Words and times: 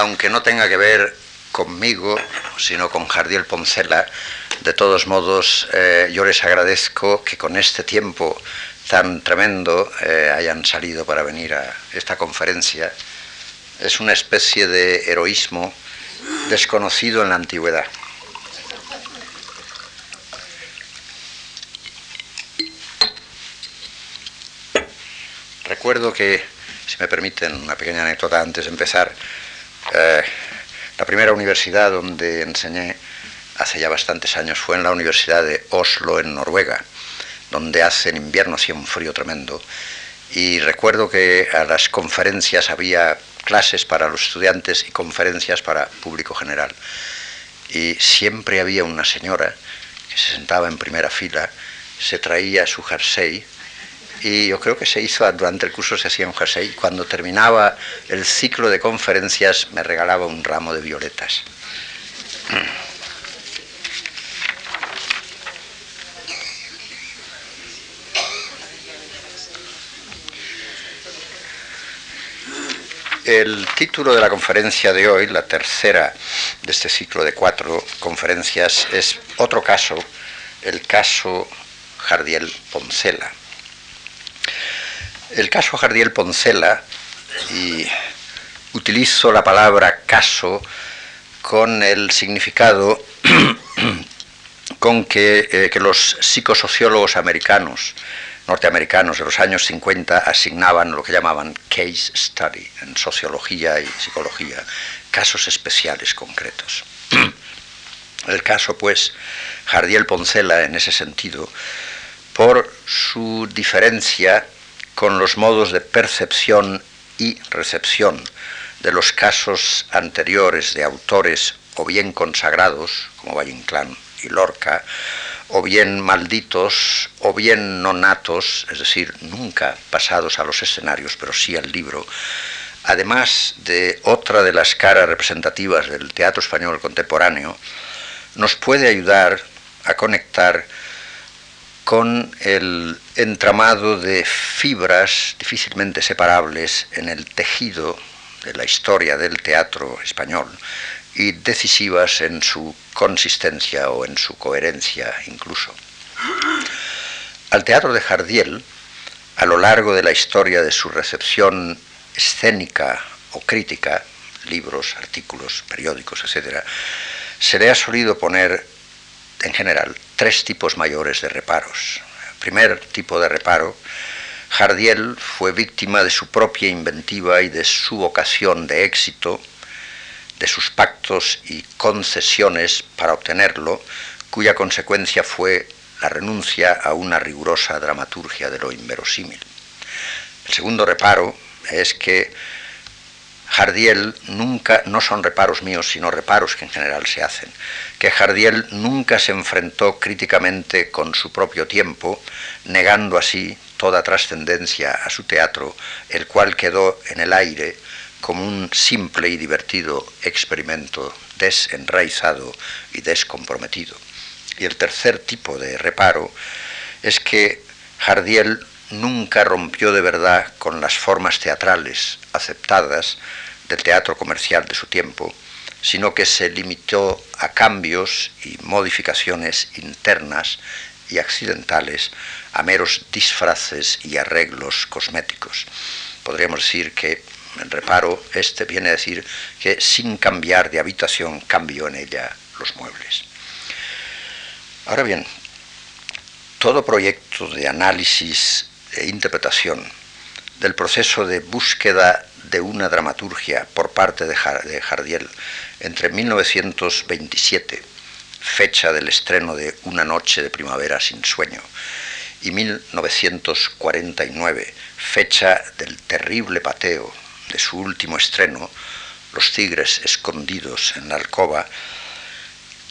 aunque 0.00 0.30
no 0.30 0.42
tenga 0.42 0.68
que 0.68 0.78
ver 0.78 1.14
conmigo, 1.52 2.16
sino 2.56 2.88
con 2.88 3.06
Jardiel 3.06 3.44
Poncela, 3.44 4.06
de 4.62 4.72
todos 4.72 5.06
modos, 5.06 5.68
eh, 5.74 6.10
yo 6.12 6.24
les 6.24 6.42
agradezco 6.42 7.22
que 7.22 7.36
con 7.36 7.56
este 7.56 7.82
tiempo 7.84 8.40
tan 8.88 9.20
tremendo 9.22 9.90
eh, 10.00 10.32
hayan 10.34 10.64
salido 10.64 11.04
para 11.04 11.22
venir 11.22 11.54
a 11.54 11.74
esta 11.92 12.16
conferencia. 12.16 12.92
Es 13.78 14.00
una 14.00 14.12
especie 14.12 14.66
de 14.66 15.10
heroísmo 15.10 15.72
desconocido 16.48 17.22
en 17.22 17.28
la 17.28 17.34
antigüedad. 17.34 17.84
Recuerdo 25.64 26.12
que, 26.12 26.42
si 26.86 26.96
me 26.98 27.06
permiten 27.06 27.54
una 27.54 27.76
pequeña 27.76 28.02
anécdota 28.02 28.40
antes 28.40 28.64
de 28.64 28.70
empezar, 28.70 29.14
eh, 29.94 30.22
la 30.98 31.04
primera 31.04 31.32
universidad 31.32 31.90
donde 31.90 32.42
enseñé 32.42 32.96
hace 33.56 33.78
ya 33.78 33.88
bastantes 33.88 34.36
años 34.36 34.58
fue 34.58 34.76
en 34.76 34.82
la 34.82 34.90
Universidad 34.90 35.42
de 35.42 35.64
Oslo, 35.70 36.20
en 36.20 36.34
Noruega, 36.34 36.82
donde 37.50 37.82
hace 37.82 38.10
en 38.10 38.16
invierno 38.16 38.56
hacía 38.56 38.74
un 38.74 38.86
frío 38.86 39.12
tremendo. 39.12 39.62
Y 40.32 40.60
recuerdo 40.60 41.10
que 41.10 41.48
a 41.52 41.64
las 41.64 41.88
conferencias 41.88 42.70
había 42.70 43.18
clases 43.44 43.84
para 43.84 44.08
los 44.08 44.22
estudiantes 44.22 44.86
y 44.86 44.92
conferencias 44.92 45.62
para 45.62 45.86
público 45.86 46.34
general. 46.34 46.72
Y 47.70 47.94
siempre 47.94 48.60
había 48.60 48.84
una 48.84 49.04
señora 49.04 49.54
que 50.08 50.16
se 50.16 50.34
sentaba 50.34 50.68
en 50.68 50.78
primera 50.78 51.10
fila, 51.10 51.50
se 51.98 52.18
traía 52.18 52.66
su 52.66 52.82
jersey, 52.82 53.44
y 54.22 54.48
yo 54.48 54.60
creo 54.60 54.76
que 54.76 54.86
se 54.86 55.00
hizo 55.00 55.30
durante 55.32 55.66
el 55.66 55.72
curso 55.72 55.96
se 55.96 56.08
hacía 56.08 56.26
un 56.26 56.34
jersey. 56.34 56.70
Cuando 56.70 57.04
terminaba 57.04 57.76
el 58.08 58.24
ciclo 58.24 58.68
de 58.68 58.80
conferencias 58.80 59.68
me 59.72 59.82
regalaba 59.82 60.26
un 60.26 60.44
ramo 60.44 60.74
de 60.74 60.80
violetas. 60.80 61.42
El 73.24 73.66
título 73.76 74.14
de 74.14 74.20
la 74.20 74.28
conferencia 74.28 74.92
de 74.92 75.08
hoy, 75.08 75.26
la 75.28 75.46
tercera 75.46 76.12
de 76.62 76.72
este 76.72 76.88
ciclo 76.88 77.22
de 77.22 77.32
cuatro 77.32 77.84
conferencias, 78.00 78.88
es 78.92 79.20
otro 79.36 79.62
caso, 79.62 79.96
el 80.62 80.84
caso 80.84 81.46
Jardiel 81.98 82.52
Poncela. 82.72 83.30
El 85.32 85.48
caso 85.48 85.76
Jardiel 85.76 86.12
Poncela, 86.12 86.82
y 87.50 87.86
utilizo 88.72 89.32
la 89.32 89.44
palabra 89.44 90.00
caso 90.04 90.60
con 91.40 91.82
el 91.82 92.10
significado 92.10 93.00
con 94.80 95.04
que, 95.04 95.48
eh, 95.52 95.70
que 95.70 95.78
los 95.78 96.16
psicosociólogos 96.20 97.16
americanos 97.16 97.94
norteamericanos 98.48 99.18
de 99.18 99.24
los 99.24 99.38
años 99.38 99.64
50 99.66 100.18
asignaban 100.18 100.90
lo 100.90 101.04
que 101.04 101.12
llamaban 101.12 101.54
case 101.68 102.10
study 102.16 102.68
en 102.82 102.96
sociología 102.96 103.78
y 103.78 103.86
psicología, 103.86 104.56
casos 105.12 105.46
especiales 105.46 106.12
concretos. 106.14 106.84
El 108.26 108.42
caso, 108.42 108.76
pues, 108.76 109.12
Jardiel 109.66 110.06
Poncela 110.06 110.64
en 110.64 110.74
ese 110.74 110.90
sentido, 110.90 111.48
por 112.34 112.70
su 112.84 113.48
diferencia 113.52 114.44
con 115.00 115.18
los 115.18 115.38
modos 115.38 115.72
de 115.72 115.80
percepción 115.80 116.82
y 117.16 117.40
recepción 117.48 118.22
de 118.80 118.92
los 118.92 119.14
casos 119.14 119.86
anteriores 119.92 120.74
de 120.74 120.84
autores 120.84 121.54
o 121.76 121.86
bien 121.86 122.12
consagrados, 122.12 123.08
como 123.16 123.34
Valle 123.34 123.52
Inclán 123.52 123.96
y 124.22 124.28
Lorca, 124.28 124.84
o 125.48 125.62
bien 125.62 126.02
malditos, 126.02 127.08
o 127.20 127.32
bien 127.32 127.82
no 127.82 127.94
natos, 127.94 128.66
es 128.70 128.78
decir, 128.78 129.14
nunca 129.22 129.74
pasados 129.88 130.38
a 130.38 130.44
los 130.44 130.62
escenarios, 130.62 131.16
pero 131.18 131.32
sí 131.32 131.56
al 131.56 131.72
libro, 131.72 132.06
además 132.84 133.54
de 133.64 134.00
otra 134.02 134.42
de 134.42 134.52
las 134.52 134.74
caras 134.74 135.08
representativas 135.08 135.88
del 135.88 136.12
teatro 136.12 136.42
español 136.42 136.78
contemporáneo, 136.78 137.56
nos 138.34 138.54
puede 138.54 138.86
ayudar 138.88 139.40
a 139.86 139.94
conectar 139.94 140.66
con 141.90 142.30
el 142.38 142.96
entramado 143.16 143.98
de 143.98 144.24
fibras 144.24 145.34
difícilmente 145.40 146.02
separables 146.02 146.86
en 146.92 147.08
el 147.08 147.24
tejido 147.24 147.98
de 148.44 148.52
la 148.52 148.64
historia 148.64 149.16
del 149.16 149.38
teatro 149.38 149.98
español 150.00 150.46
y 151.16 151.32
decisivas 151.32 152.20
en 152.20 152.44
su 152.44 152.76
consistencia 152.94 153.90
o 153.90 154.04
en 154.04 154.16
su 154.16 154.38
coherencia 154.38 155.12
incluso. 155.26 155.74
Al 157.50 157.64
teatro 157.64 157.92
de 157.92 158.00
Jardiel, 158.00 158.62
a 159.34 159.46
lo 159.46 159.58
largo 159.58 159.92
de 159.92 160.04
la 160.04 160.12
historia 160.12 160.62
de 160.62 160.70
su 160.70 160.90
recepción 160.90 161.76
escénica 162.14 163.02
o 163.32 163.40
crítica, 163.40 164.04
libros, 164.48 164.94
artículos, 164.96 165.64
periódicos, 165.68 166.22
etc., 166.22 166.62
se 167.40 167.58
le 167.58 167.68
ha 167.68 167.74
solido 167.74 168.16
poner, 168.16 168.64
en 169.42 169.52
general, 169.52 169.96
tres 170.16 170.44
tipos 170.44 170.76
mayores 170.76 171.20
de 171.20 171.28
reparos. 171.28 172.00
primer 172.40 172.80
tipo 172.80 173.20
de 173.20 173.28
reparo, 173.28 173.76
Jardiel 174.48 175.16
fue 175.18 175.52
víctima 175.52 176.02
de 176.02 176.10
su 176.10 176.28
propia 176.28 176.68
inventiva 176.68 177.42
y 177.42 177.48
de 177.48 177.64
su 177.64 177.96
vocación 177.96 178.66
de 178.66 178.84
éxito 178.84 179.40
de 180.40 180.46
sus 180.46 180.70
pactos 180.70 181.38
y 181.44 181.62
concesiones 181.76 182.82
para 182.96 183.12
obtenerlo, 183.12 183.80
cuya 184.30 184.54
consecuencia 184.54 185.22
fue 185.22 185.68
la 186.00 186.08
renuncia 186.08 186.72
a 186.72 186.94
una 186.94 187.18
rigurosa 187.18 187.78
dramaturgia 187.78 188.48
de 188.48 188.58
lo 188.58 188.72
inverosímil. 188.72 189.38
El 190.46 190.54
segundo 190.54 190.86
reparo 190.86 191.36
es 191.70 191.92
que 191.92 192.32
Jardiel 193.50 194.14
nunca, 194.28 194.84
no 194.86 195.00
son 195.00 195.24
reparos 195.24 195.62
míos, 195.62 195.90
sino 195.90 196.12
reparos 196.12 196.54
que 196.54 196.64
en 196.66 196.70
general 196.70 197.04
se 197.06 197.24
hacen, 197.24 197.50
que 197.98 198.12
Jardiel 198.12 198.64
nunca 198.70 199.18
se 199.18 199.32
enfrentó 199.32 199.98
críticamente 199.98 200.92
con 200.92 201.16
su 201.16 201.32
propio 201.32 201.66
tiempo, 201.66 202.22
negando 202.66 203.18
así 203.18 203.58
toda 203.76 204.04
trascendencia 204.04 204.92
a 204.92 205.10
su 205.10 205.24
teatro, 205.24 205.76
el 206.10 206.28
cual 206.28 206.54
quedó 206.54 206.96
en 207.08 207.18
el 207.18 207.32
aire 207.32 207.76
como 208.20 208.46
un 208.46 208.70
simple 208.72 209.28
y 209.28 209.36
divertido 209.36 210.06
experimento 210.22 211.12
desenraizado 211.36 212.52
y 212.92 213.00
descomprometido. 213.00 213.96
Y 214.58 214.64
el 214.64 214.76
tercer 214.76 215.18
tipo 215.18 215.58
de 215.58 215.76
reparo 215.76 216.32
es 217.02 217.18
que 217.18 217.64
Jardiel 217.98 218.64
nunca 218.90 219.42
rompió 219.42 219.92
de 219.92 220.02
verdad 220.02 220.52
con 220.58 220.80
las 220.80 220.96
formas 220.96 221.40
teatrales 221.40 222.19
aceptadas 222.32 223.18
del 223.68 223.82
teatro 223.82 224.16
comercial 224.16 224.64
de 224.64 224.74
su 224.74 224.86
tiempo, 224.86 225.34
sino 225.82 226.14
que 226.14 226.26
se 226.26 226.50
limitó 226.50 227.22
a 227.38 227.50
cambios 227.50 228.30
y 228.44 228.58
modificaciones 228.62 229.68
internas 229.76 230.58
y 231.08 231.18
accidentales, 231.18 232.10
a 232.52 232.62
meros 232.62 233.06
disfraces 233.12 233.98
y 234.04 234.16
arreglos 234.16 234.86
cosméticos. 234.86 235.66
Podríamos 236.22 236.60
decir 236.60 236.92
que 236.92 237.22
el 237.60 237.70
reparo 237.70 238.22
este 238.34 238.64
viene 238.64 238.90
a 238.90 238.92
decir 238.92 239.24
que 239.58 239.80
sin 239.80 240.16
cambiar 240.16 240.70
de 240.70 240.78
habitación 240.78 241.40
cambió 241.40 241.88
en 241.88 241.96
ella 241.96 242.30
los 242.58 242.76
muebles. 242.76 243.24
Ahora 244.86 245.02
bien, 245.02 245.26
todo 246.58 246.84
proyecto 246.84 247.48
de 247.48 247.66
análisis 247.66 248.66
e 248.92 249.06
interpretación 249.06 249.99
del 250.60 250.74
proceso 250.74 251.26
de 251.26 251.40
búsqueda 251.40 252.24
de 252.44 252.60
una 252.60 252.88
dramaturgia 252.88 253.66
por 253.74 253.90
parte 253.92 254.26
de 254.26 254.36
Jardiel 254.36 255.28
entre 255.80 256.10
1927, 256.10 257.82
fecha 258.40 258.92
del 258.92 259.08
estreno 259.08 259.56
de 259.56 259.74
Una 259.84 260.04
noche 260.04 260.42
de 260.42 260.50
primavera 260.50 261.00
sin 261.00 261.24
sueño, 261.24 261.62
y 262.42 262.50
1949, 262.50 264.74
fecha 264.96 265.62
del 265.78 265.96
terrible 265.96 266.60
pateo 266.60 267.10
de 267.50 267.58
su 267.58 267.78
último 267.78 268.18
estreno, 268.18 268.70
Los 269.32 269.52
tigres 269.52 270.02
escondidos 270.04 270.92
en 270.96 271.08
la 271.08 271.16
alcoba, 271.16 271.66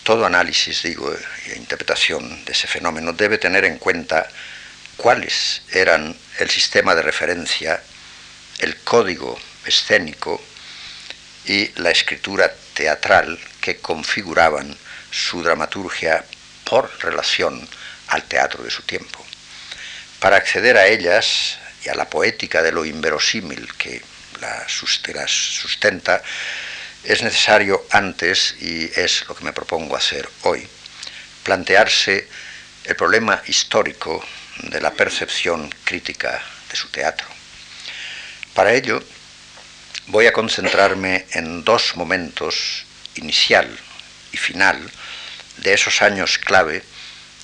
todo 0.04 0.26
análisis, 0.26 0.82
digo, 0.82 1.16
e 1.46 1.56
interpretación 1.58 2.44
de 2.46 2.54
ese 2.54 2.66
fenómeno 2.66 3.14
debe 3.14 3.38
tener 3.38 3.66
en 3.66 3.78
cuenta 3.78 4.28
cuáles 4.98 5.62
eran 5.72 6.18
el 6.40 6.50
sistema 6.50 6.96
de 6.96 7.02
referencia, 7.02 7.82
el 8.60 8.78
código 8.78 9.38
escénico 9.66 10.42
y 11.46 11.70
la 11.82 11.92
escritura 11.92 12.54
teatral 12.74 13.38
que 13.60 13.78
configuraban 13.78 14.76
su 15.12 15.44
dramaturgia 15.44 16.24
por 16.64 16.90
relación 17.02 17.68
al 18.08 18.24
teatro 18.24 18.64
de 18.64 18.72
su 18.72 18.84
tiempo. 18.84 19.26
Para 20.20 20.38
acceder 20.38 20.78
a 20.78 20.88
ellas 20.88 21.58
y 21.84 21.90
a 21.90 21.96
la 21.96 22.10
poética 22.10 22.62
de 22.62 22.72
lo 22.72 22.86
inverosímil 22.86 23.68
que 23.78 24.02
la, 24.40 24.66
sustenta, 24.68 26.22
es 27.04 27.22
necesario 27.22 27.86
antes, 27.92 28.56
y 28.60 28.92
es 29.00 29.28
lo 29.28 29.36
que 29.36 29.44
me 29.44 29.54
propongo 29.54 29.96
hacer 29.96 30.30
hoy, 30.44 30.68
plantearse 31.44 32.28
el 32.86 32.96
problema 32.96 33.42
histórico 33.48 34.24
de 34.64 34.82
la 34.82 34.92
percepción 34.92 35.70
crítica 35.84 36.42
de 36.70 36.76
su 36.76 36.90
teatro. 36.90 37.28
Para 38.54 38.74
ello, 38.74 39.04
voy 40.08 40.28
a 40.28 40.34
concentrarme 40.34 41.26
en 41.32 41.64
dos 41.64 41.96
momentos, 41.96 42.86
inicial 43.16 43.70
y 44.32 44.38
final, 44.38 44.80
de 45.58 45.74
esos 45.74 46.02
años 46.02 46.38
clave 46.38 46.84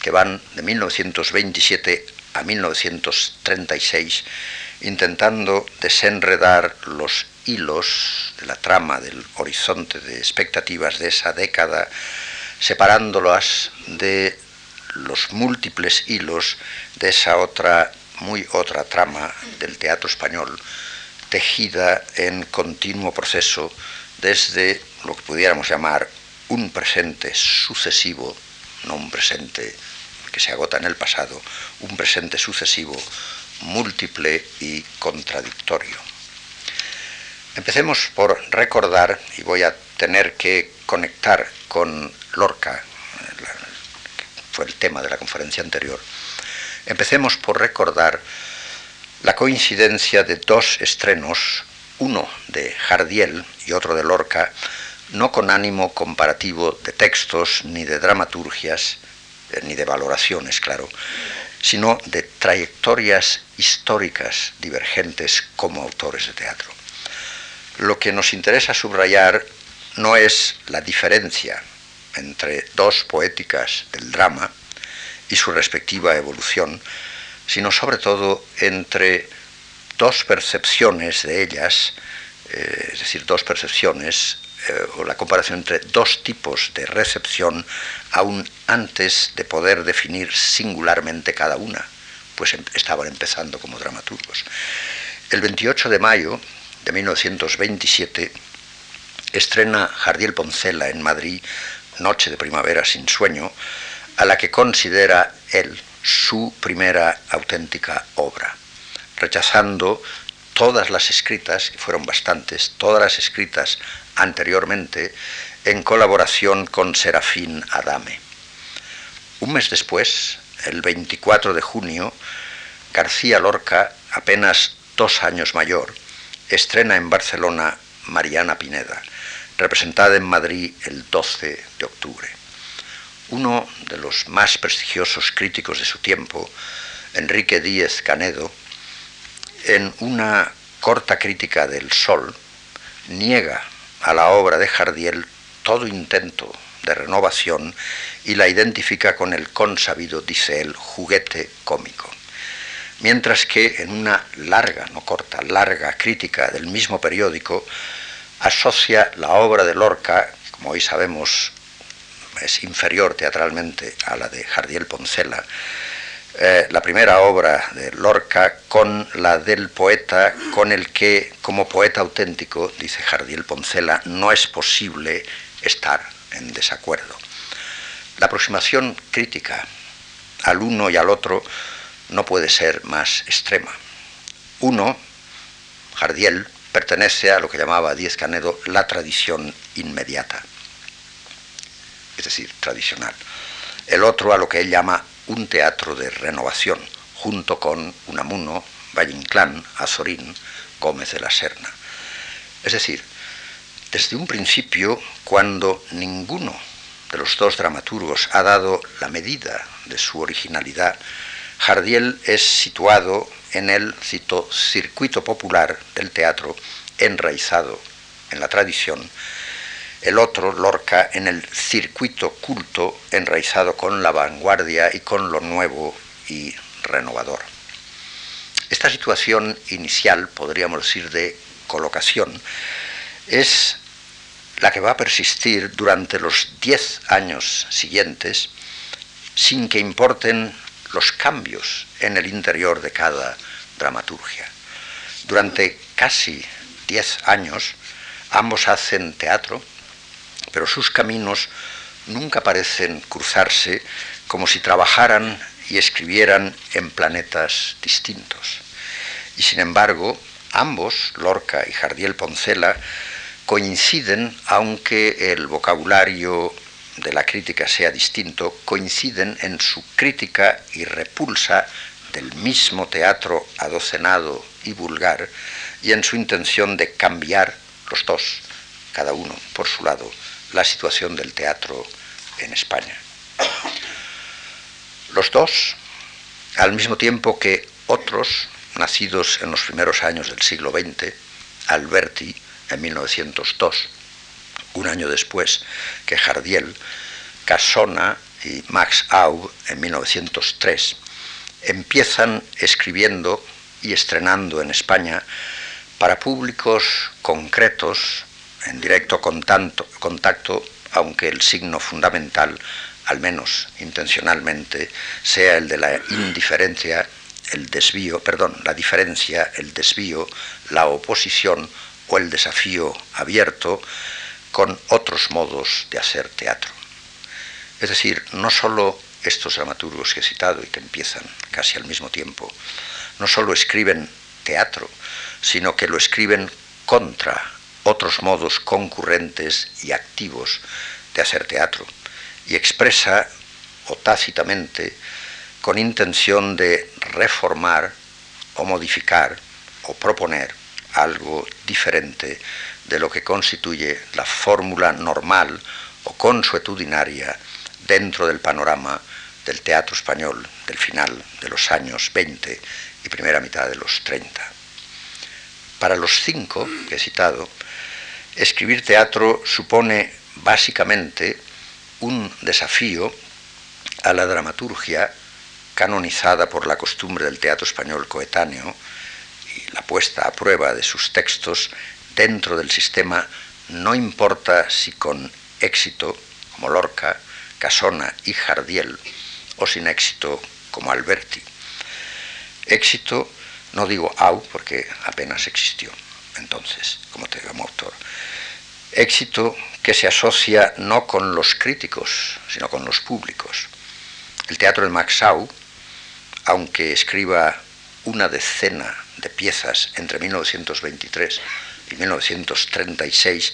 que 0.01 0.12
van 0.12 0.41
de 0.56 0.62
1927 0.62 2.06
a 2.33 2.44
1936, 2.44 4.23
intentando 4.81 5.65
desenredar 5.81 6.75
los 6.85 7.25
hilos 7.45 8.33
de 8.39 8.45
la 8.45 8.56
trama 8.56 9.00
del 9.00 9.23
horizonte 9.35 10.00
de 10.00 10.18
expectativas 10.18 11.00
de 11.00 11.07
esa 11.09 11.33
década, 11.33 11.88
separándolas 12.59 13.71
de 13.88 14.38
los 14.95 15.31
múltiples 15.31 16.03
hilos 16.07 16.57
de 16.95 17.09
esa 17.09 17.38
otra, 17.38 17.92
muy 18.19 18.47
otra 18.53 18.83
trama 18.83 19.33
del 19.59 19.77
teatro 19.77 20.09
español, 20.09 20.59
tejida 21.30 22.03
en 22.15 22.44
continuo 22.45 23.12
proceso 23.12 23.71
desde 24.19 24.81
lo 25.03 25.15
que 25.15 25.21
pudiéramos 25.24 25.69
llamar 25.69 26.09
un 26.50 26.69
presente 26.71 27.33
sucesivo, 27.33 28.36
no 28.86 28.95
un 28.95 29.09
presente 29.09 29.75
que 30.31 30.39
se 30.39 30.51
agota 30.51 30.77
en 30.77 30.86
el 30.86 30.95
pasado, 30.95 31.42
un 31.81 31.95
presente 31.95 32.38
sucesivo, 32.38 32.95
múltiple 33.62 34.44
y 34.59 34.81
contradictorio. 35.00 35.97
Empecemos 37.56 38.12
por 38.13 38.44
recordar, 38.51 39.19
y 39.38 39.44
voy 39.44 39.63
a 39.63 39.75
tener 39.97 40.36
que 40.36 40.71
conectar 40.86 41.50
con 41.69 42.12
Lorca, 42.33 42.83
que 44.18 44.25
fue 44.51 44.65
el 44.65 44.74
tema 44.75 45.01
de 45.01 45.09
la 45.09 45.18
conferencia 45.18 45.63
anterior, 45.63 46.00
empecemos 46.85 47.37
por 47.37 47.59
recordar 47.59 48.21
la 49.23 49.35
coincidencia 49.35 50.23
de 50.23 50.35
dos 50.35 50.77
estrenos, 50.81 51.63
uno 51.99 52.29
de 52.47 52.71
Jardiel 52.71 53.43
y 53.65 53.71
otro 53.71 53.95
de 53.95 54.03
Lorca, 54.03 54.51
no 55.11 55.31
con 55.31 55.49
ánimo 55.49 55.93
comparativo 55.93 56.77
de 56.83 56.91
textos 56.91 57.63
ni 57.65 57.85
de 57.85 57.99
dramaturgias, 57.99 58.97
eh, 59.51 59.61
ni 59.63 59.75
de 59.75 59.85
valoraciones, 59.85 60.59
claro, 60.59 60.87
sino 61.61 61.97
de 62.05 62.23
trayectorias 62.23 63.41
históricas 63.57 64.53
divergentes 64.59 65.43
como 65.55 65.81
autores 65.81 66.27
de 66.27 66.33
teatro. 66.33 66.69
Lo 67.79 67.97
que 67.97 68.11
nos 68.11 68.33
interesa 68.33 68.73
subrayar 68.73 69.43
no 69.97 70.15
es 70.15 70.57
la 70.67 70.81
diferencia 70.81 71.61
entre 72.15 72.65
dos 72.75 73.03
poéticas 73.05 73.85
del 73.91 74.11
drama 74.11 74.51
y 75.30 75.36
su 75.36 75.51
respectiva 75.51 76.16
evolución, 76.16 76.81
sino 77.48 77.72
sobre 77.72 77.98
todo 77.98 78.44
entre 78.60 79.30
dos 79.98 80.24
percepciones 80.25 81.24
de 81.24 81.44
ellas, 81.44 81.94
eh, 82.50 82.89
es 82.94 83.00
decir, 83.00 83.25
dos 83.25 83.44
percepciones 83.44 84.38
eh, 84.68 84.88
o 84.98 85.04
la 85.04 85.16
comparación 85.16 85.60
entre 85.60 85.80
dos 85.80 86.24
tipos 86.24 86.72
de 86.74 86.86
recepción 86.86 87.66
aún 88.12 88.48
antes 88.68 89.31
de 89.36 89.45
poder 89.45 89.83
definir 89.83 90.33
singularmente 90.33 91.33
cada 91.33 91.56
una, 91.56 91.86
pues 92.36 92.54
em, 92.54 92.63
estaban 92.74 93.07
empezando 93.07 93.60
como 93.60 93.78
dramaturgos. 93.80 94.44
El 95.30 95.42
28 95.42 95.89
de 95.89 96.00
mayo 96.00 96.39
de 96.83 96.92
1927 96.92 98.31
estrena 99.33 99.88
Jardiel 99.88 100.33
Poncela 100.33 100.89
en 100.89 101.01
Madrid 101.01 101.42
Noche 102.00 102.30
de 102.30 102.38
Primavera 102.38 102.83
sin 102.83 103.07
Sueño, 103.07 103.51
a 104.17 104.25
la 104.25 104.38
que 104.38 104.51
considera 104.51 105.33
él 105.51 105.81
su 106.03 106.53
primera 106.59 107.19
auténtica 107.29 108.06
obra, 108.15 108.56
rechazando 109.17 110.01
todas 110.53 110.89
las 110.89 111.09
escritas, 111.09 111.71
que 111.71 111.77
fueron 111.77 112.06
bastantes, 112.06 112.73
todas 112.77 113.01
las 113.01 113.19
escritas 113.19 113.79
anteriormente 114.15 115.13
en 115.65 115.83
colaboración 115.83 116.65
con 116.65 116.95
Serafín 116.95 117.63
Adame. 117.71 118.19
Un 119.41 119.53
mes 119.53 119.69
después, 119.69 120.38
el 120.65 120.81
24 120.81 121.53
de 121.53 121.61
junio, 121.61 122.13
García 122.94 123.39
Lorca, 123.39 123.91
apenas 124.11 124.77
dos 124.95 125.23
años 125.23 125.56
mayor, 125.56 125.94
estrena 126.50 126.95
en 126.95 127.09
Barcelona 127.09 127.77
Mariana 128.06 128.57
Pineda, 128.57 129.01
representada 129.57 130.15
en 130.15 130.23
Madrid 130.23 130.73
el 130.85 131.09
12 131.09 131.63
de 131.79 131.85
octubre. 131.85 132.44
Uno 133.30 133.68
de 133.89 133.98
los 133.98 134.27
más 134.27 134.57
prestigiosos 134.57 135.31
críticos 135.31 135.80
de 135.80 135.86
su 135.86 135.98
tiempo, 136.00 136.50
Enrique 137.13 137.60
Díez 137.60 138.01
Canedo, 138.01 138.51
en 139.66 139.94
una 140.00 140.51
corta 140.80 141.18
crítica 141.18 141.68
del 141.68 141.92
Sol, 141.92 142.36
niega 143.07 143.63
a 144.01 144.13
la 144.13 144.30
obra 144.30 144.57
de 144.57 144.68
Jardiel 144.68 145.25
todo 145.63 145.88
intento 145.88 146.51
de 146.83 146.94
renovación 146.94 147.74
y 148.24 148.36
la 148.36 148.48
identifica 148.48 149.16
con 149.16 149.33
el 149.33 149.50
consabido, 149.50 150.21
dice 150.21 150.62
él, 150.62 150.74
juguete 150.75 151.50
cómico. 151.63 152.10
Mientras 153.00 153.45
que 153.45 153.78
en 153.80 153.92
una 153.92 154.24
larga, 154.38 154.86
no 154.94 155.01
corta, 155.01 155.42
larga 155.42 155.98
crítica 155.98 156.50
del 156.50 156.68
mismo 156.68 157.01
periódico, 157.01 157.66
asocia 158.39 159.12
la 159.16 159.30
obra 159.31 159.63
de 159.63 159.74
Lorca, 159.74 160.31
como 160.51 160.69
hoy 160.69 160.81
sabemos 160.81 161.51
es 162.41 162.63
inferior 162.63 163.13
teatralmente 163.13 163.95
a 164.05 164.15
la 164.15 164.29
de 164.29 164.43
Jardiel 164.43 164.85
Poncela, 164.85 165.43
eh, 166.37 166.67
la 166.69 166.81
primera 166.81 167.21
obra 167.21 167.63
de 167.75 167.91
Lorca 167.93 168.57
con 168.67 169.07
la 169.13 169.37
del 169.37 169.69
poeta 169.69 170.35
con 170.53 170.73
el 170.73 170.89
que, 170.89 171.33
como 171.41 171.69
poeta 171.69 172.01
auténtico, 172.01 172.71
dice 172.77 173.01
Jardiel 173.01 173.45
Poncela, 173.45 174.01
no 174.05 174.33
es 174.33 174.45
posible 174.47 175.25
estar 175.61 176.01
en 176.31 176.51
desacuerdo. 176.51 177.15
La 178.17 178.25
aproximación 178.25 178.97
crítica 179.11 179.65
al 180.43 180.61
uno 180.61 180.89
y 180.89 180.97
al 180.97 181.09
otro 181.09 181.41
no 182.09 182.25
puede 182.25 182.49
ser 182.49 182.83
más 182.83 183.21
extrema. 183.27 183.71
Uno, 184.59 184.97
Jardiel, 185.95 186.47
pertenece 186.73 187.31
a 187.31 187.39
lo 187.39 187.49
que 187.49 187.57
llamaba 187.57 187.95
Díez 187.95 188.17
Canedo 188.17 188.59
la 188.65 188.87
tradición 188.87 189.53
inmediata, 189.75 190.43
es 192.18 192.24
decir, 192.24 192.52
tradicional. 192.60 193.14
El 193.88 194.04
otro 194.04 194.34
a 194.34 194.38
lo 194.38 194.50
que 194.50 194.62
él 194.62 194.69
llama 194.69 195.04
un 195.28 195.48
teatro 195.48 195.95
de 195.95 196.10
renovación, 196.10 196.80
junto 197.16 197.60
con 197.60 197.94
Unamuno, 198.07 198.64
Valle 198.94 199.14
Inclán, 199.14 199.64
Azorín, 199.78 200.36
Gómez 200.80 201.12
de 201.12 201.19
la 201.19 201.30
Serna. 201.30 201.69
Es 202.64 202.74
decir, 202.74 203.04
desde 203.92 204.16
un 204.16 204.28
principio, 204.28 205.00
cuando 205.24 205.84
ninguno 205.92 206.56
de 207.12 207.18
los 207.18 207.38
dos 207.38 207.57
dramaturgos 207.57 208.30
ha 208.31 208.44
dado 208.44 208.81
la 209.00 209.07
medida 209.07 209.66
de 209.86 209.98
su 209.98 210.19
originalidad, 210.19 210.98
Jardiel 211.60 212.19
es 212.26 212.44
situado 212.44 213.30
en 213.54 213.69
el, 213.69 213.94
cito, 214.04 214.50
circuito 214.52 215.24
popular 215.24 215.80
del 215.95 216.12
teatro 216.12 216.56
enraizado 216.98 217.80
en 218.31 218.40
la 218.40 218.48
tradición 218.48 219.10
el 220.06 220.19
otro, 220.19 220.54
Lorca, 220.54 221.09
en 221.14 221.28
el 221.28 221.44
circuito 221.47 222.30
culto 222.30 222.95
enraizado 223.09 223.76
con 223.76 224.04
la 224.04 224.12
vanguardia 224.12 224.92
y 224.94 225.00
con 225.00 225.31
lo 225.31 225.40
nuevo 225.42 225.95
y 226.30 226.54
renovador. 226.83 227.40
Esta 228.69 228.90
situación 228.92 229.57
inicial, 229.69 230.30
podríamos 230.30 230.83
decir, 230.83 231.09
de 231.09 231.35
colocación, 231.66 232.40
es 233.28 233.78
la 234.59 234.71
que 234.71 234.80
va 234.80 234.92
a 234.92 234.97
persistir 234.97 235.76
durante 235.76 236.19
los 236.19 236.50
diez 236.62 237.02
años 237.07 237.66
siguientes 237.71 238.50
sin 239.33 239.68
que 239.68 239.80
importen 239.80 240.56
los 240.94 241.12
cambios 241.14 241.88
en 242.00 242.16
el 242.16 242.28
interior 242.28 242.80
de 242.80 242.92
cada 242.92 243.35
dramaturgia. 243.80 244.47
Durante 245.28 245.80
casi 245.95 246.45
diez 246.88 247.18
años 247.26 247.74
ambos 248.30 248.68
hacen 248.68 249.14
teatro, 249.14 249.62
pero 250.56 250.66
sus 250.66 250.90
caminos 250.90 251.50
nunca 252.07 252.40
parecen 252.42 253.02
cruzarse 253.09 253.81
como 254.30 254.47
si 254.47 254.62
trabajaran 254.62 255.38
y 255.69 255.78
escribieran 255.78 256.56
en 256.74 256.92
planetas 256.92 257.76
distintos. 257.81 258.62
Y 259.35 259.42
sin 259.42 259.59
embargo, 259.59 260.18
ambos, 260.54 261.12
Lorca 261.18 261.66
y 261.68 261.74
Jardiel 261.74 262.16
Poncela, 262.16 262.78
coinciden, 263.45 264.33
aunque 264.45 265.33
el 265.33 265.47
vocabulario 265.47 266.56
de 267.04 267.12
la 267.12 267.26
crítica 267.26 267.68
sea 267.68 267.92
distinto, 267.92 268.57
coinciden 268.64 269.38
en 269.42 269.59
su 269.59 269.83
crítica 269.97 270.62
y 270.71 270.85
repulsa 270.85 271.68
del 272.14 272.33
mismo 272.35 272.88
teatro 272.88 273.45
adocenado 273.57 274.44
y 274.64 274.71
vulgar 274.71 275.28
y 275.83 275.92
en 275.92 276.02
su 276.02 276.16
intención 276.16 276.78
de 276.78 276.94
cambiar 276.94 277.54
los 277.92 278.06
dos 278.06 278.42
cada 278.95 279.12
uno 279.12 279.35
por 279.54 279.68
su 279.68 279.83
lado, 279.83 280.09
la 280.56 280.64
situación 280.64 281.16
del 281.16 281.33
teatro 281.33 281.85
en 282.40 282.54
España. 282.54 282.97
Los 285.14 285.30
dos, 285.31 285.76
al 286.57 286.74
mismo 286.74 286.97
tiempo 286.97 287.38
que 287.38 287.68
otros, 287.88 288.47
nacidos 288.78 289.40
en 289.42 289.52
los 289.52 289.62
primeros 289.62 290.04
años 290.04 290.30
del 290.30 290.42
siglo 290.42 290.71
XX, 290.71 291.14
Alberti 291.68 292.35
en 292.69 292.81
1902, 292.81 293.90
un 294.74 294.88
año 294.88 295.09
después 295.09 295.64
que 296.06 296.18
Jardiel, 296.18 296.74
Casona 297.45 298.18
y 298.44 298.64
Max 298.69 299.06
Aub 299.09 299.52
en 299.68 299.80
1903, 299.80 300.97
empiezan 301.64 302.44
escribiendo 302.59 303.44
y 303.81 303.94
estrenando 303.94 304.62
en 304.62 304.71
España 304.71 305.24
para 305.97 306.19
públicos 306.19 307.12
concretos, 307.21 308.26
en 308.66 308.81
directo 308.81 309.22
contacto, 309.22 310.66
aunque 310.92 311.28
el 311.28 311.42
signo 311.42 311.80
fundamental, 311.80 312.60
al 313.06 313.19
menos 313.19 313.68
intencionalmente, 313.80 314.90
sea 315.24 315.57
el 315.57 315.68
de 315.68 315.78
la 315.78 316.02
indiferencia, 316.10 317.07
el 317.52 317.68
desvío, 317.68 318.19
perdón, 318.19 318.56
la 318.64 318.74
diferencia, 318.74 319.52
el 319.56 319.74
desvío, 319.74 320.28
la 320.72 320.88
oposición 320.88 321.69
o 322.07 322.18
el 322.18 322.30
desafío 322.30 322.95
abierto 323.14 323.81
con 324.52 324.80
otros 324.90 325.31
modos 325.31 325.88
de 325.92 326.00
hacer 326.00 326.30
teatro. 326.30 326.72
Es 327.80 327.90
decir, 327.90 328.24
no 328.34 328.50
solo 328.50 328.98
estos 329.24 329.56
dramaturgos 329.56 330.14
que 330.14 330.22
he 330.22 330.24
citado 330.24 330.64
y 330.64 330.68
que 330.68 330.80
empiezan 330.80 331.24
casi 331.52 331.78
al 331.78 331.86
mismo 331.86 332.10
tiempo, 332.10 332.52
no 333.19 333.28
solo 333.28 333.54
escriben 333.54 334.10
teatro, 334.44 334.90
sino 335.42 335.76
que 335.76 335.88
lo 335.88 335.98
escriben 335.98 336.50
contra 336.86 337.55
otros 337.85 338.21
modos 338.23 338.59
concurrentes 338.59 339.69
y 339.83 339.92
activos 339.92 340.59
de 341.13 341.21
hacer 341.21 341.45
teatro, 341.45 341.85
y 342.47 342.56
expresa, 342.56 343.27
o 343.87 343.95
tácitamente, 343.95 344.94
con 345.61 345.77
intención 345.77 346.56
de 346.56 346.92
reformar 347.11 347.94
o 348.56 348.65
modificar 348.65 349.37
o 349.83 349.94
proponer 349.94 350.54
algo 350.94 351.45
diferente 351.65 352.39
de 352.85 352.99
lo 352.99 353.09
que 353.09 353.23
constituye 353.23 353.99
la 354.13 354.25
fórmula 354.25 354.92
normal 354.92 355.59
o 356.06 356.13
consuetudinaria 356.13 357.37
dentro 357.87 358.25
del 358.27 358.39
panorama 358.39 358.99
del 359.45 359.61
teatro 359.61 359.95
español 359.95 360.47
del 360.65 360.77
final 360.77 361.23
de 361.42 361.49
los 361.49 361.71
años 361.71 362.11
20 362.13 362.61
y 363.04 363.09
primera 363.09 363.39
mitad 363.39 363.69
de 363.69 363.75
los 363.75 364.01
30. 364.04 364.42
Para 365.80 365.95
los 365.95 366.23
cinco 366.23 366.68
que 366.89 366.95
he 366.95 366.99
citado, 366.99 367.47
escribir 368.35 368.83
teatro 368.83 369.42
supone 369.45 370.11
básicamente 370.37 371.37
un 372.01 372.31
desafío 372.42 373.13
a 374.04 374.13
la 374.13 374.25
dramaturgia 374.25 375.11
canonizada 375.73 376.49
por 376.49 376.68
la 376.68 376.77
costumbre 376.77 377.25
del 377.25 377.39
teatro 377.39 377.65
español 377.65 378.07
coetáneo 378.07 378.75
y 379.56 379.71
la 379.71 379.81
puesta 379.81 380.27
a 380.27 380.31
prueba 380.31 380.73
de 380.73 380.83
sus 380.83 381.11
textos 381.13 381.71
dentro 382.15 382.57
del 382.57 382.69
sistema 382.69 383.27
no 383.69 383.95
importa 383.95 384.69
si 384.69 384.92
con 384.92 385.31
éxito, 385.59 386.15
como 386.54 386.69
Lorca, 386.69 387.18
Casona 387.57 388.13
y 388.25 388.33
Jardiel, 388.33 388.97
o 389.57 389.65
sin 389.65 389.87
éxito 389.87 390.42
como 390.71 390.92
Alberti. 390.92 391.42
Éxito, 392.68 393.30
no 393.73 393.87
digo 393.87 394.13
au 394.18 394.44
porque 394.51 394.87
apenas 395.06 395.47
existió 395.47 395.92
entonces 396.37 396.99
como, 397.11 397.27
como 397.47 397.63
autor. 397.63 397.94
Éxito 398.92 399.56
que 399.83 399.94
se 399.94 400.07
asocia 400.07 400.73
no 400.77 401.06
con 401.06 401.35
los 401.35 401.56
críticos, 401.56 402.37
sino 402.49 402.69
con 402.69 402.85
los 402.85 403.01
públicos. 403.01 403.68
El 404.47 404.57
teatro 404.57 404.83
de 404.83 404.89
Maxau, 404.89 405.49
aunque 406.45 406.94
escriba 406.94 407.56
una 408.06 408.27
decena 408.27 408.95
de 409.18 409.30
piezas 409.30 409.92
entre 409.95 410.19
1923 410.19 411.42
y 411.92 411.95
1936, 411.95 413.54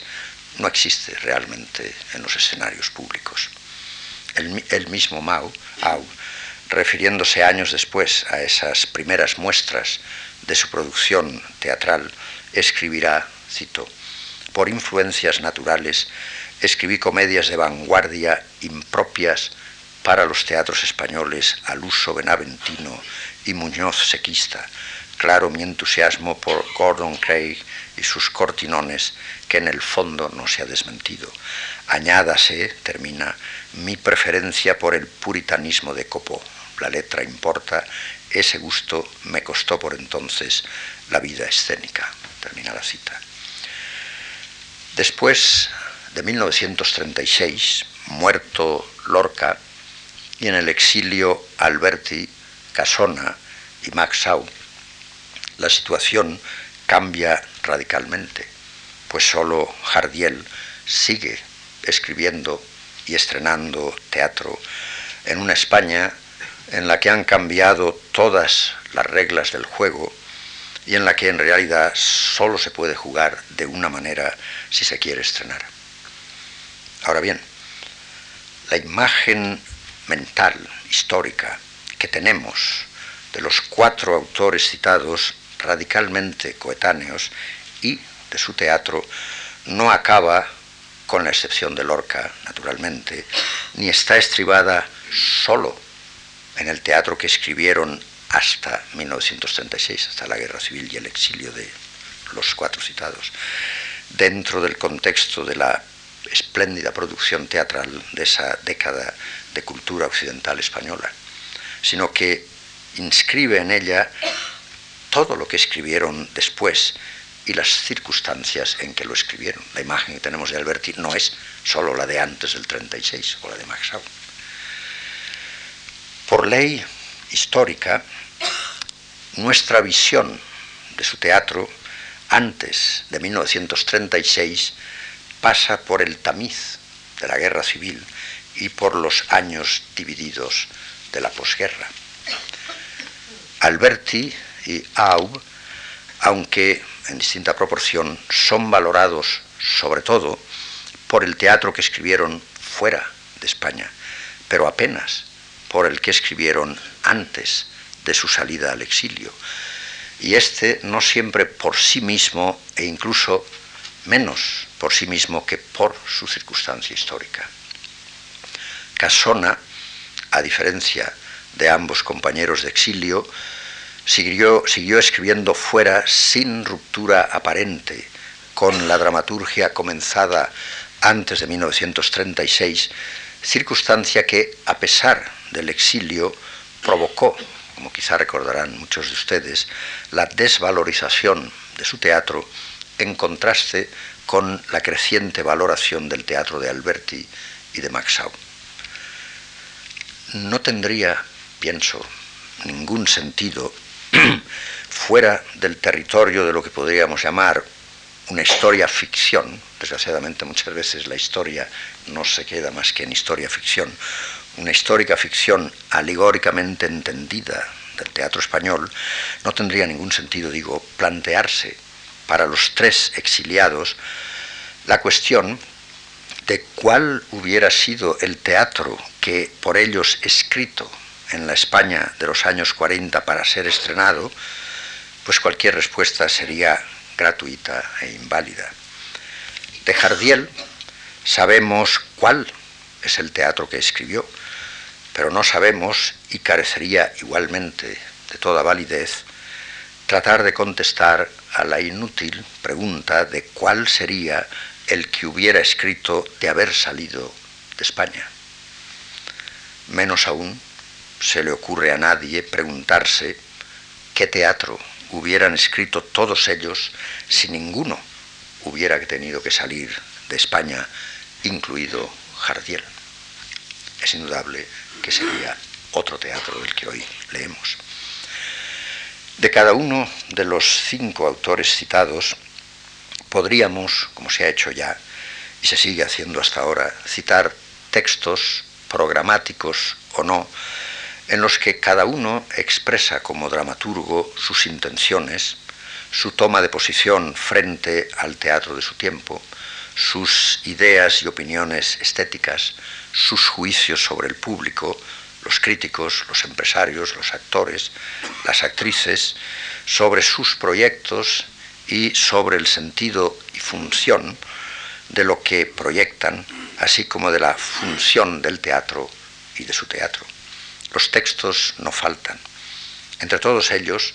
no 0.60 0.68
existe 0.68 1.16
realmente 1.16 1.96
en 2.14 2.24
los 2.24 2.36
escenarios 2.36 2.90
públicos 2.90 3.50
el, 4.36 4.88
mismo 4.88 5.22
Mao, 5.22 5.52
refiriéndose 6.70 7.44
años 7.44 7.72
después 7.72 8.26
a 8.30 8.42
esas 8.42 8.86
primeras 8.86 9.38
muestras 9.38 10.00
de 10.48 10.56
su 10.56 10.70
producción 10.70 11.42
teatral, 11.60 12.12
escribirá, 12.54 13.28
cito, 13.50 13.88
por 14.54 14.70
influencias 14.70 15.42
naturales, 15.42 16.08
escribí 16.62 17.00
comedias 17.00 17.48
de 17.48 17.56
vanguardia 17.56 18.44
impropias 18.62 19.52
para 20.04 20.26
los 20.26 20.46
teatros 20.46 20.84
españoles 20.84 21.58
al 21.66 21.84
uso 21.84 22.14
benaventino 22.14 23.02
y 23.46 23.54
Muñoz 23.54 24.10
sequista. 24.10 24.66
Claro 25.18 25.50
mi 25.52 25.62
entusiasmo 25.62 26.40
por 26.40 26.66
Gordon 26.74 27.16
Craig 27.18 27.58
y 27.96 28.04
sus 28.04 28.32
cortinones, 28.32 29.14
que 29.48 29.58
en 29.58 29.68
el 29.68 29.82
fondo 29.82 30.30
no 30.36 30.48
se 30.48 30.64
ha 30.64 30.66
desmentido. 30.66 31.32
Añádase, 31.88 32.76
termina, 32.82 33.36
mi 33.74 33.98
preferencia 33.98 34.80
por 34.80 34.96
el 34.96 35.06
puritanismo 35.08 35.94
de 35.94 36.08
Copo. 36.08 36.42
La 36.80 36.90
letra 36.90 37.24
importa, 37.24 37.86
ese 38.32 38.58
gusto 38.58 39.08
me 39.26 39.44
costó 39.44 39.78
por 39.78 39.94
entonces 39.94 40.64
la 41.12 41.20
vida 41.20 41.46
escénica. 41.46 42.10
Termina 42.42 42.74
la 42.74 42.84
cita. 42.84 43.20
Después 44.96 45.70
de 46.16 46.24
1936, 46.24 47.86
muerto 48.08 48.86
Lorca, 49.08 49.58
y 50.40 50.48
en 50.48 50.56
el 50.56 50.70
exilio 50.70 51.42
Alberti, 51.60 52.28
Casona 52.74 53.38
y 53.84 53.92
Maxau, 53.92 54.46
la 55.58 55.70
situación 55.70 56.42
cambia 56.88 57.42
radicalmente, 57.64 58.48
pues 59.08 59.30
solo 59.30 59.74
Jardiel 59.84 60.44
sigue 60.86 61.40
escribiendo 61.84 62.62
y 63.06 63.16
estrenando 63.16 63.96
teatro 64.10 64.60
en 65.26 65.38
una 65.38 65.54
España 65.54 66.12
en 66.72 66.88
la 66.88 67.00
que 67.00 67.10
han 67.10 67.24
cambiado 67.24 68.00
todas 68.12 68.74
las 68.94 69.06
reglas 69.06 69.52
del 69.52 69.66
juego 69.66 70.12
y 70.86 70.96
en 70.96 71.06
la 71.06 71.16
que 71.16 71.30
en 71.30 71.38
realidad 71.38 71.94
solo 71.96 72.58
se 72.58 72.72
puede 72.72 72.96
jugar 72.96 73.42
de 73.50 73.66
una 73.66 73.90
manera 73.90 74.36
si 74.70 74.86
se 74.86 75.00
quiere 75.00 75.22
estrenar. 75.22 75.64
Ahora 77.04 77.20
bien, 77.20 77.40
la 78.70 78.78
imagen 78.78 79.60
mental, 80.08 80.56
histórica, 80.90 81.60
que 81.98 82.08
tenemos 82.08 82.86
de 83.34 83.42
los 83.42 83.62
cuatro 83.62 84.16
autores 84.16 84.70
citados 84.70 85.36
radicalmente 85.60 86.56
coetáneos 86.56 87.32
y 87.82 88.00
de 88.32 88.38
su 88.38 88.54
teatro 88.54 89.06
no 89.66 89.92
acaba 89.92 90.48
con 91.06 91.24
la 91.24 91.30
excepción 91.30 91.76
de 91.76 91.84
Lorca, 91.84 92.32
naturalmente, 92.46 93.26
ni 93.76 93.90
está 93.90 94.18
estribada 94.18 94.88
solo 95.12 95.78
en 96.58 96.68
el 96.70 96.82
teatro 96.82 97.18
que 97.18 97.28
escribieron 97.28 98.02
hasta 98.32 98.84
1936, 98.94 100.08
hasta 100.10 100.28
la 100.28 100.38
Guerra 100.38 100.60
Civil 100.60 100.90
y 100.92 100.98
el 100.98 101.06
exilio 101.06 101.52
de 101.52 101.70
los 102.34 102.56
cuatro 102.56 102.82
citados, 102.82 103.32
dentro 104.10 104.62
del 104.62 104.78
contexto 104.78 105.44
de 105.44 105.56
la 105.56 105.84
espléndida 106.32 106.94
producción 106.94 107.48
teatral 107.48 107.90
de 108.14 108.24
esa 108.24 108.58
década 108.64 109.14
de 109.54 109.64
cultura 109.64 110.06
occidental 110.06 110.60
española, 110.60 111.12
sino 111.82 112.12
que 112.12 112.46
inscribe 112.98 113.58
en 113.58 113.72
ella 113.72 114.10
todo 115.10 115.36
lo 115.36 115.48
que 115.48 115.58
escribieron 115.58 116.30
después 116.34 116.94
y 117.46 117.54
las 117.54 117.68
circunstancias 117.68 118.78
en 118.80 118.94
que 118.94 119.04
lo 119.04 119.14
escribieron. 119.14 119.64
La 119.74 119.82
imagen 119.82 120.16
que 120.16 120.22
tenemos 120.22 120.52
de 120.52 120.58
Alberti 120.58 120.94
no 120.98 121.14
es 121.14 121.34
solo 121.66 121.96
la 121.96 122.06
de 122.06 122.20
antes 122.20 122.54
del 122.54 122.66
36 122.66 123.40
o 123.42 123.50
la 123.50 123.58
de 123.58 123.66
Maxau. 123.66 124.02
Por 126.30 126.48
ley 126.48 126.82
histórica, 127.32 128.04
nuestra 129.38 129.82
visión 129.82 130.40
de 130.98 131.04
su 131.04 131.18
teatro 131.18 131.70
antes 132.30 133.06
de 133.10 133.20
1936 133.20 134.74
pasa 135.42 135.82
por 135.82 136.02
el 136.02 136.18
tamiz 136.18 136.78
de 137.20 137.28
la 137.28 137.38
guerra 137.38 137.64
civil 137.64 138.04
y 138.56 138.70
por 138.70 138.96
los 138.96 139.26
años 139.30 139.84
divididos 139.96 140.68
de 141.12 141.22
la 141.22 141.30
posguerra. 141.30 141.88
Alberti 143.62 144.34
y 144.66 144.84
Aub, 144.96 145.42
aunque 146.22 146.84
en 147.10 147.18
distinta 147.18 147.56
proporción, 147.56 148.18
son 148.30 148.72
valorados 148.72 149.42
sobre 149.60 150.02
todo 150.02 150.40
por 151.08 151.24
el 151.24 151.36
teatro 151.36 151.74
que 151.74 151.82
escribieron 151.82 152.42
fuera 152.60 153.06
de 153.40 153.48
España, 153.48 153.92
pero 154.48 154.68
apenas 154.68 155.26
por 155.68 155.86
el 155.86 156.02
que 156.02 156.12
escribieron 156.12 156.80
antes 157.04 157.68
de 158.06 158.14
su 158.14 158.28
salida 158.28 158.72
al 158.72 158.82
exilio. 158.82 159.34
Y 160.20 160.36
este 160.36 160.80
no 160.84 161.02
siempre 161.02 161.46
por 161.46 161.76
sí 161.76 162.02
mismo 162.02 162.60
e 162.76 162.86
incluso 162.86 163.46
menos 164.06 164.68
por 164.78 164.94
sí 164.94 165.08
mismo 165.08 165.46
que 165.46 165.58
por 165.58 165.96
su 166.08 166.28
circunstancia 166.28 166.94
histórica. 166.94 167.48
Casona, 168.98 169.58
a 170.32 170.42
diferencia 170.42 171.12
de 171.54 171.70
ambos 171.70 172.04
compañeros 172.04 172.64
de 172.64 172.70
exilio, 172.70 173.28
siguió, 174.06 174.64
siguió 174.68 175.00
escribiendo 175.00 175.54
fuera 175.54 176.06
sin 176.08 176.66
ruptura 176.66 177.30
aparente 177.32 178.08
con 178.54 178.88
la 178.88 178.98
dramaturgia 178.98 179.74
comenzada 179.74 180.52
antes 181.02 181.40
de 181.40 181.48
1936, 181.48 182.92
circunstancia 183.42 184.26
que, 184.26 184.58
a 184.66 184.78
pesar 184.78 185.32
del 185.52 185.70
exilio, 185.70 186.34
provocó, 186.82 187.36
como 187.82 187.92
quizá 187.92 188.16
recordarán 188.16 188.78
muchos 188.78 189.08
de 189.08 189.14
ustedes, 189.14 189.68
la 190.12 190.28
desvalorización 190.28 191.52
de 191.78 191.84
su 191.84 191.98
teatro 191.98 192.48
en 193.00 193.16
contraste 193.16 193.90
con 194.28 194.62
la 194.72 194.82
creciente 194.82 195.42
valoración 195.42 196.08
del 196.08 196.24
teatro 196.24 196.60
de 196.60 196.70
Alberti 196.70 197.28
y 197.74 197.82
de 197.82 197.90
Maxau. 197.90 198.32
No 200.34 200.62
tendría, 200.62 201.26
pienso, 201.60 202.06
ningún 202.66 203.08
sentido 203.08 203.74
fuera 204.90 205.44
del 205.56 205.78
territorio 205.78 206.46
de 206.46 206.54
lo 206.54 206.62
que 206.62 206.70
podríamos 206.70 207.24
llamar 207.24 207.64
una 208.28 208.44
historia 208.44 208.88
ficción, 208.88 209.60
desgraciadamente 209.80 210.46
muchas 210.46 210.72
veces 210.72 211.08
la 211.08 211.16
historia 211.16 211.68
no 212.08 212.24
se 212.26 212.46
queda 212.46 212.70
más 212.70 212.94
que 212.94 213.06
en 213.06 213.12
historia 213.12 213.50
ficción, 213.50 213.92
una 214.58 214.72
histórica 214.72 215.18
ficción 215.18 215.72
alegóricamente 215.90 216.86
entendida 216.86 217.68
del 217.98 218.10
teatro 218.10 218.42
español, 218.42 218.92
no 219.44 219.52
tendría 219.54 219.88
ningún 219.88 220.12
sentido, 220.12 220.52
digo, 220.52 220.84
plantearse 220.98 221.78
para 222.28 222.46
los 222.46 222.74
tres 222.76 223.12
exiliados 223.16 223.96
la 224.88 225.00
cuestión 225.02 225.60
de 226.48 226.62
cuál 226.76 227.24
hubiera 227.32 227.70
sido 227.70 228.18
el 228.22 228.38
teatro 228.38 228.98
que 229.20 229.52
por 229.62 229.78
ellos 229.78 230.20
escrito 230.22 230.90
en 231.32 231.48
la 231.48 231.54
España 231.54 232.12
de 232.20 232.28
los 232.28 232.46
años 232.46 232.74
40 232.74 233.24
para 233.26 233.46
ser 233.46 233.68
estrenado, 233.68 234.32
pues 235.26 235.40
cualquier 235.40 235.76
respuesta 235.76 236.28
sería 236.28 236.82
gratuita 237.18 237.84
e 238.02 238.12
inválida. 238.14 238.70
De 239.86 239.94
Jardiel 239.94 240.50
sabemos 241.24 242.00
cuál 242.16 242.52
es 243.04 243.20
el 243.20 243.32
teatro 243.32 243.70
que 243.70 243.78
escribió, 243.78 244.28
pero 245.14 245.32
no 245.32 245.44
sabemos, 245.44 246.16
y 246.30 246.40
carecería 246.40 247.12
igualmente 247.22 247.88
de 247.88 248.38
toda 248.40 248.64
validez, 248.64 249.24
tratar 250.08 250.44
de 250.44 250.54
contestar 250.54 251.30
a 251.54 251.64
la 251.64 251.80
inútil 251.82 252.44
pregunta 252.62 253.26
de 253.26 253.44
cuál 253.44 253.88
sería 253.88 254.48
el 254.88 255.10
que 255.10 255.26
hubiera 255.26 255.60
escrito 255.60 256.26
de 256.40 256.50
haber 256.50 256.74
salido 256.74 257.34
de 257.78 257.84
España. 257.84 258.28
Menos 259.88 260.28
aún 260.28 260.60
se 261.20 261.44
le 261.44 261.52
ocurre 261.52 261.92
a 261.92 261.98
nadie 261.98 262.44
preguntarse 262.44 263.38
qué 264.14 264.28
teatro 264.28 264.80
hubieran 265.12 265.54
escrito 265.54 266.02
todos 266.02 266.48
ellos 266.48 266.92
si 267.28 267.50
ninguno 267.50 268.00
hubiera 268.64 269.00
tenido 269.06 269.42
que 269.42 269.52
salir 269.52 269.94
de 270.30 270.36
España, 270.36 270.88
incluido 271.44 272.10
Jardiel. 272.38 272.84
Es 274.02 274.14
indudable 274.14 274.66
que 275.02 275.12
sería 275.12 275.58
otro 275.92 276.18
teatro 276.18 276.60
del 276.60 276.74
que 276.74 276.88
hoy 276.88 277.04
leemos. 277.32 277.78
De 279.38 279.50
cada 279.50 279.74
uno 279.74 280.08
de 280.30 280.46
los 280.46 280.64
cinco 280.88 281.28
autores 281.28 281.76
citados, 281.76 282.36
podríamos, 283.30 284.10
como 284.14 284.30
se 284.30 284.44
ha 284.44 284.50
hecho 284.50 284.72
ya 284.72 284.98
y 285.62 285.68
se 285.68 285.78
sigue 285.78 286.04
haciendo 286.04 286.40
hasta 286.40 286.62
ahora, 286.62 286.94
citar 287.08 287.54
textos 287.90 288.64
programáticos 288.88 289.98
o 290.14 290.24
no, 290.24 290.48
en 291.28 291.42
los 291.42 291.60
que 291.60 291.80
cada 291.80 292.06
uno 292.06 292.46
expresa 292.58 293.22
como 293.22 293.50
dramaturgo 293.50 294.32
sus 294.38 294.68
intenciones, 294.68 295.58
su 296.12 296.32
toma 296.32 296.62
de 296.62 296.70
posición 296.70 297.34
frente 297.36 298.10
al 298.18 298.36
teatro 298.36 298.76
de 298.76 298.82
su 298.82 298.96
tiempo, 298.96 299.42
sus 299.96 300.62
ideas 300.66 301.22
y 301.24 301.28
opiniones 301.28 301.98
estéticas, 302.02 302.76
sus 303.12 303.48
juicios 303.48 304.04
sobre 304.04 304.28
el 304.28 304.36
público, 304.36 305.00
los 305.44 305.60
críticos, 305.60 306.26
los 306.28 306.44
empresarios, 306.46 307.16
los 307.16 307.34
actores, 307.34 307.92
las 308.46 308.64
actrices, 308.64 309.36
sobre 309.86 310.22
sus 310.22 310.56
proyectos 310.56 311.46
y 311.88 312.14
sobre 312.16 312.58
el 312.58 312.68
sentido 312.68 313.38
y 313.54 313.60
función 313.60 314.38
de 315.10 315.24
lo 315.24 315.42
que 315.44 315.66
proyectan, 315.66 316.46
así 316.78 317.06
como 317.06 317.32
de 317.32 317.40
la 317.40 317.54
función 317.56 318.42
del 318.42 318.60
teatro 318.60 319.10
y 319.58 319.66
de 319.66 319.74
su 319.74 319.86
teatro. 319.86 320.26
Los 320.94 321.12
textos 321.12 321.76
no 321.80 321.92
faltan. 321.92 322.40
Entre 323.20 323.40
todos 323.40 323.72
ellos, 323.72 324.14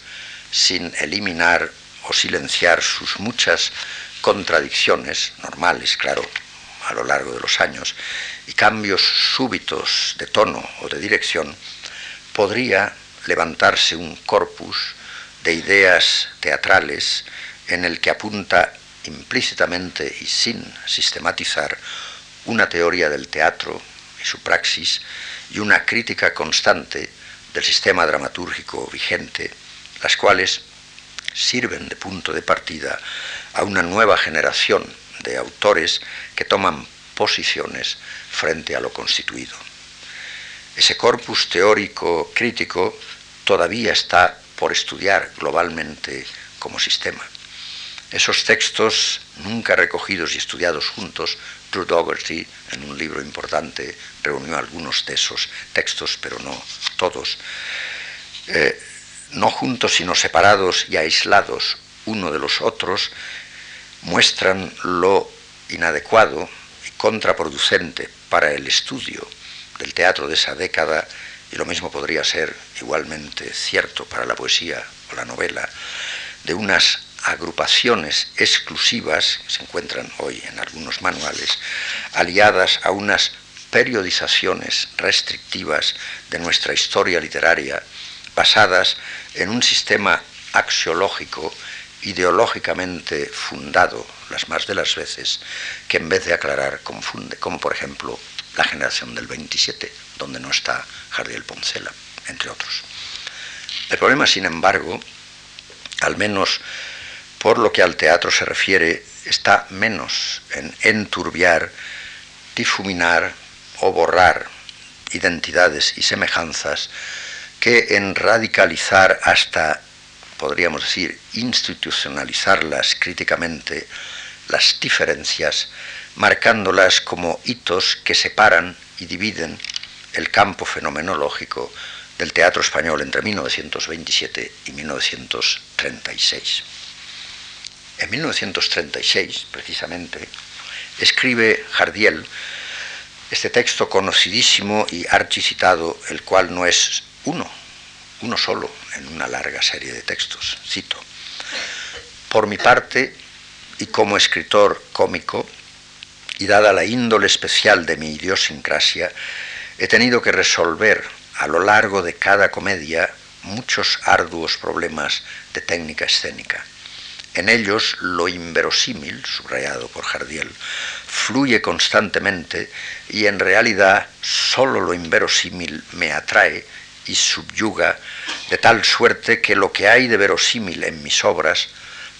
sin 0.51 0.93
eliminar 0.99 1.71
o 2.05 2.13
silenciar 2.13 2.83
sus 2.83 3.19
muchas 3.19 3.73
contradicciones, 4.27 5.35
normales, 5.45 5.97
claro, 5.97 6.29
a 6.89 6.95
lo 6.95 7.05
largo 7.05 7.33
de 7.33 7.39
los 7.39 7.61
años, 7.61 7.95
y 8.49 8.55
cambios 8.55 9.01
súbitos 9.01 10.17
de 10.19 10.27
tono 10.27 10.69
o 10.83 10.89
de 10.89 10.99
dirección, 10.99 11.55
podría 12.33 12.93
levantarse 13.27 13.95
un 13.95 14.17
corpus 14.27 14.97
de 15.45 15.55
ideas 15.55 16.27
teatrales 16.41 17.25
en 17.69 17.85
el 17.85 18.01
que 18.01 18.11
apunta 18.11 18.73
implícitamente 19.05 20.13
y 20.21 20.27
sin 20.27 20.61
sistematizar 20.87 21.79
una 22.47 22.69
teoría 22.69 23.09
del 23.09 23.29
teatro 23.29 23.81
y 24.21 24.25
su 24.25 24.41
praxis 24.41 25.03
y 25.53 25.61
una 25.61 25.85
crítica 25.85 26.35
constante 26.35 27.09
del 27.55 27.63
sistema 27.63 28.05
dramatúrgico 28.05 28.89
vigente, 28.93 29.53
las 30.03 30.17
cuales 30.17 30.63
sirven 31.33 31.87
de 31.87 31.95
punto 31.95 32.33
de 32.33 32.43
partida 32.43 32.99
a 33.57 33.65
una 33.65 33.83
nueva 33.83 34.19
generación 34.19 34.85
de 35.25 35.39
autores 35.39 36.03
que 36.35 36.45
toman 36.45 36.87
posiciones 37.15 37.97
frente 38.31 38.77
a 38.77 38.81
lo 38.81 38.93
constituido. 38.93 39.57
Ese 40.77 40.97
corpus 40.97 41.49
teórico 41.49 42.31
crítico 42.35 42.93
todavía 43.45 43.93
está 43.93 44.39
por 44.57 44.73
estudiar 44.73 45.33
globalmente 45.39 46.27
como 46.59 46.79
sistema. 46.79 47.25
Esos 48.13 48.45
textos, 48.45 49.21
nunca 49.39 49.75
recogidos 49.75 50.35
y 50.35 50.39
estudiados 50.39 50.91
juntos, 50.91 51.39
Drew 51.73 51.87
Dougherty, 51.87 52.47
en 52.73 52.85
un 52.85 52.97
libro 52.97 53.23
importante, 53.23 53.97
reunió 54.23 54.57
algunos 54.59 55.05
de 55.07 55.15
esos 55.15 55.49
textos, 55.73 56.19
pero 56.21 56.39
no 56.41 56.63
todos, 56.97 57.39
eh, 58.49 58.79
no 59.33 59.51
juntos 59.51 59.95
sino 59.95 60.15
separados 60.15 60.87
y 60.91 60.97
aislados 60.99 61.79
uno 62.07 62.31
de 62.31 62.39
los 62.39 62.61
otros, 62.61 63.11
muestran 64.03 64.73
lo 64.85 65.31
inadecuado 65.69 66.49
y 66.87 66.91
contraproducente 66.93 68.09
para 68.29 68.53
el 68.53 68.67
estudio 68.67 69.27
del 69.79 69.95
teatro 69.95 70.29
de 70.29 70.35
esa 70.35 70.55
década, 70.55 71.07
y 71.53 71.57
lo 71.57 71.65
mismo 71.65 71.91
podría 71.91 72.25
ser 72.25 72.55
igualmente 72.81 73.53
cierto 73.53 74.05
para 74.05 74.27
la 74.27 74.35
poesía 74.35 74.85
o 75.13 75.17
la 75.17 75.25
novela, 75.25 75.69
de 76.45 76.55
unas 76.55 77.01
agrupaciones 77.25 78.29
exclusivas, 78.37 79.41
que 79.45 79.51
se 79.51 79.63
encuentran 79.63 80.11
hoy 80.19 80.43
en 80.49 80.59
algunos 80.59 81.03
manuales, 81.03 81.59
aliadas 82.13 82.81
a 82.85 82.91
unas 82.91 83.33
periodizaciones 83.71 84.89
restrictivas 84.97 85.95
de 86.31 86.39
nuestra 86.39 86.73
historia 86.73 87.21
literaria, 87.21 87.83
basadas 88.35 88.97
en 89.35 89.49
un 89.49 89.63
sistema 89.63 90.23
axiológico 90.53 91.53
ideológicamente 92.03 93.27
fundado 93.27 94.07
las 94.31 94.49
más 94.49 94.67
de 94.67 94.75
las 94.75 94.95
veces, 94.95 95.41
que 95.89 95.97
en 95.97 96.09
vez 96.09 96.25
de 96.25 96.35
aclarar 96.35 96.81
confunde, 96.83 97.37
como 97.37 97.59
por 97.59 97.73
ejemplo 97.73 98.19
la 98.57 98.65
generación 98.65 99.15
del 99.15 99.27
27, 99.27 99.93
donde 100.19 100.41
no 100.41 100.51
está 100.51 100.85
Jardiel 101.11 101.45
Poncela, 101.45 101.93
entre 102.29 102.51
otros. 102.51 102.83
El 103.91 103.99
problema, 103.99 104.27
sin 104.27 104.45
embargo, 104.45 105.01
al 106.01 106.17
menos 106.17 106.61
por 107.39 107.59
lo 107.59 107.73
que 107.73 107.83
al 107.83 107.97
teatro 107.97 108.31
se 108.31 108.45
refiere, 108.45 109.05
está 109.25 109.67
menos 109.71 110.43
en 110.51 110.75
enturbiar, 110.83 111.71
difuminar 112.55 113.33
o 113.81 113.93
borrar 113.93 114.47
identidades 115.13 115.97
y 115.97 116.03
semejanzas 116.03 116.91
que 117.61 117.97
en 117.97 118.15
radicalizar 118.15 119.21
hasta, 119.23 119.81
podríamos 120.39 120.83
decir, 120.83 121.19
institucionalizarlas 121.35 122.97
críticamente, 122.99 123.87
las 124.49 124.79
diferencias, 124.81 125.69
marcándolas 126.17 127.01
como 127.01 127.41
hitos 127.45 127.97
que 128.05 128.15
separan 128.15 128.77
y 128.99 129.07
dividen 129.07 129.59
el 130.15 130.31
campo 130.31 130.65
fenomenológico 130.65 131.73
del 132.19 132.33
teatro 132.33 132.63
español 132.63 133.03
entre 133.03 133.23
1927 133.23 134.53
y 134.67 134.73
1936. 134.73 136.63
En 137.99 138.11
1936, 138.11 139.47
precisamente, 139.51 140.29
escribe 140.99 141.65
Jardiel 141.73 142.27
este 143.31 143.51
texto 143.51 143.89
conocidísimo 143.89 144.87
y 144.91 145.05
archicitado, 145.11 145.99
el 146.11 146.23
cual 146.23 146.55
no 146.55 146.65
es 146.67 147.03
uno, 147.25 147.51
uno 148.23 148.37
solo 148.37 148.71
en 148.97 149.09
una 149.09 149.29
larga 149.29 149.63
serie 149.63 149.93
de 149.93 150.03
textos. 150.03 150.59
Cito, 150.67 150.99
por 152.29 152.47
mi 152.47 152.59
parte, 152.59 153.15
y 153.79 153.87
como 153.87 154.17
escritor 154.17 154.83
cómico, 154.93 155.49
y 156.39 156.47
dada 156.47 156.73
la 156.73 156.85
índole 156.85 157.27
especial 157.27 157.87
de 157.87 157.97
mi 157.97 158.15
idiosincrasia, 158.15 159.11
he 159.79 159.89
tenido 159.89 160.21
que 160.21 160.33
resolver 160.33 161.05
a 161.39 161.47
lo 161.47 161.61
largo 161.61 162.03
de 162.03 162.15
cada 162.15 162.51
comedia 162.51 163.11
muchos 163.43 163.99
arduos 164.05 164.57
problemas 164.57 165.23
de 165.55 165.61
técnica 165.61 166.05
escénica. 166.05 166.65
En 167.35 167.51
ellos 167.51 167.99
lo 168.01 168.29
inverosímil, 168.29 169.23
subrayado 169.27 169.89
por 169.89 170.05
Jardiel, 170.05 170.51
fluye 171.07 171.61
constantemente 171.61 172.71
y 173.11 173.27
en 173.27 173.39
realidad 173.39 174.07
solo 174.23 174.81
lo 174.81 174.95
inverosímil 174.95 175.85
me 175.93 176.13
atrae 176.13 176.65
y 177.07 177.15
subyuga 177.15 177.99
de 178.51 178.59
tal 178.59 178.85
suerte 178.85 179.41
que 179.41 179.57
lo 179.57 179.73
que 179.73 179.89
hay 179.89 180.07
de 180.07 180.17
verosímil 180.17 180.85
en 180.85 181.03
mis 181.03 181.25
obras 181.25 181.69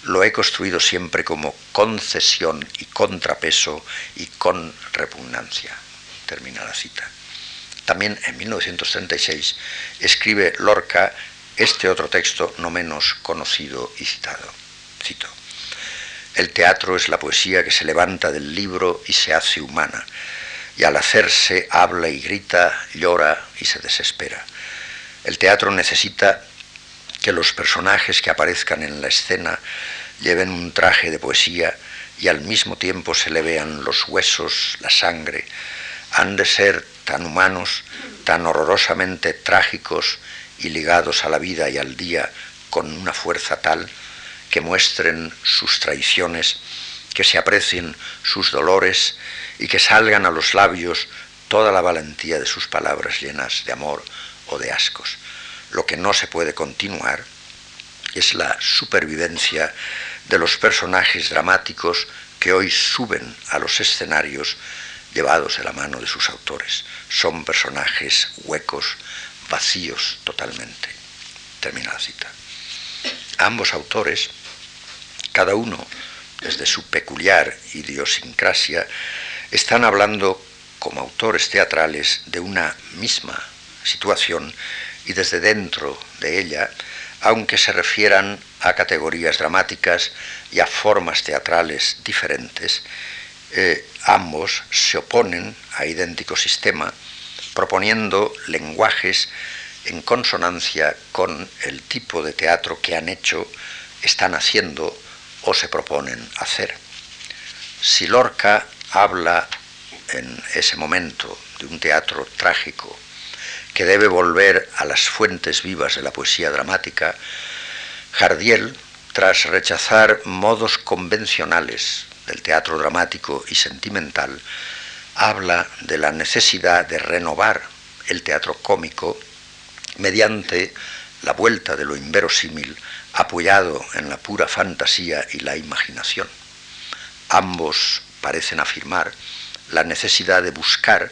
lo 0.03 0.23
he 0.23 0.31
construido 0.31 0.79
siempre 0.79 1.23
como 1.23 1.55
concesión 1.71 2.65
y 2.79 2.85
contrapeso 2.85 3.83
y 4.15 4.27
con 4.27 4.73
repugnancia. 4.93 5.75
Termina 6.25 6.63
la 6.63 6.73
cita. 6.73 7.09
También 7.85 8.19
en 8.25 8.37
1936 8.37 9.55
escribe 9.99 10.53
Lorca 10.59 11.13
este 11.55 11.89
otro 11.89 12.09
texto 12.09 12.53
no 12.59 12.69
menos 12.69 13.15
conocido 13.21 13.91
y 13.97 14.05
citado. 14.05 14.53
Cito. 15.03 15.27
El 16.35 16.51
teatro 16.51 16.95
es 16.95 17.09
la 17.09 17.17
poesía 17.17 17.63
que 17.63 17.71
se 17.71 17.85
levanta 17.85 18.31
del 18.31 18.53
libro 18.53 19.01
y 19.07 19.13
se 19.13 19.33
hace 19.33 19.59
humana, 19.59 20.05
y 20.77 20.83
al 20.83 20.95
hacerse 20.95 21.67
habla 21.71 22.09
y 22.09 22.19
grita, 22.19 22.79
llora 22.93 23.43
y 23.59 23.65
se 23.65 23.79
desespera. 23.79 24.45
El 25.27 25.37
teatro 25.37 25.71
necesita 25.71 26.41
que 27.21 27.33
los 27.33 27.51
personajes 27.51 28.21
que 28.21 28.29
aparezcan 28.29 28.81
en 28.81 29.01
la 29.01 29.09
escena 29.09 29.59
lleven 30.21 30.49
un 30.49 30.71
traje 30.71 31.11
de 31.11 31.19
poesía 31.19 31.75
y 32.17 32.29
al 32.29 32.39
mismo 32.39 32.77
tiempo 32.77 33.13
se 33.13 33.29
le 33.29 33.41
vean 33.41 33.83
los 33.83 34.07
huesos, 34.07 34.77
la 34.79 34.89
sangre, 34.89 35.43
han 36.11 36.37
de 36.37 36.45
ser 36.45 36.87
tan 37.03 37.25
humanos, 37.25 37.83
tan 38.23 38.45
horrorosamente 38.45 39.33
trágicos 39.33 40.17
y 40.59 40.69
ligados 40.69 41.25
a 41.25 41.29
la 41.29 41.39
vida 41.39 41.69
y 41.69 41.77
al 41.77 41.97
día 41.97 42.31
con 42.69 42.89
una 42.93 43.11
fuerza 43.11 43.59
tal 43.59 43.85
que 44.49 44.61
muestren 44.61 45.33
sus 45.43 45.81
traiciones, 45.81 46.55
que 47.13 47.25
se 47.25 47.37
aprecien 47.37 47.97
sus 48.23 48.51
dolores 48.51 49.17
y 49.59 49.67
que 49.67 49.79
salgan 49.79 50.25
a 50.25 50.31
los 50.31 50.53
labios 50.53 51.09
toda 51.49 51.73
la 51.73 51.81
valentía 51.81 52.39
de 52.39 52.45
sus 52.45 52.69
palabras 52.69 53.19
llenas 53.19 53.63
de 53.65 53.73
amor 53.73 54.05
o 54.47 54.57
de 54.57 54.71
ascos. 54.71 55.17
Lo 55.71 55.85
que 55.85 55.97
no 55.97 56.13
se 56.13 56.27
puede 56.27 56.53
continuar 56.53 57.23
es 58.13 58.33
la 58.33 58.57
supervivencia 58.59 59.73
de 60.29 60.39
los 60.39 60.57
personajes 60.57 61.29
dramáticos 61.29 62.07
que 62.39 62.53
hoy 62.53 62.69
suben 62.69 63.35
a 63.49 63.59
los 63.59 63.79
escenarios 63.79 64.57
llevados 65.13 65.57
de 65.57 65.63
la 65.63 65.73
mano 65.73 65.99
de 65.99 66.07
sus 66.07 66.29
autores. 66.29 66.83
Son 67.09 67.43
personajes 67.43 68.29
huecos, 68.43 68.95
vacíos 69.49 70.19
totalmente. 70.23 70.89
Termina 71.59 71.93
la 71.93 71.99
cita. 71.99 72.27
Ambos 73.39 73.73
autores, 73.73 74.29
cada 75.31 75.55
uno 75.55 75.85
desde 76.41 76.65
su 76.65 76.83
peculiar 76.83 77.55
idiosincrasia, 77.73 78.87
están 79.51 79.83
hablando 79.85 80.43
como 80.79 81.01
autores 81.01 81.49
teatrales 81.49 82.21
de 82.27 82.39
una 82.39 82.75
misma 82.95 83.41
situación 83.87 84.53
y 85.05 85.13
desde 85.13 85.39
dentro 85.39 85.97
de 86.19 86.39
ella 86.39 86.69
aunque 87.21 87.57
se 87.57 87.71
refieran 87.71 88.39
a 88.61 88.73
categorías 88.73 89.37
dramáticas 89.37 90.11
y 90.51 90.59
a 90.59 90.67
formas 90.67 91.23
teatrales 91.23 91.97
diferentes, 92.03 92.83
eh, 93.51 93.85
ambos 94.03 94.63
se 94.71 94.97
oponen 94.97 95.55
a 95.75 95.85
idéntico 95.85 96.35
sistema, 96.35 96.93
proponiendo 97.53 98.33
lenguajes 98.47 99.29
en 99.85 100.01
consonancia 100.01 100.95
con 101.11 101.49
el 101.63 101.81
tipo 101.81 102.21
de 102.21 102.33
teatro 102.33 102.79
que 102.81 102.95
han 102.95 103.09
hecho, 103.09 103.49
están 104.01 104.35
haciendo 104.35 104.95
o 105.43 105.53
se 105.53 105.69
proponen 105.69 106.19
hacer. 106.37 106.75
Si 107.81 108.05
Lorca 108.05 108.65
habla 108.91 109.47
en 110.09 110.43
ese 110.53 110.75
momento 110.77 111.37
de 111.59 111.67
un 111.67 111.79
teatro 111.79 112.27
trágico, 112.37 112.97
que 113.77 113.85
debe 113.85 114.07
volver 114.07 114.67
a 114.77 114.85
las 114.85 115.07
fuentes 115.07 115.61
vivas 115.61 115.97
de 115.97 116.01
la 116.01 116.09
poesía 116.09 116.49
dramática, 116.49 117.13
Jardiel, 118.11 118.75
tras 119.13 119.45
rechazar 119.45 120.21
modos 120.25 120.79
convencionales 120.79 122.07
del 122.25 122.41
teatro 122.41 122.79
dramático 122.79 123.45
y 123.47 123.53
sentimental, 123.53 124.41
habla 125.13 125.67
de 125.81 125.99
la 125.99 126.11
necesidad 126.11 126.87
de 126.87 126.97
renovar 126.97 127.61
el 128.07 128.23
teatro 128.23 128.55
cómico 128.55 129.15
mediante 129.99 130.73
la 131.21 131.33
vuelta 131.33 131.75
de 131.75 131.85
lo 131.85 131.95
inverosímil 131.95 132.75
apoyado 133.13 133.85
en 133.93 134.09
la 134.09 134.17
pura 134.17 134.47
fantasía 134.47 135.23
y 135.33 135.41
la 135.41 135.55
imaginación. 135.55 136.27
Ambos 137.29 138.01
parecen 138.21 138.59
afirmar 138.59 139.11
la 139.69 139.83
necesidad 139.83 140.41
de 140.41 140.49
buscar 140.49 141.11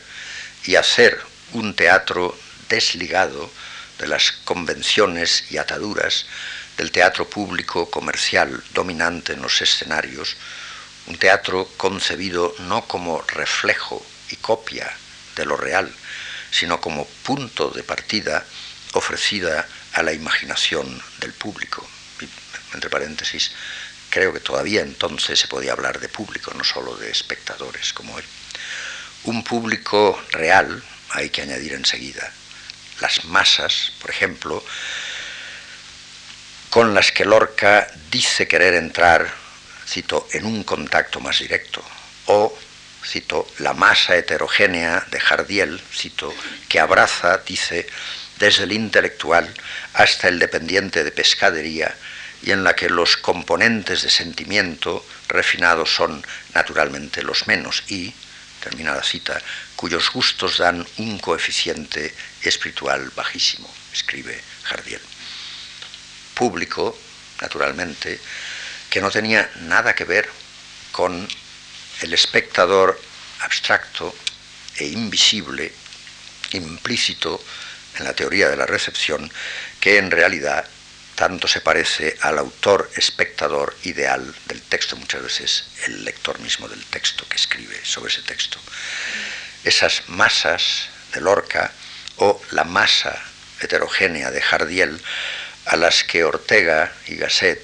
y 0.63 0.77
hacer 0.77 1.21
un 1.53 1.75
teatro 1.75 2.35
desligado 2.69 3.49
de 3.99 4.07
las 4.07 4.31
convenciones 4.43 5.45
y 5.49 5.57
ataduras 5.57 6.25
del 6.77 6.91
teatro 6.91 7.29
público 7.29 7.89
comercial 7.89 8.63
dominante 8.73 9.33
en 9.33 9.41
los 9.41 9.61
escenarios, 9.61 10.35
un 11.07 11.17
teatro 11.17 11.69
concebido 11.77 12.53
no 12.59 12.87
como 12.87 13.21
reflejo 13.21 14.05
y 14.29 14.35
copia 14.37 14.91
de 15.35 15.45
lo 15.45 15.55
real, 15.55 15.91
sino 16.51 16.81
como 16.81 17.05
punto 17.23 17.69
de 17.69 17.83
partida 17.83 18.45
ofrecida 18.93 19.67
a 19.93 20.03
la 20.03 20.13
imaginación 20.13 21.01
del 21.19 21.33
público. 21.33 21.87
entre 22.73 22.89
paréntesis, 22.89 23.51
creo 24.09 24.33
que 24.33 24.41
todavía 24.41 24.81
entonces 24.81 25.39
se 25.39 25.47
podía 25.47 25.71
hablar 25.71 25.99
de 25.99 26.09
público, 26.09 26.53
no 26.53 26.63
solo 26.63 26.95
de 26.97 27.09
espectadores 27.09 27.93
como 27.93 28.17
él. 28.19 28.25
Un 29.23 29.43
público 29.43 30.21
real, 30.31 30.83
hay 31.11 31.29
que 31.29 31.41
añadir 31.41 31.73
enseguida, 31.73 32.31
las 33.01 33.25
masas, 33.25 33.91
por 34.01 34.09
ejemplo, 34.09 34.63
con 36.69 36.93
las 36.93 37.11
que 37.11 37.25
Lorca 37.25 37.87
dice 38.11 38.47
querer 38.47 38.73
entrar, 38.73 39.33
cito, 39.87 40.27
en 40.31 40.45
un 40.45 40.63
contacto 40.63 41.19
más 41.19 41.39
directo, 41.39 41.83
o, 42.25 42.57
cito, 43.05 43.47
la 43.59 43.73
masa 43.73 44.15
heterogénea 44.15 45.05
de 45.11 45.19
Jardiel, 45.19 45.81
cito, 45.93 46.33
que 46.67 46.79
abraza, 46.79 47.37
dice, 47.45 47.87
desde 48.39 48.63
el 48.63 48.73
intelectual 48.73 49.53
hasta 49.93 50.27
el 50.27 50.39
dependiente 50.39 51.03
de 51.03 51.11
pescadería, 51.11 51.95
y 52.41 52.51
en 52.51 52.63
la 52.63 52.75
que 52.75 52.89
los 52.89 53.17
componentes 53.17 54.03
de 54.03 54.09
sentimiento 54.09 55.05
refinados 55.27 55.95
son 55.95 56.25
naturalmente 56.53 57.23
los 57.23 57.47
menos. 57.47 57.83
Y, 57.87 58.13
termina 58.61 58.93
la 58.93 59.03
cita, 59.03 59.41
cuyos 59.75 60.09
gustos 60.11 60.57
dan 60.57 60.85
un 60.97 61.19
coeficiente 61.19 62.13
espiritual 62.41 63.11
bajísimo, 63.15 63.71
escribe 63.93 64.39
Jardiel. 64.63 65.01
Público, 66.33 66.97
naturalmente, 67.41 68.19
que 68.89 69.01
no 69.01 69.11
tenía 69.11 69.49
nada 69.61 69.95
que 69.95 70.05
ver 70.05 70.29
con 70.91 71.27
el 72.01 72.13
espectador 72.13 72.99
abstracto 73.41 74.15
e 74.77 74.87
invisible, 74.87 75.71
implícito 76.51 77.43
en 77.97 78.05
la 78.05 78.13
teoría 78.13 78.49
de 78.49 78.57
la 78.57 78.65
recepción, 78.65 79.31
que 79.79 79.97
en 79.97 80.11
realidad 80.11 80.67
tanto 81.15 81.47
se 81.47 81.61
parece 81.61 82.17
al 82.21 82.37
autor 82.37 82.91
espectador 82.95 83.75
ideal 83.83 84.35
del 84.47 84.61
texto, 84.61 84.97
muchas 84.97 85.23
veces 85.23 85.65
el 85.87 86.03
lector 86.03 86.39
mismo 86.39 86.67
del 86.67 86.83
texto 86.85 87.25
que 87.27 87.37
escribe 87.37 87.79
sobre 87.83 88.11
ese 88.11 88.21
texto. 88.21 88.59
Esas 89.65 90.03
masas 90.07 90.89
de 91.13 91.21
Lorca 91.21 91.71
o 92.17 92.39
la 92.51 92.63
masa 92.63 93.19
heterogénea 93.59 94.31
de 94.31 94.41
Jardiel 94.41 95.01
a 95.65 95.75
las 95.75 96.03
que 96.03 96.23
Ortega 96.23 96.93
y 97.07 97.15
Gasset 97.15 97.59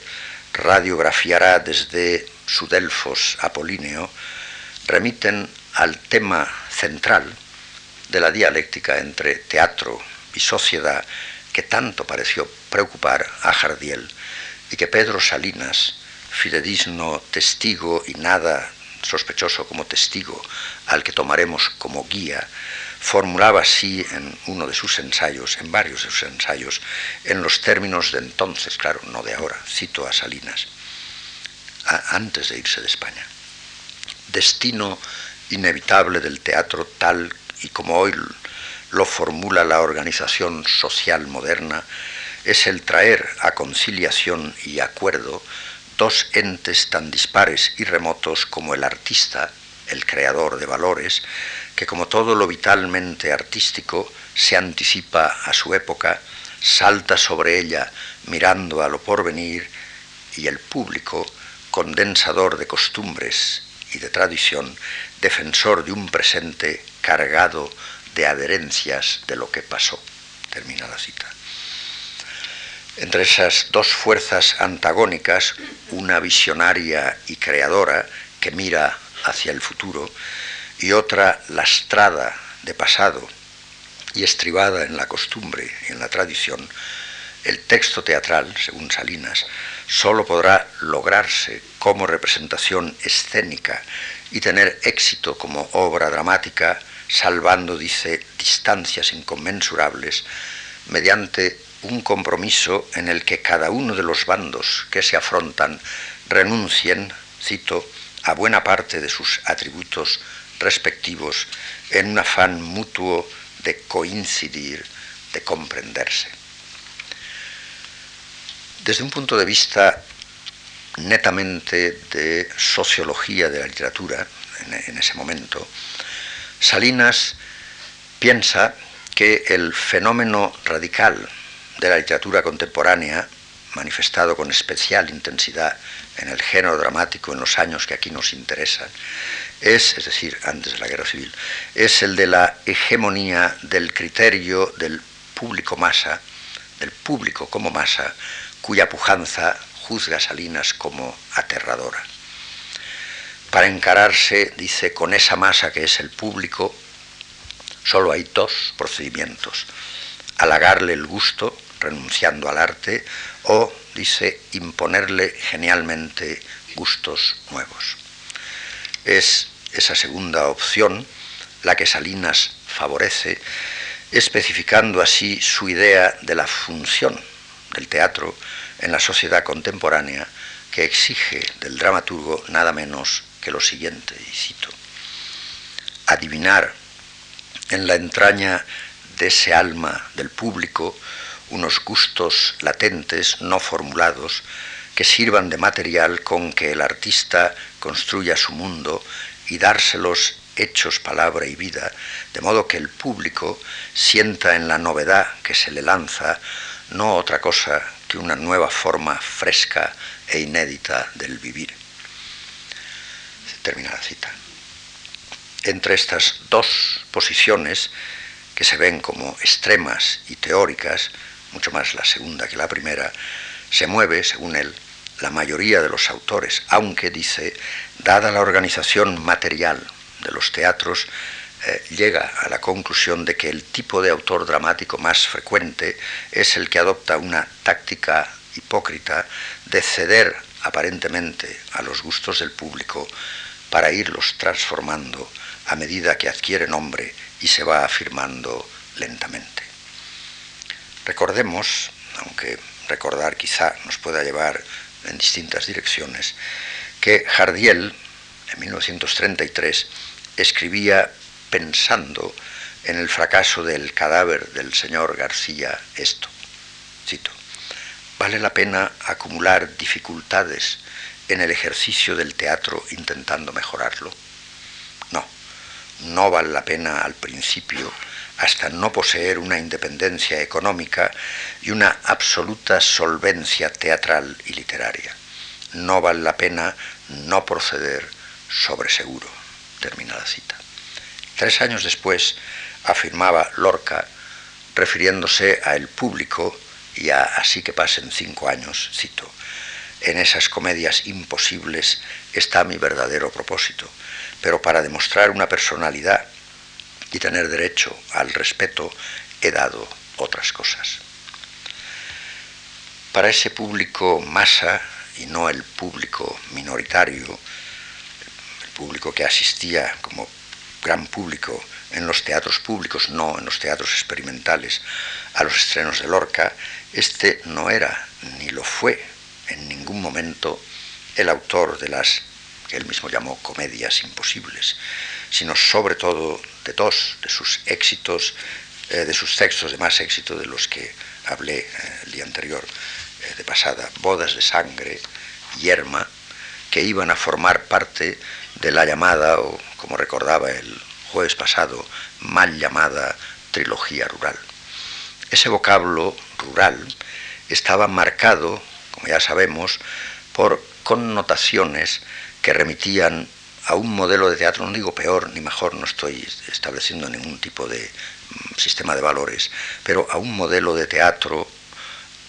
radiografiará 0.53 1.59
desde 1.59 2.25
su 2.47 2.67
Delfos 2.67 3.37
apolíneo, 3.41 4.09
remiten 4.87 5.47
al 5.75 5.97
tema 5.99 6.51
central 6.69 7.31
de 8.09 8.19
la 8.19 8.31
dialéctica 8.31 8.97
entre 8.97 9.35
teatro 9.35 10.01
y 10.33 10.39
sociedad 10.39 11.05
que 11.53 11.61
tanto 11.61 12.05
pareció 12.05 12.49
preocupar 12.69 13.29
a 13.43 13.53
Jardiel 13.53 14.11
y 14.71 14.75
que 14.75 14.87
Pedro 14.87 15.19
Salinas 15.19 15.95
fidedigno 16.31 17.21
testigo 17.31 18.03
y 18.07 18.15
nada 18.15 18.71
sospechoso 19.01 19.67
como 19.67 19.85
testigo 19.85 20.41
al 20.87 21.03
que 21.03 21.11
tomaremos 21.11 21.69
como 21.77 22.07
guía, 22.07 22.47
formulaba 22.99 23.61
así 23.61 24.05
en 24.11 24.37
uno 24.47 24.67
de 24.67 24.73
sus 24.73 24.99
ensayos, 24.99 25.57
en 25.57 25.71
varios 25.71 26.03
de 26.03 26.11
sus 26.11 26.23
ensayos, 26.23 26.81
en 27.23 27.41
los 27.41 27.61
términos 27.61 28.11
de 28.11 28.19
entonces, 28.19 28.77
claro, 28.77 28.99
no 29.07 29.23
de 29.23 29.33
ahora, 29.33 29.57
cito 29.67 30.07
a 30.07 30.13
Salinas, 30.13 30.67
antes 32.09 32.49
de 32.49 32.59
irse 32.59 32.81
de 32.81 32.87
España. 32.87 33.25
Destino 34.27 34.99
inevitable 35.49 36.19
del 36.19 36.39
teatro 36.39 36.85
tal 36.97 37.33
y 37.63 37.69
como 37.69 37.97
hoy 37.97 38.13
lo 38.91 39.05
formula 39.05 39.63
la 39.63 39.81
organización 39.81 40.65
social 40.65 41.27
moderna, 41.27 41.83
es 42.43 42.67
el 42.67 42.81
traer 42.81 43.27
a 43.39 43.51
conciliación 43.51 44.53
y 44.65 44.79
acuerdo 44.79 45.41
dos 46.01 46.25
entes 46.33 46.89
tan 46.89 47.11
dispares 47.11 47.75
y 47.77 47.83
remotos 47.83 48.47
como 48.47 48.73
el 48.73 48.83
artista, 48.83 49.51
el 49.85 50.03
creador 50.03 50.57
de 50.57 50.65
valores, 50.65 51.21
que 51.75 51.85
como 51.85 52.07
todo 52.07 52.33
lo 52.33 52.47
vitalmente 52.47 53.31
artístico 53.31 54.11
se 54.33 54.57
anticipa 54.57 55.27
a 55.45 55.53
su 55.53 55.75
época, 55.75 56.19
salta 56.59 57.17
sobre 57.17 57.59
ella 57.59 57.91
mirando 58.25 58.81
a 58.81 58.89
lo 58.89 58.99
porvenir, 58.99 59.69
y 60.37 60.47
el 60.47 60.57
público, 60.57 61.23
condensador 61.69 62.57
de 62.57 62.65
costumbres 62.65 63.61
y 63.93 63.99
de 63.99 64.09
tradición, 64.09 64.75
defensor 65.21 65.85
de 65.85 65.91
un 65.91 66.09
presente 66.09 66.83
cargado 67.01 67.71
de 68.15 68.25
adherencias 68.25 69.21
de 69.27 69.35
lo 69.35 69.51
que 69.51 69.61
pasó. 69.61 70.01
Termina 70.49 70.87
la 70.87 70.97
cita. 70.97 71.27
Entre 72.97 73.23
esas 73.23 73.67
dos 73.71 73.87
fuerzas 73.87 74.55
antagónicas, 74.59 75.55
una 75.91 76.19
visionaria 76.19 77.17
y 77.27 77.37
creadora 77.37 78.05
que 78.39 78.51
mira 78.51 78.97
hacia 79.23 79.51
el 79.51 79.61
futuro 79.61 80.09
y 80.79 80.91
otra 80.91 81.41
lastrada 81.49 82.35
de 82.63 82.73
pasado 82.73 83.27
y 84.13 84.23
estribada 84.23 84.83
en 84.83 84.97
la 84.97 85.07
costumbre 85.07 85.71
y 85.87 85.93
en 85.93 85.99
la 85.99 86.09
tradición, 86.09 86.67
el 87.43 87.59
texto 87.61 88.03
teatral, 88.03 88.53
según 88.57 88.91
Salinas, 88.91 89.45
sólo 89.87 90.25
podrá 90.25 90.67
lograrse 90.81 91.61
como 91.79 92.05
representación 92.05 92.95
escénica 93.03 93.81
y 94.31 94.41
tener 94.41 94.79
éxito 94.83 95.37
como 95.37 95.67
obra 95.73 96.09
dramática, 96.09 96.79
salvando, 97.07 97.77
dice, 97.77 98.23
distancias 98.37 99.13
inconmensurables, 99.13 100.23
mediante 100.87 101.57
un 101.83 102.01
compromiso 102.01 102.87
en 102.95 103.07
el 103.07 103.23
que 103.23 103.41
cada 103.41 103.71
uno 103.71 103.95
de 103.95 104.03
los 104.03 104.25
bandos 104.25 104.87
que 104.91 105.01
se 105.01 105.17
afrontan 105.17 105.79
renuncien, 106.29 107.11
cito, 107.41 107.85
a 108.23 108.33
buena 108.33 108.63
parte 108.63 109.01
de 109.01 109.09
sus 109.09 109.41
atributos 109.45 110.19
respectivos 110.59 111.47
en 111.89 112.07
un 112.07 112.19
afán 112.19 112.61
mutuo 112.61 113.27
de 113.63 113.81
coincidir, 113.87 114.85
de 115.33 115.41
comprenderse. 115.43 116.29
Desde 118.83 119.03
un 119.03 119.09
punto 119.09 119.37
de 119.37 119.45
vista 119.45 120.03
netamente 120.97 121.99
de 122.11 122.49
sociología 122.57 123.49
de 123.49 123.59
la 123.59 123.67
literatura, 123.67 124.27
en, 124.87 124.97
ese 124.97 125.13
momento, 125.15 125.67
Salinas 126.59 127.35
piensa 128.19 128.75
que 129.15 129.43
el 129.47 129.73
fenómeno 129.73 130.53
radical 130.65 131.27
de 131.81 131.89
la 131.89 131.97
literatura 131.97 132.43
contemporánea, 132.43 133.27
manifestado 133.73 134.35
con 134.35 134.51
especial 134.51 135.09
intensidad 135.09 135.75
en 136.17 136.29
el 136.29 136.41
género 136.41 136.77
dramático 136.77 137.33
en 137.33 137.39
los 137.39 137.57
años 137.57 137.87
que 137.87 137.95
aquí 137.95 138.11
nos 138.11 138.33
interesan, 138.33 138.87
es, 139.59 139.97
es 139.97 140.05
decir, 140.05 140.37
antes 140.43 140.73
de 140.73 140.79
la 140.79 140.87
guerra 140.87 141.05
civil, 141.05 141.33
es 141.73 142.03
el 142.03 142.15
de 142.15 142.27
la 142.27 142.55
hegemonía 142.65 143.57
del 143.63 143.93
criterio 143.93 144.71
del 144.77 145.01
público 145.33 145.75
masa, 145.75 146.21
del 146.79 146.91
público 146.91 147.47
como 147.47 147.71
masa, 147.71 148.13
cuya 148.61 148.87
pujanza 148.87 149.57
juzga 149.81 150.19
Salinas 150.19 150.75
como 150.75 151.17
aterradora. 151.33 152.03
Para 153.49 153.67
encararse, 153.67 154.53
dice, 154.55 154.93
con 154.93 155.13
esa 155.13 155.35
masa 155.35 155.71
que 155.71 155.83
es 155.83 155.99
el 155.99 156.11
público, 156.11 156.75
solo 157.83 158.11
hay 158.11 158.29
dos 158.33 158.73
procedimientos. 158.77 159.65
Halagarle 160.37 160.93
el 160.93 161.05
gusto, 161.05 161.57
renunciando 161.81 162.49
al 162.49 162.57
arte, 162.57 163.03
o, 163.43 163.71
dice, 163.95 164.39
imponerle 164.53 165.29
genialmente 165.29 166.41
gustos 166.75 167.35
nuevos. 167.51 167.97
Es 169.03 169.47
esa 169.73 169.95
segunda 169.95 170.47
opción 170.47 171.05
la 171.63 171.75
que 171.75 171.85
Salinas 171.85 172.51
favorece, 172.67 173.39
especificando 174.11 175.01
así 175.01 175.39
su 175.41 175.69
idea 175.69 176.17
de 176.21 176.35
la 176.35 176.47
función 176.47 177.19
del 177.73 177.87
teatro 177.87 178.35
en 178.79 178.91
la 178.91 178.99
sociedad 178.99 179.43
contemporánea 179.43 180.27
que 180.71 180.83
exige 180.85 181.45
del 181.59 181.77
dramaturgo 181.77 182.43
nada 182.47 182.71
menos 182.71 183.23
que 183.41 183.51
lo 183.51 183.59
siguiente, 183.59 184.15
y 184.19 184.35
cito, 184.35 184.69
adivinar 186.07 186.73
en 187.69 187.87
la 187.87 187.95
entraña 187.95 188.63
de 189.17 189.27
ese 189.27 189.53
alma 189.53 190.09
del 190.15 190.29
público 190.29 190.97
unos 191.51 191.83
gustos 191.83 192.55
latentes, 192.61 193.41
no 193.41 193.59
formulados, 193.59 194.43
que 194.95 195.03
sirvan 195.03 195.49
de 195.49 195.57
material 195.57 196.21
con 196.21 196.51
que 196.51 196.71
el 196.71 196.81
artista 196.81 197.55
construya 197.79 198.35
su 198.35 198.51
mundo 198.51 199.03
y 199.47 199.57
dárselos 199.57 200.37
hechos 200.55 200.99
palabra 200.99 201.45
y 201.45 201.55
vida, 201.55 201.91
de 202.33 202.41
modo 202.41 202.67
que 202.67 202.77
el 202.77 202.89
público 202.89 203.59
sienta 203.93 204.55
en 204.55 204.67
la 204.67 204.77
novedad 204.77 205.27
que 205.43 205.53
se 205.53 205.71
le 205.71 205.81
lanza 205.81 206.39
no 206.91 207.15
otra 207.15 207.39
cosa 207.39 207.81
que 208.07 208.17
una 208.17 208.35
nueva 208.35 208.69
forma 208.69 209.17
fresca 209.17 209.93
e 210.27 210.39
inédita 210.39 211.09
del 211.15 211.39
vivir. 211.39 211.73
Termina 213.61 213.91
la 213.91 214.01
cita. 214.01 214.29
Entre 215.63 215.93
estas 215.93 216.41
dos 216.49 217.05
posiciones, 217.11 217.91
que 218.55 218.63
se 218.63 218.77
ven 218.77 218.99
como 218.99 219.37
extremas 219.39 220.21
y 220.27 220.35
teóricas, 220.35 221.11
mucho 221.51 221.71
más 221.71 221.93
la 221.93 222.05
segunda 222.05 222.47
que 222.47 222.57
la 222.57 222.67
primera, 222.67 223.11
se 223.69 223.87
mueve, 223.87 224.23
según 224.23 224.55
él, 224.55 224.73
la 225.19 225.29
mayoría 225.29 225.81
de 225.81 225.89
los 225.89 226.09
autores, 226.09 226.63
aunque 226.69 227.09
dice, 227.09 227.53
dada 227.99 228.31
la 228.31 228.41
organización 228.41 229.23
material 229.23 229.79
de 230.23 230.31
los 230.31 230.51
teatros, 230.51 231.07
eh, 231.65 231.83
llega 231.91 232.31
a 232.41 232.49
la 232.49 232.59
conclusión 232.59 233.23
de 233.23 233.37
que 233.37 233.49
el 233.49 233.63
tipo 233.63 234.01
de 234.01 234.09
autor 234.09 234.47
dramático 234.47 234.97
más 234.97 235.27
frecuente 235.27 235.97
es 236.31 236.57
el 236.57 236.69
que 236.69 236.79
adopta 236.79 237.17
una 237.17 237.47
táctica 237.63 238.27
hipócrita 238.55 239.27
de 239.65 239.81
ceder 239.81 240.35
aparentemente 240.63 241.59
a 241.73 241.83
los 241.83 242.01
gustos 242.01 242.39
del 242.39 242.51
público 242.51 243.07
para 243.69 243.91
irlos 243.91 244.35
transformando 244.37 245.31
a 245.67 245.75
medida 245.75 246.17
que 246.17 246.29
adquiere 246.29 246.67
nombre 246.67 247.13
y 247.41 247.47
se 247.47 247.63
va 247.63 247.85
afirmando 247.85 248.67
lentamente. 248.97 249.60
Recordemos, 251.05 251.91
aunque 252.17 252.59
recordar 252.87 253.35
quizá 253.35 253.75
nos 253.85 253.97
pueda 253.97 254.23
llevar 254.23 254.61
en 255.05 255.17
distintas 255.17 255.65
direcciones, 255.65 256.35
que 256.99 257.25
Jardiel, 257.27 257.93
en 258.53 258.59
1933, 258.59 259.87
escribía 260.37 261.11
pensando 261.49 262.33
en 262.83 262.97
el 262.97 263.09
fracaso 263.09 263.63
del 263.63 263.93
cadáver 263.93 264.47
del 264.53 264.73
señor 264.73 265.17
García 265.17 265.79
esto. 265.95 266.27
Cito, 267.07 267.31
¿vale 268.19 268.39
la 268.39 268.53
pena 268.53 268.91
acumular 269.05 269.77
dificultades 269.77 270.79
en 271.27 271.41
el 271.41 271.51
ejercicio 271.51 272.15
del 272.15 272.35
teatro 272.35 272.83
intentando 272.91 273.51
mejorarlo? 273.53 274.11
No, 275.11 275.25
no 276.05 276.29
vale 276.29 276.49
la 276.49 276.63
pena 276.63 277.01
al 277.01 277.13
principio 277.15 277.91
hasta 278.41 278.69
no 278.69 278.91
poseer 278.91 279.37
una 279.37 279.59
independencia 279.59 280.41
económica 280.41 281.11
y 281.61 281.69
una 281.69 281.95
absoluta 282.05 282.81
solvencia 282.81 283.71
teatral 283.71 284.35
y 284.47 284.53
literaria. 284.53 285.15
No 285.73 286.01
vale 286.01 286.21
la 286.21 286.35
pena 286.35 286.75
no 287.27 287.45
proceder 287.45 288.03
sobre 288.49 288.89
seguro. 288.89 289.27
Termina 289.79 290.15
la 290.15 290.25
cita. 290.25 290.55
Tres 291.37 291.61
años 291.61 291.83
después 291.83 292.35
afirmaba 292.85 293.47
Lorca, 293.57 294.07
refiriéndose 294.73 295.61
a 295.63 295.75
el 295.75 295.87
público 295.87 296.59
y 296.95 297.11
a 297.11 297.23
así 297.23 297.61
que 297.61 297.73
pasen 297.73 298.11
cinco 298.11 298.49
años, 298.49 298.89
cito, 298.91 299.31
en 300.01 300.17
esas 300.17 300.49
comedias 300.49 301.05
imposibles 301.05 302.01
está 302.33 302.63
mi 302.63 302.77
verdadero 302.77 303.31
propósito, 303.31 303.87
pero 304.41 304.59
para 304.63 304.81
demostrar 304.81 305.29
una 305.29 305.47
personalidad 305.47 306.25
y 307.11 307.19
tener 307.19 307.49
derecho 307.49 307.95
al 308.13 308.33
respeto, 308.33 308.91
he 309.41 309.51
dado 309.51 309.87
otras 310.17 310.53
cosas. 310.53 310.99
Para 313.11 313.29
ese 313.29 313.49
público 313.49 314.21
masa 314.21 314.81
y 315.17 315.25
no 315.25 315.49
el 315.49 315.63
público 315.63 316.39
minoritario, 316.51 317.25
el 318.63 318.69
público 318.73 319.13
que 319.13 319.25
asistía 319.25 319.93
como 320.01 320.27
gran 320.81 321.05
público 321.07 321.61
en 321.91 322.07
los 322.07 322.23
teatros 322.23 322.59
públicos, 322.59 323.09
no 323.09 323.37
en 323.37 323.45
los 323.45 323.59
teatros 323.59 323.91
experimentales, 323.91 324.81
a 325.33 325.43
los 325.43 325.55
estrenos 325.55 326.01
de 326.01 326.07
Lorca, 326.07 326.53
este 326.93 327.41
no 327.45 327.69
era 327.69 328.07
ni 328.39 328.49
lo 328.49 328.63
fue 328.63 329.03
en 329.49 329.67
ningún 329.67 330.01
momento 330.01 330.61
el 331.15 331.29
autor 331.29 331.77
de 331.79 331.89
las 331.89 332.21
que 332.71 332.77
él 332.77 332.85
mismo 332.85 333.09
llamó 333.09 333.37
comedias 333.41 334.01
imposibles, 334.03 334.77
sino 335.29 335.57
sobre 335.57 335.95
todo 335.95 336.41
de 336.63 336.71
dos 336.71 337.17
de 337.21 337.27
sus 337.27 337.59
éxitos, 337.65 338.33
eh, 338.89 339.03
de 339.03 339.13
sus 339.13 339.35
textos 339.35 339.73
de 339.73 339.77
más 339.77 339.99
éxito 339.99 340.37
de 340.37 340.45
los 340.45 340.69
que 340.69 340.95
hablé 341.25 341.59
eh, 341.59 341.67
el 342.05 342.11
día 342.13 342.23
anterior, 342.23 342.65
eh, 343.23 343.33
de 343.35 343.43
pasada, 343.43 343.89
Bodas 343.99 344.35
de 344.35 344.41
Sangre, 344.41 345.01
Yerma, 345.59 346.07
que 346.71 346.81
iban 346.81 347.11
a 347.11 347.17
formar 347.17 347.65
parte 347.65 348.17
de 348.61 348.71
la 348.71 348.85
llamada, 348.85 349.41
o 349.41 349.59
como 349.75 349.97
recordaba 349.97 350.49
el 350.49 350.81
jueves 351.11 351.35
pasado, 351.35 351.85
mal 352.21 352.57
llamada 352.57 353.17
trilogía 353.51 354.07
rural. 354.07 354.39
Ese 355.29 355.49
vocablo 355.49 356.15
rural 356.37 356.77
estaba 357.49 357.89
marcado, 357.89 358.63
como 358.91 359.07
ya 359.07 359.19
sabemos, 359.19 359.79
por 360.31 360.63
connotaciones 360.83 362.01
que 362.41 362.53
remitían 362.53 363.27
a 363.65 363.75
un 363.75 363.93
modelo 363.95 364.29
de 364.29 364.37
teatro, 364.37 364.65
no 364.65 364.73
digo 364.73 364.93
peor 364.93 365.29
ni 365.29 365.41
mejor, 365.41 365.75
no 365.75 365.85
estoy 365.85 366.27
estableciendo 366.51 367.09
ningún 367.09 367.39
tipo 367.39 367.67
de 367.67 367.79
mm, 367.79 368.57
sistema 368.57 368.95
de 368.95 369.01
valores, 369.01 369.51
pero 369.83 370.07
a 370.09 370.17
un 370.17 370.35
modelo 370.35 370.75
de 370.75 370.87
teatro 370.87 371.47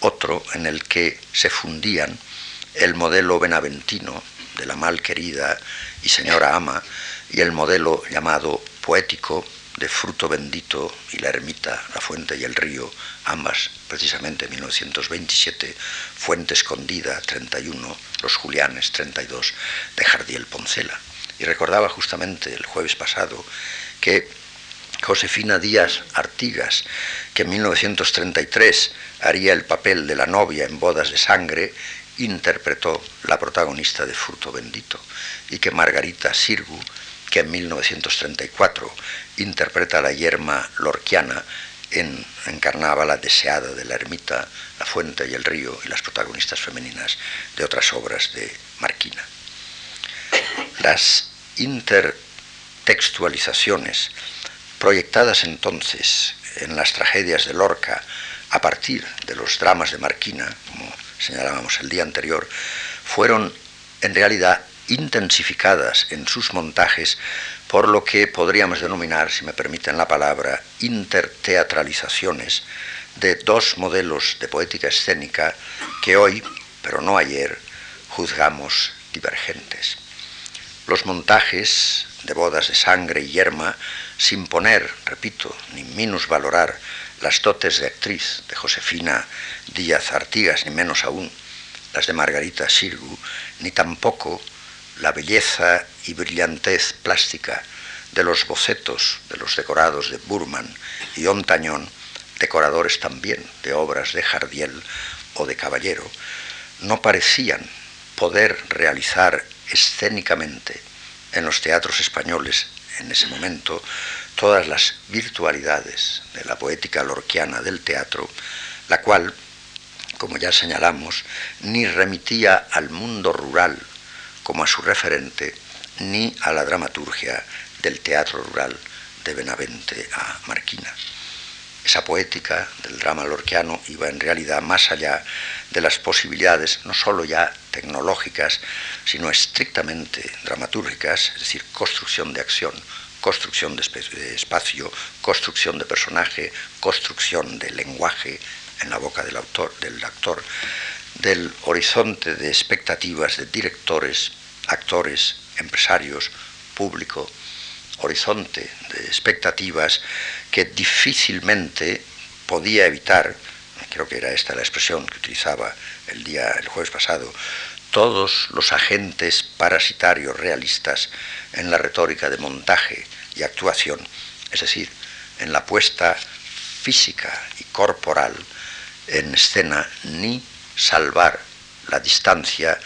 otro 0.00 0.42
en 0.54 0.66
el 0.66 0.82
que 0.84 1.18
se 1.32 1.48
fundían 1.48 2.18
el 2.74 2.94
modelo 2.94 3.38
benaventino 3.38 4.22
de 4.58 4.66
la 4.66 4.76
mal 4.76 5.00
querida 5.00 5.58
y 6.02 6.08
señora 6.08 6.56
ama 6.56 6.82
y 7.30 7.40
el 7.40 7.52
modelo 7.52 8.02
llamado 8.10 8.62
poético 8.80 9.44
de 9.78 9.88
Fruto 9.88 10.28
Bendito 10.28 10.92
y 11.12 11.18
La 11.18 11.30
Ermita, 11.30 11.82
La 11.94 12.00
Fuente 12.00 12.36
y 12.36 12.44
el 12.44 12.54
Río, 12.54 12.90
ambas 13.24 13.70
precisamente 13.88 14.48
1927, 14.48 15.74
Fuente 16.16 16.54
Escondida 16.54 17.20
31, 17.20 17.96
Los 18.22 18.36
Julianes 18.36 18.92
32, 18.92 19.54
de 19.96 20.04
Jardiel 20.04 20.46
Poncela. 20.46 20.98
Y 21.38 21.44
recordaba 21.44 21.88
justamente 21.88 22.54
el 22.54 22.64
jueves 22.66 22.96
pasado 22.96 23.44
que 24.00 24.28
Josefina 25.02 25.58
Díaz 25.58 26.02
Artigas, 26.14 26.84
que 27.34 27.42
en 27.42 27.50
1933 27.50 28.92
haría 29.20 29.52
el 29.52 29.64
papel 29.64 30.06
de 30.06 30.14
la 30.14 30.26
novia 30.26 30.64
en 30.64 30.78
Bodas 30.78 31.10
de 31.10 31.18
Sangre, 31.18 31.74
interpretó 32.18 33.02
la 33.24 33.38
protagonista 33.38 34.06
de 34.06 34.14
Fruto 34.14 34.52
Bendito, 34.52 35.00
y 35.50 35.58
que 35.58 35.70
Margarita 35.70 36.32
Sirgu, 36.32 36.78
que 37.30 37.40
en 37.40 37.50
1934 37.50 38.94
interpreta 39.38 39.98
a 39.98 40.02
la 40.02 40.12
yerma 40.12 40.68
lorquiana, 40.78 41.42
en, 41.94 42.24
encarnaba 42.46 43.04
la 43.04 43.16
deseada 43.16 43.72
de 43.72 43.84
la 43.84 43.94
ermita, 43.94 44.46
la 44.78 44.86
fuente 44.86 45.28
y 45.28 45.34
el 45.34 45.42
río 45.44 45.78
y 45.84 45.88
las 45.88 46.02
protagonistas 46.02 46.60
femeninas 46.60 47.18
de 47.56 47.64
otras 47.64 47.92
obras 47.92 48.32
de 48.34 48.54
Marquina. 48.80 49.24
Las 50.80 51.28
intertextualizaciones 51.56 54.10
proyectadas 54.78 55.44
entonces 55.44 56.34
en 56.56 56.74
las 56.76 56.92
tragedias 56.92 57.46
de 57.46 57.54
Lorca 57.54 58.02
a 58.50 58.60
partir 58.60 59.06
de 59.26 59.34
los 59.34 59.58
dramas 59.58 59.92
de 59.92 59.98
Marquina, 59.98 60.54
como 60.68 60.92
señalábamos 61.18 61.80
el 61.80 61.88
día 61.88 62.02
anterior, 62.02 62.46
fueron 63.04 63.50
en 64.02 64.14
realidad 64.14 64.60
intensificadas 64.88 66.08
en 66.10 66.26
sus 66.26 66.52
montajes 66.52 67.16
por 67.72 67.88
lo 67.88 68.04
que 68.04 68.26
podríamos 68.26 68.82
denominar, 68.82 69.32
si 69.32 69.46
me 69.46 69.54
permiten 69.54 69.96
la 69.96 70.06
palabra, 70.06 70.62
interteatralizaciones 70.80 72.64
de 73.16 73.36
dos 73.36 73.78
modelos 73.78 74.36
de 74.40 74.46
poética 74.46 74.88
escénica 74.88 75.54
que 76.02 76.18
hoy, 76.18 76.44
pero 76.82 77.00
no 77.00 77.16
ayer, 77.16 77.58
juzgamos 78.10 78.92
divergentes. 79.14 79.96
Los 80.86 81.06
montajes 81.06 82.08
de 82.24 82.34
bodas 82.34 82.68
de 82.68 82.74
sangre 82.74 83.22
y 83.22 83.30
yerma, 83.30 83.74
sin 84.18 84.48
poner, 84.48 84.92
repito, 85.06 85.56
ni 85.72 85.82
minusvalorar 85.82 86.78
las 87.22 87.40
dotes 87.40 87.80
de 87.80 87.86
actriz 87.86 88.42
de 88.50 88.54
Josefina 88.54 89.26
Díaz 89.68 90.12
Artigas, 90.12 90.66
ni 90.66 90.72
menos 90.72 91.04
aún 91.04 91.32
las 91.94 92.06
de 92.06 92.12
Margarita 92.12 92.68
Sirgu, 92.68 93.18
ni 93.60 93.70
tampoco 93.70 94.42
la 95.00 95.12
belleza 95.12 95.84
y 96.06 96.14
brillantez 96.14 96.92
plástica 97.02 97.62
de 98.12 98.24
los 98.24 98.46
bocetos 98.46 99.20
de 99.30 99.38
los 99.38 99.56
decorados 99.56 100.10
de 100.10 100.18
Burman 100.18 100.72
y 101.16 101.26
Ontañón, 101.26 101.88
decoradores 102.38 103.00
también 103.00 103.44
de 103.62 103.72
obras 103.72 104.12
de 104.12 104.22
Jardiel 104.22 104.82
o 105.34 105.46
de 105.46 105.56
Caballero, 105.56 106.08
no 106.80 107.00
parecían 107.00 107.60
poder 108.16 108.58
realizar 108.68 109.44
escénicamente 109.70 110.80
en 111.32 111.44
los 111.44 111.60
teatros 111.60 112.00
españoles 112.00 112.66
en 112.98 113.10
ese 113.10 113.26
momento 113.28 113.82
todas 114.36 114.68
las 114.68 114.96
virtualidades 115.08 116.22
de 116.34 116.44
la 116.44 116.58
poética 116.58 117.02
lorquiana 117.02 117.62
del 117.62 117.80
teatro, 117.80 118.28
la 118.88 119.00
cual, 119.00 119.32
como 120.18 120.36
ya 120.36 120.52
señalamos, 120.52 121.24
ni 121.60 121.86
remitía 121.86 122.66
al 122.70 122.90
mundo 122.90 123.32
rural 123.32 123.78
como 124.42 124.64
a 124.64 124.66
su 124.66 124.82
referente, 124.82 125.54
ni 126.00 126.34
a 126.42 126.52
la 126.52 126.64
dramaturgia 126.64 127.44
del 127.82 128.00
teatro 128.00 128.42
rural 128.42 128.76
de 129.24 129.34
Benavente 129.34 130.08
a 130.14 130.40
Marquina. 130.46 130.92
Esa 131.84 132.04
poética 132.04 132.68
del 132.84 132.98
drama 132.98 133.24
lorquiano 133.24 133.80
iba 133.88 134.08
en 134.08 134.20
realidad 134.20 134.62
más 134.62 134.92
allá 134.92 135.24
de 135.72 135.80
las 135.80 135.98
posibilidades, 135.98 136.80
no 136.84 136.94
solo 136.94 137.24
ya 137.24 137.52
tecnológicas, 137.72 138.60
sino 139.04 139.28
estrictamente 139.28 140.30
dramatúrgicas, 140.44 141.32
es 141.34 141.40
decir, 141.40 141.64
construcción 141.72 142.32
de 142.32 142.40
acción, 142.40 142.72
construcción 143.20 143.74
de 143.74 143.82
espacio, 144.34 144.92
construcción 145.22 145.78
de 145.78 145.84
personaje, 145.84 146.52
construcción 146.78 147.58
de 147.58 147.70
lenguaje 147.70 148.38
en 148.80 148.90
la 148.90 148.98
boca 148.98 149.22
del 149.24 149.36
autor, 149.36 149.74
del 149.80 150.02
actor, 150.04 150.42
del 151.22 151.52
horizonte 151.62 152.34
de 152.34 152.48
expectativas 152.48 153.36
de 153.36 153.46
directores, 153.46 154.32
actores, 154.66 155.36
empresarios, 155.58 156.30
público, 156.74 157.30
horizonte 157.98 158.68
de 158.92 159.06
expectativas 159.06 160.00
que 160.50 160.64
difícilmente 160.64 162.02
podía 162.46 162.86
evitar, 162.86 163.36
creo 163.90 164.08
que 164.08 164.16
era 164.16 164.32
esta 164.32 164.54
la 164.54 164.62
expresión 164.62 165.06
que 165.06 165.18
utilizaba 165.18 165.74
el 166.08 166.24
día 166.24 166.50
el 166.58 166.66
jueves 166.66 166.90
pasado, 166.90 167.32
todos 167.92 168.48
los 168.50 168.72
agentes 168.72 169.44
parasitarios 169.44 170.36
realistas 170.36 171.10
en 171.52 171.70
la 171.70 171.78
retórica 171.78 172.30
de 172.30 172.38
montaje 172.38 173.06
y 173.36 173.44
actuación, 173.44 174.00
es 174.50 174.60
decir, 174.60 174.88
en 175.38 175.52
la 175.52 175.64
puesta 175.66 176.16
física 176.82 177.30
y 177.60 177.64
corporal 177.64 178.34
en 179.06 179.34
escena, 179.34 179.88
ni 180.04 180.42
salvar 180.76 181.38
la 181.88 182.00
distancia 182.00 182.78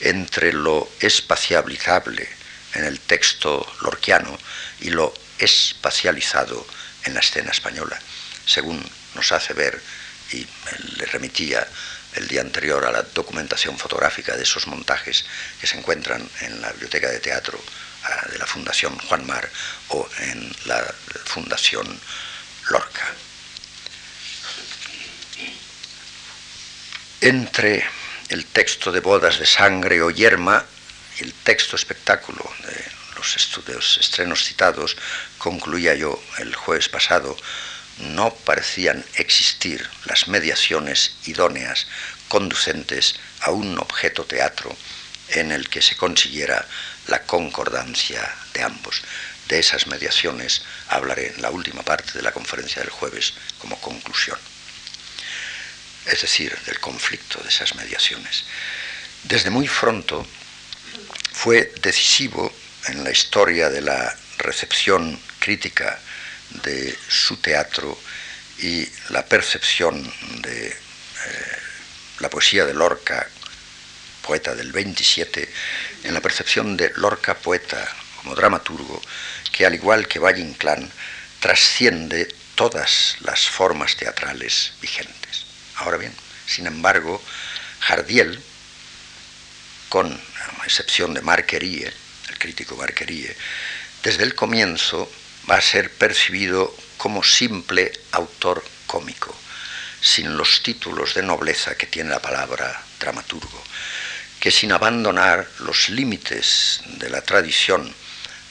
entre 0.00 0.52
lo 0.52 0.90
espacializable 1.00 2.28
en 2.74 2.84
el 2.84 3.00
texto 3.00 3.66
lorquiano 3.82 4.38
y 4.80 4.90
lo 4.90 5.14
espacializado 5.38 6.66
en 7.04 7.14
la 7.14 7.20
escena 7.20 7.50
española, 7.50 7.98
según 8.46 8.84
nos 9.14 9.32
hace 9.32 9.54
ver, 9.54 9.80
y 10.32 10.46
le 10.96 11.06
remitía 11.06 11.66
el 12.14 12.28
día 12.28 12.40
anterior 12.40 12.84
a 12.84 12.92
la 12.92 13.02
documentación 13.02 13.78
fotográfica 13.78 14.36
de 14.36 14.42
esos 14.42 14.66
montajes 14.66 15.24
que 15.60 15.66
se 15.66 15.76
encuentran 15.76 16.28
en 16.40 16.60
la 16.60 16.70
Biblioteca 16.72 17.08
de 17.08 17.20
Teatro 17.20 17.60
de 18.30 18.38
la 18.38 18.46
Fundación 18.46 18.96
Juan 18.98 19.26
Mar 19.26 19.48
o 19.88 20.08
en 20.18 20.54
la 20.66 20.94
Fundación 21.24 21.98
Lorca. 22.68 23.06
Entre 27.24 27.82
el 28.28 28.44
texto 28.44 28.92
de 28.92 29.00
bodas 29.00 29.38
de 29.38 29.46
sangre 29.46 30.02
o 30.02 30.10
yerma 30.10 30.62
y 31.18 31.24
el 31.24 31.32
texto 31.32 31.74
espectáculo 31.74 32.44
de 32.66 32.84
los 33.16 33.34
estudios 33.34 33.96
estrenos 33.96 34.44
citados, 34.44 34.94
concluía 35.38 35.94
yo 35.94 36.22
el 36.36 36.54
jueves 36.54 36.90
pasado, 36.90 37.34
no 38.00 38.34
parecían 38.34 39.02
existir 39.14 39.88
las 40.04 40.28
mediaciones 40.28 41.16
idóneas 41.24 41.86
conducentes 42.28 43.14
a 43.40 43.52
un 43.52 43.78
objeto 43.78 44.26
teatro 44.26 44.76
en 45.30 45.50
el 45.50 45.70
que 45.70 45.80
se 45.80 45.96
consiguiera 45.96 46.68
la 47.06 47.22
concordancia 47.22 48.20
de 48.52 48.64
ambos. 48.64 49.00
De 49.48 49.58
esas 49.58 49.86
mediaciones 49.86 50.60
hablaré 50.88 51.28
en 51.34 51.40
la 51.40 51.50
última 51.50 51.84
parte 51.84 52.12
de 52.12 52.22
la 52.22 52.32
conferencia 52.32 52.82
del 52.82 52.90
jueves 52.90 53.32
como 53.60 53.80
conclusión. 53.80 54.36
Es 56.06 56.22
decir, 56.22 56.56
del 56.66 56.80
conflicto 56.80 57.40
de 57.42 57.48
esas 57.48 57.74
mediaciones. 57.74 58.44
desde 59.24 59.50
muy 59.50 59.66
pronto 59.68 60.26
fue 61.32 61.72
decisivo 61.80 62.52
en 62.88 63.04
la 63.04 63.10
historia 63.10 63.70
de 63.70 63.80
la 63.80 64.14
recepción 64.38 65.18
crítica 65.38 65.98
de 66.62 66.96
su 67.08 67.38
teatro 67.38 67.98
y 68.58 68.86
la 69.10 69.24
percepción 69.24 70.02
de 70.42 70.68
eh, 70.68 70.76
la 72.20 72.30
poesía 72.30 72.64
de 72.64 72.74
Lorca, 72.74 73.26
poeta 74.22 74.54
del 74.54 74.72
27, 74.72 75.52
en 76.04 76.14
la 76.14 76.20
percepción 76.20 76.76
de 76.76 76.92
Lorca, 76.96 77.34
poeta 77.34 77.86
como 78.16 78.34
dramaturgo, 78.34 79.02
que 79.52 79.66
al 79.66 79.74
igual 79.74 80.06
que 80.06 80.18
Valle 80.18 80.40
Inclán, 80.40 80.90
trasciende 81.40 82.34
todas 82.54 83.16
las 83.20 83.48
formas 83.48 83.96
teatrales 83.96 84.72
vigentes. 84.80 85.23
Ahora 85.76 85.96
bien, 85.96 86.14
sin 86.46 86.66
embargo, 86.66 87.22
Jardiel, 87.80 88.40
con 89.88 90.20
excepción 90.64 91.14
de 91.14 91.22
Marquerie, 91.22 91.92
el 92.28 92.38
crítico 92.38 92.76
Marquerie, 92.76 93.36
desde 94.02 94.24
el 94.24 94.34
comienzo 94.34 95.10
va 95.50 95.56
a 95.56 95.60
ser 95.60 95.90
percibido 95.90 96.74
como 96.96 97.22
simple 97.22 97.92
autor 98.12 98.64
cómico, 98.86 99.34
sin 100.00 100.36
los 100.36 100.62
títulos 100.62 101.14
de 101.14 101.22
nobleza 101.22 101.76
que 101.76 101.86
tiene 101.86 102.10
la 102.10 102.22
palabra 102.22 102.82
dramaturgo, 102.98 103.62
que 104.40 104.50
sin 104.50 104.72
abandonar 104.72 105.48
los 105.60 105.88
límites 105.88 106.80
de 106.98 107.10
la 107.10 107.22
tradición 107.22 107.94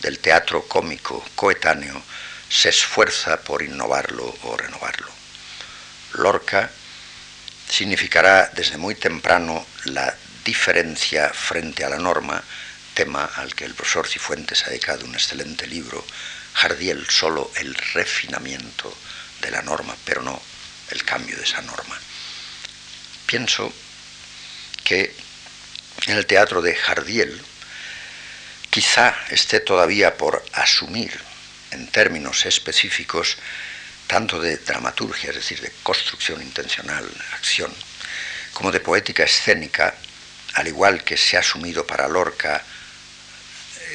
del 0.02 0.20
teatro 0.20 0.64
cómico 0.68 1.24
coetáneo, 1.36 2.02
se 2.50 2.70
esfuerza 2.70 3.42
por 3.42 3.64
innovarlo 3.64 4.36
o 4.44 4.58
renovarlo. 4.58 5.10
Lorca 6.14 6.70
significará 7.74 8.52
desde 8.54 8.78
muy 8.78 8.94
temprano 8.94 9.66
la 9.86 10.16
diferencia 10.46 11.30
frente 11.34 11.84
a 11.84 11.90
la 11.90 11.98
norma, 11.98 12.44
tema 12.94 13.26
al 13.36 13.56
que 13.56 13.66
el 13.66 13.74
profesor 13.74 14.08
Cifuentes 14.08 14.64
ha 14.64 14.70
dedicado 14.70 15.06
un 15.06 15.16
excelente 15.16 15.66
libro, 15.66 16.06
Jardiel 16.54 17.10
solo 17.10 17.52
el 17.56 17.74
refinamiento 17.74 18.96
de 19.42 19.50
la 19.50 19.64
norma, 19.64 19.96
pero 20.06 20.22
no 20.22 20.40
el 20.92 21.04
cambio 21.04 21.36
de 21.36 21.42
esa 21.42 21.64
norma. 21.64 22.00
Pienso 23.26 23.74
que 24.84 25.16
en 26.06 26.16
el 26.16 26.28
teatro 26.28 26.62
de 26.62 26.76
Jardiel 26.76 27.42
quizá 28.70 29.16
esté 29.32 29.60
todavía 29.62 30.16
por 30.16 30.46
asumir 30.54 31.20
en 31.72 31.88
términos 31.88 32.46
específicos 32.46 33.38
tanto 34.08 34.40
de 34.40 34.58
dramaturgia, 34.58 35.30
es 35.30 35.38
decir, 35.38 35.62
de 35.62 35.72
construcción 35.84 36.42
intencional, 36.42 37.10
acción, 37.34 37.74
como 38.54 38.72
de 38.72 38.80
poética 38.80 39.24
escénica, 39.24 39.96
al 40.54 40.68
igual 40.68 41.04
que 41.04 41.18
se 41.18 41.38
ha 41.38 41.40
asumido 41.40 41.86
para 41.86 42.08
Lorca 42.08 42.64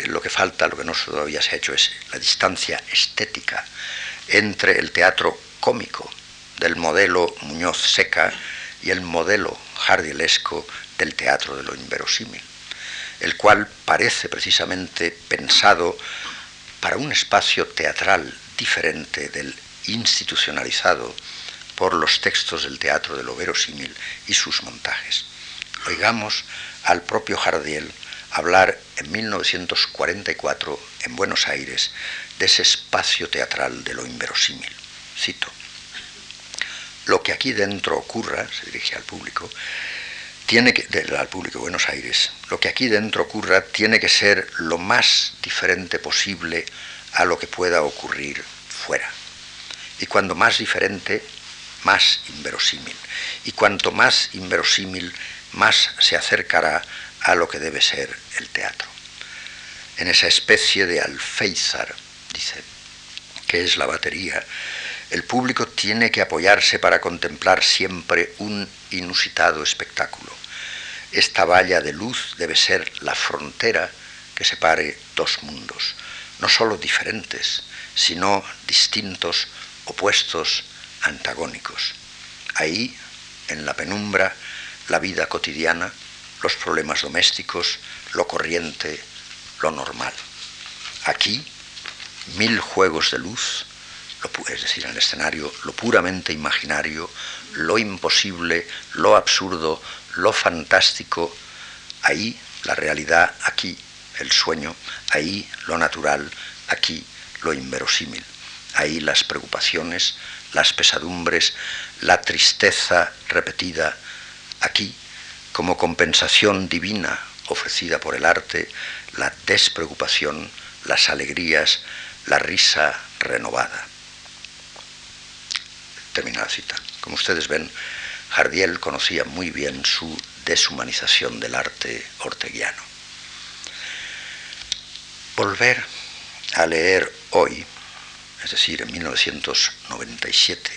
lo 0.07 0.21
que 0.21 0.31
falta, 0.31 0.69
lo 0.69 0.77
que 0.77 0.85
no 0.85 0.93
todavía 0.93 1.43
se 1.43 1.53
ha 1.53 1.59
hecho 1.59 1.75
es 1.75 1.91
la 2.13 2.19
distancia 2.19 2.81
estética 2.93 3.65
entre 4.29 4.79
el 4.79 4.93
teatro 4.93 5.39
cómico 5.61 6.09
del 6.59 6.77
modelo 6.77 7.35
Muñoz 7.43 7.79
Seca 7.79 8.33
y 8.83 8.91
el 8.91 9.01
modelo 9.01 9.59
jardielesco 9.77 10.67
del 10.99 11.15
teatro 11.15 11.57
de 11.57 11.63
lo 11.63 11.75
inverosímil, 11.75 12.43
el 13.21 13.37
cual 13.37 13.69
parece 13.85 14.29
precisamente 14.29 15.17
pensado 15.29 15.97
para 16.81 16.97
un 16.97 17.11
espacio 17.11 17.67
teatral 17.67 18.33
diferente 18.57 19.29
del 19.29 19.55
institucionalizado 19.89 21.15
por 21.77 21.95
los 21.95 22.21
textos 22.21 22.65
del 22.65 22.79
teatro 22.79 23.17
de 23.17 23.23
lo 23.23 23.37
verosímil 23.37 23.95
y 24.27 24.35
sus 24.35 24.63
montajes. 24.63 25.25
Oigamos 25.87 26.45
al 26.85 27.03
propio 27.03 27.37
Jardiel 27.37 27.91
hablar 28.33 28.79
en 28.97 29.11
1944 29.11 30.81
en 31.05 31.17
Buenos 31.17 31.49
Aires 31.49 31.91
de 32.39 32.47
ese 32.47 32.63
espacio 32.63 33.29
teatral 33.29 33.85
de 33.85 33.95
lo 33.95 34.05
inverosímil. 34.05 34.71
Cito, 35.17 35.49
lo 37.07 37.23
que 37.23 37.33
aquí 37.33 37.53
dentro 37.53 37.97
ocurra, 37.97 38.47
se 38.49 38.67
dirige 38.67 38.97
al 38.97 39.03
público, 39.03 39.49
tiene 40.47 40.73
que, 40.73 40.87
al 41.17 41.29
público 41.29 41.59
de 41.59 41.63
Buenos 41.63 41.89
Aires, 41.89 42.31
lo 42.51 42.59
que 42.59 42.69
aquí 42.69 42.89
dentro 42.89 43.23
ocurra 43.23 43.63
tiene 43.63 44.01
que 44.01 44.09
ser 44.09 44.49
lo 44.59 44.79
más 44.79 45.35
diferente 45.43 45.99
posible 45.99 46.65
a 47.13 47.25
lo 47.25 47.39
que 47.39 47.47
pueda 47.47 47.83
ocurrir 47.83 48.43
fuera. 48.43 49.11
Y 50.01 50.07
cuando 50.07 50.35
más 50.35 50.59
diferente, 50.59 51.23
más 51.85 52.21
inverosímil. 52.29 52.97
Y 53.45 53.53
cuanto 53.53 53.93
más 53.93 54.31
inverosímil, 54.35 55.13
más 55.53 55.91
se 55.99 56.17
acercará 56.17 56.83
a 57.23 57.35
lo 57.35 57.49
que 57.49 57.59
debe 57.59 57.81
ser 57.81 58.15
el 58.39 58.49
teatro. 58.49 58.89
En 59.97 60.09
esa 60.09 60.29
especie 60.29 60.87
de 60.87 61.01
alféizar, 61.01 61.95
dice, 62.33 62.63
que 63.47 63.65
es 63.65 63.77
la 63.77 63.87
batería, 63.87 64.45
el 65.11 65.25
público 65.25 65.67
tiene 65.67 66.11
que 66.11 66.21
apoyarse 66.21 66.79
para 66.79 67.01
contemplar 67.01 67.65
siempre 67.65 68.35
un 68.39 68.69
inusitado 68.91 69.63
espectáculo. 69.63 70.31
Esta 71.13 71.47
valla 71.47 71.81
de 71.81 71.95
luz 71.95 72.35
debe 72.37 72.55
ser 72.55 72.93
la 73.01 73.15
frontera 73.15 73.91
que 74.35 74.45
separe 74.45 74.99
dos 75.17 75.43
mundos, 75.43 75.95
no 76.41 76.49
sólo 76.49 76.77
diferentes, 76.77 77.63
sino 77.95 78.45
distintos, 78.67 79.49
opuestos, 79.89 80.65
antagónicos. 81.03 81.95
Ahí, 82.55 82.97
en 83.49 83.65
la 83.65 83.75
penumbra, 83.75 84.35
la 84.89 84.99
vida 84.99 85.27
cotidiana, 85.27 85.93
los 86.43 86.55
problemas 86.57 87.03
domésticos, 87.03 87.79
lo 88.13 88.27
corriente, 88.27 89.03
lo 89.63 89.71
normal. 89.71 90.13
Aquí, 91.05 91.45
mil 92.37 92.61
juegos 92.61 93.11
de 93.11 93.19
luz, 93.19 93.67
es 94.49 94.63
decir, 94.63 94.85
en 94.85 94.91
el 94.91 94.99
escenario, 94.99 95.53
lo 95.65 95.73
puramente 95.73 96.33
imaginario, 96.33 97.11
lo 97.55 97.79
imposible, 97.79 98.67
lo 98.95 99.17
absurdo, 99.17 99.81
lo 100.17 100.33
fantástico, 100.33 101.35
ahí 102.03 102.39
la 102.65 102.75
realidad, 102.75 103.35
aquí 103.45 103.77
el 104.19 104.33
sueño, 104.33 104.75
ahí 105.11 105.49
lo 105.67 105.79
natural, 105.79 106.31
aquí 106.69 107.05
lo 107.43 107.53
inverosímil, 107.53 108.25
ahí 108.75 109.01
las 109.01 109.25
preocupaciones, 109.25 110.17
las 110.53 110.73
pesadumbres, 110.73 111.55
la 112.01 112.21
tristeza 112.21 113.13
repetida, 113.29 113.97
aquí 114.61 114.95
como 115.53 115.77
compensación 115.77 116.69
divina 116.69 117.19
ofrecida 117.49 117.99
por 117.99 118.15
el 118.15 118.25
arte, 118.25 118.69
la 119.17 119.33
despreocupación, 119.47 120.51
las 120.85 121.09
alegrías, 121.09 121.81
la 122.27 122.39
risa 122.39 122.95
renovada. 123.19 123.87
Termina 126.13 126.43
la 126.43 126.49
cita. 126.49 126.77
Como 127.01 127.17
ustedes 127.17 127.49
ven, 127.49 127.71
Jardiel 128.31 128.81
conocía 128.81 129.25
muy 129.25 129.51
bien 129.51 129.85
su 129.85 130.17
deshumanización 130.45 131.41
del 131.41 131.55
arte 131.55 132.07
orteguiano. 132.21 132.83
Volver 135.37 135.83
a 136.55 136.67
leer 136.67 137.13
hoy, 137.31 137.65
es 138.45 138.51
decir, 138.51 138.83
en 138.83 138.93
1997, 138.93 140.71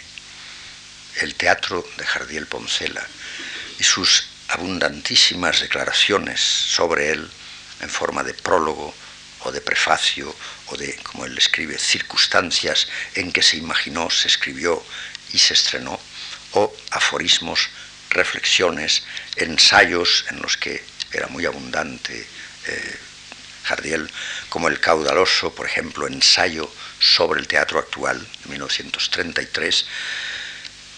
el 1.21 1.35
teatro 1.35 1.87
de 1.97 2.05
Jardiel 2.05 2.47
Poncela 2.47 3.05
y 3.79 3.83
sus 3.83 4.27
abundantísimas 4.49 5.61
declaraciones 5.61 6.39
sobre 6.39 7.11
él 7.11 7.29
en 7.81 7.89
forma 7.89 8.23
de 8.23 8.33
prólogo 8.33 8.93
o 9.43 9.51
de 9.51 9.61
prefacio 9.61 10.35
o 10.67 10.77
de, 10.77 10.95
como 10.97 11.25
él 11.25 11.37
escribe, 11.37 11.77
circunstancias 11.77 12.87
en 13.15 13.31
que 13.31 13.41
se 13.41 13.57
imaginó, 13.57 14.09
se 14.09 14.27
escribió 14.27 14.83
y 15.33 15.39
se 15.39 15.53
estrenó, 15.53 15.99
o 16.53 16.75
aforismos, 16.91 17.69
reflexiones, 18.09 19.03
ensayos 19.37 20.25
en 20.29 20.41
los 20.41 20.57
que 20.57 20.83
era 21.13 21.27
muy 21.27 21.45
abundante 21.45 22.27
eh, 22.67 22.99
Jardiel, 23.71 24.11
como 24.49 24.67
el 24.67 24.81
caudaloso, 24.81 25.55
por 25.55 25.65
ejemplo, 25.65 26.07
ensayo 26.07 26.69
sobre 26.99 27.39
el 27.39 27.47
teatro 27.47 27.79
actual 27.79 28.19
de 28.19 28.49
1933, 28.49 29.85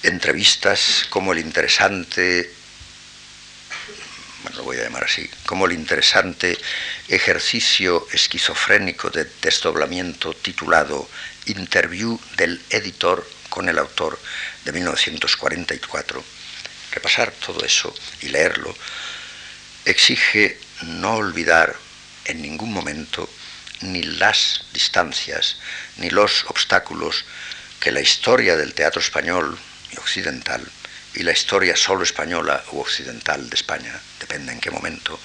entrevistas 0.04 1.06
como 1.10 1.34
el 1.34 1.40
interesante 1.40 2.52
bueno, 4.44 4.58
lo 4.58 4.64
voy 4.64 4.78
a 4.78 4.84
llamar 4.84 5.06
así, 5.06 5.30
como 5.46 5.68
el 5.68 5.72
interesante 5.72 6.58
ejercicio 7.08 8.08
esquizofrénico 8.12 9.10
de 9.10 9.26
desdoblamiento 9.42 10.34
titulado 10.34 11.10
Interview 11.46 12.20
del 12.36 12.62
editor 12.70 13.26
con 13.50 13.70
el 13.70 13.78
autor 13.78 14.20
de 14.66 14.74
1944. 14.74 16.24
Repasar 16.92 17.32
todo 17.32 17.64
eso 17.64 17.94
y 18.22 18.30
leerlo 18.30 18.76
exige 19.86 20.60
no 20.82 21.16
olvidar 21.16 21.76
en 22.26 22.42
ningún 22.42 22.72
momento 22.72 23.30
ni 23.82 24.04
las 24.04 24.66
distancias 24.74 25.58
ni 25.98 26.10
los 26.10 26.46
obstáculos 26.46 27.26
que 27.80 27.92
la 27.92 28.02
historia 28.02 28.56
del 28.56 28.74
teatro 28.74 29.02
español 29.02 29.58
y 29.92 29.98
occidental 29.98 30.66
y 31.16 31.24
la 31.24 31.32
historia 31.32 31.76
solo 31.76 32.04
española 32.04 32.64
u 32.72 32.80
occidental 32.80 33.50
de 33.50 33.56
España, 33.56 34.00
depende 34.20 34.52
en 34.52 34.60
qué 34.60 34.72
momento, 34.72 35.20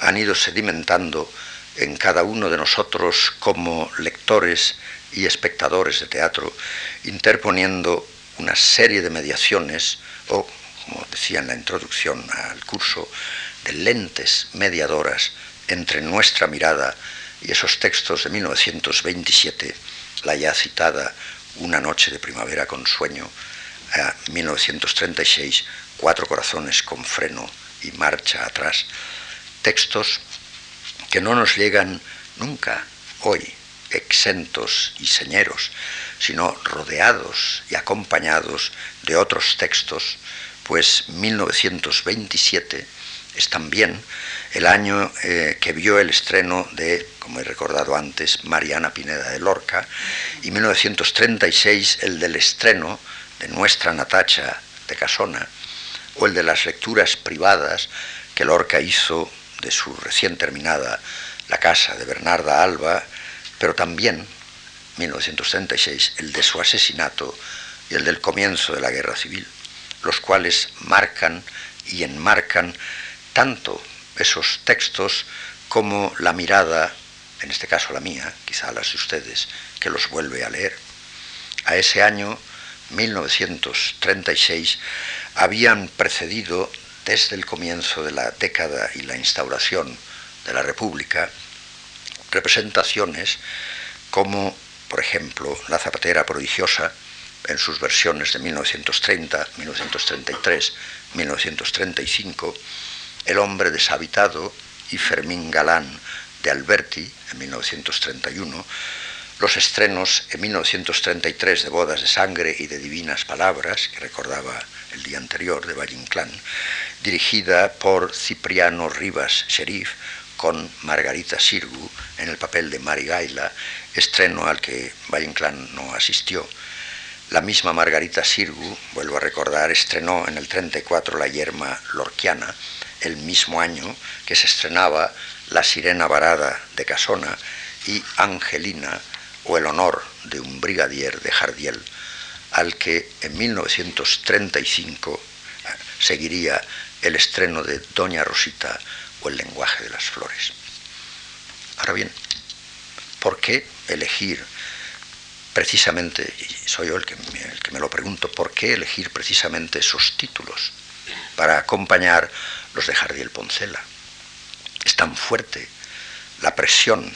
han 0.00 0.16
ido 0.16 0.34
sedimentando 0.34 1.32
en 1.76 1.96
cada 1.96 2.22
uno 2.22 2.50
de 2.50 2.56
nosotros 2.56 3.32
como 3.40 3.90
lectores 3.98 4.76
y 5.12 5.26
espectadores 5.26 6.00
de 6.00 6.06
teatro, 6.06 6.52
interponiendo 7.04 8.06
una 8.38 8.54
serie 8.54 9.02
de 9.02 9.10
mediaciones 9.10 9.98
o, 10.28 10.46
como 10.84 11.06
decía 11.10 11.40
en 11.40 11.48
la 11.48 11.54
introducción 11.54 12.24
al 12.32 12.64
curso, 12.64 13.08
de 13.64 13.72
lentes 13.72 14.48
mediadoras 14.52 15.32
entre 15.68 16.00
nuestra 16.00 16.46
mirada 16.46 16.94
y 17.40 17.52
esos 17.52 17.78
textos 17.78 18.24
de 18.24 18.30
1927, 18.30 19.74
la 20.24 20.34
ya 20.34 20.54
citada 20.54 21.14
Una 21.56 21.80
noche 21.80 22.10
de 22.10 22.18
primavera 22.18 22.66
con 22.66 22.86
sueño, 22.86 23.30
a 23.94 24.14
1936, 24.32 25.64
Cuatro 25.96 26.26
corazones 26.26 26.82
con 26.82 27.04
freno 27.04 27.48
y 27.82 27.92
marcha 27.92 28.44
atrás, 28.44 28.86
textos 29.62 30.20
que 31.10 31.20
no 31.20 31.36
nos 31.36 31.56
llegan 31.56 32.00
nunca 32.36 32.84
hoy 33.20 33.54
exentos 33.90 34.94
y 34.98 35.06
señeros, 35.06 35.70
sino 36.18 36.54
rodeados 36.64 37.62
y 37.70 37.76
acompañados 37.76 38.72
de 39.02 39.16
otros 39.16 39.56
textos, 39.56 40.18
pues 40.64 41.08
1927 41.10 42.86
es 43.34 43.48
también 43.48 44.00
el 44.52 44.66
año 44.66 45.12
eh, 45.24 45.58
que 45.60 45.72
vio 45.72 45.98
el 45.98 46.10
estreno 46.10 46.68
de, 46.72 47.06
como 47.18 47.40
he 47.40 47.44
recordado 47.44 47.96
antes, 47.96 48.44
Mariana 48.44 48.94
Pineda 48.94 49.30
de 49.30 49.40
Lorca, 49.40 49.86
y 50.42 50.50
1936 50.50 51.98
el 52.02 52.20
del 52.20 52.36
estreno 52.36 52.98
de 53.40 53.48
nuestra 53.48 53.92
Natacha 53.92 54.60
de 54.86 54.96
Casona, 54.96 55.46
o 56.16 56.26
el 56.26 56.34
de 56.34 56.44
las 56.44 56.66
lecturas 56.66 57.16
privadas 57.16 57.88
que 58.34 58.44
Lorca 58.44 58.80
hizo 58.80 59.30
de 59.60 59.70
su 59.70 59.94
recién 59.96 60.36
terminada 60.36 61.00
La 61.48 61.58
casa 61.58 61.94
de 61.96 62.04
Bernarda 62.04 62.62
Alba, 62.62 63.02
pero 63.58 63.74
también, 63.74 64.26
1936, 64.96 66.14
el 66.18 66.32
de 66.32 66.42
su 66.42 66.60
asesinato 66.60 67.36
y 67.90 67.94
el 67.94 68.04
del 68.04 68.20
comienzo 68.20 68.72
de 68.74 68.80
la 68.80 68.90
guerra 68.90 69.16
civil, 69.16 69.46
los 70.04 70.20
cuales 70.20 70.68
marcan 70.80 71.42
y 71.86 72.04
enmarcan 72.04 72.74
tanto 73.34 73.82
esos 74.16 74.60
textos 74.64 75.26
como 75.68 76.14
la 76.18 76.32
mirada, 76.32 76.94
en 77.42 77.50
este 77.50 77.66
caso 77.66 77.92
la 77.92 78.00
mía, 78.00 78.32
quizá 78.46 78.72
las 78.72 78.92
de 78.92 78.96
ustedes, 78.96 79.48
que 79.80 79.90
los 79.90 80.08
vuelve 80.08 80.44
a 80.44 80.50
leer. 80.50 80.74
A 81.66 81.76
ese 81.76 82.02
año, 82.02 82.38
1936, 82.90 84.78
habían 85.34 85.88
precedido, 85.88 86.70
desde 87.04 87.36
el 87.36 87.44
comienzo 87.44 88.02
de 88.02 88.12
la 88.12 88.30
década 88.30 88.90
y 88.94 89.02
la 89.02 89.16
instauración 89.16 89.98
de 90.46 90.54
la 90.54 90.62
República, 90.62 91.28
representaciones 92.30 93.38
como, 94.10 94.56
por 94.88 95.00
ejemplo, 95.00 95.58
La 95.68 95.78
Zapatera 95.78 96.24
Prodigiosa, 96.24 96.92
en 97.46 97.58
sus 97.58 97.78
versiones 97.78 98.32
de 98.32 98.38
1930, 98.38 99.48
1933, 99.58 100.72
1935, 101.14 102.54
el 103.26 103.38
hombre 103.38 103.70
deshabitado 103.70 104.52
y 104.90 104.98
Fermín 104.98 105.50
Galán 105.50 105.88
de 106.42 106.50
Alberti 106.50 107.10
en 107.32 107.38
1931, 107.38 108.64
los 109.40 109.56
estrenos 109.56 110.26
en 110.30 110.40
1933 110.42 111.64
de 111.64 111.68
Bodas 111.70 112.00
de 112.00 112.06
Sangre 112.06 112.54
y 112.58 112.66
de 112.66 112.78
Divinas 112.78 113.24
Palabras, 113.24 113.88
que 113.88 114.00
recordaba 114.00 114.58
el 114.92 115.02
día 115.02 115.18
anterior 115.18 115.66
de 115.66 115.74
Valle 115.74 115.94
Inclán, 115.94 116.30
dirigida 117.02 117.72
por 117.72 118.14
Cipriano 118.14 118.88
Rivas 118.88 119.46
Sheriff 119.48 119.90
con 120.36 120.70
Margarita 120.82 121.40
Sirgu 121.40 121.90
en 122.18 122.28
el 122.28 122.36
papel 122.36 122.70
de 122.70 122.78
Mari 122.78 123.06
Gaila, 123.06 123.50
estreno 123.94 124.46
al 124.46 124.60
que 124.60 124.92
Valle 125.08 125.26
Inclán 125.26 125.74
no 125.74 125.94
asistió. 125.94 126.46
La 127.30 127.40
misma 127.40 127.72
Margarita 127.72 128.22
Sirgu, 128.22 128.76
vuelvo 128.92 129.16
a 129.16 129.20
recordar, 129.20 129.70
estrenó 129.70 130.28
en 130.28 130.36
el 130.36 130.46
34 130.46 131.18
La 131.18 131.26
Yerma 131.26 131.80
Lorquiana, 131.94 132.54
el 133.04 133.16
mismo 133.18 133.60
año 133.60 133.94
que 134.26 134.34
se 134.34 134.46
estrenaba 134.46 135.12
La 135.50 135.62
Sirena 135.62 136.06
Varada 136.06 136.60
de 136.76 136.84
Casona 136.84 137.36
y 137.86 138.02
Angelina 138.16 139.00
o 139.44 139.58
El 139.58 139.66
honor 139.66 140.04
de 140.24 140.40
un 140.40 140.60
brigadier 140.60 141.20
de 141.20 141.30
Jardiel, 141.30 141.80
al 142.52 142.76
que 142.76 143.10
en 143.20 143.36
1935 143.36 145.20
eh, 145.64 145.68
seguiría 145.98 146.60
el 147.02 147.16
estreno 147.16 147.62
de 147.62 147.78
Doña 147.94 148.24
Rosita 148.24 148.78
o 149.20 149.28
El 149.28 149.36
lenguaje 149.36 149.84
de 149.84 149.90
las 149.90 150.04
flores. 150.04 150.52
Ahora 151.78 151.92
bien, 151.92 152.10
¿por 153.20 153.38
qué 153.40 153.66
elegir 153.88 154.42
precisamente, 155.52 156.32
soy 156.66 156.88
yo 156.88 156.96
el 156.96 157.04
que, 157.04 157.14
el 157.14 157.60
que 157.60 157.70
me 157.70 157.80
lo 157.80 157.90
pregunto, 157.90 158.30
¿por 158.30 158.52
qué 158.52 158.72
elegir 158.72 159.10
precisamente 159.10 159.78
esos 159.78 160.16
títulos 160.16 160.72
para 161.36 161.58
acompañar 161.58 162.30
los 162.74 162.86
de 162.86 162.94
Jardiel 162.94 163.30
Poncela. 163.30 163.80
Es 164.84 164.96
tan 164.96 165.16
fuerte 165.16 165.68
la 166.42 166.54
presión 166.54 167.14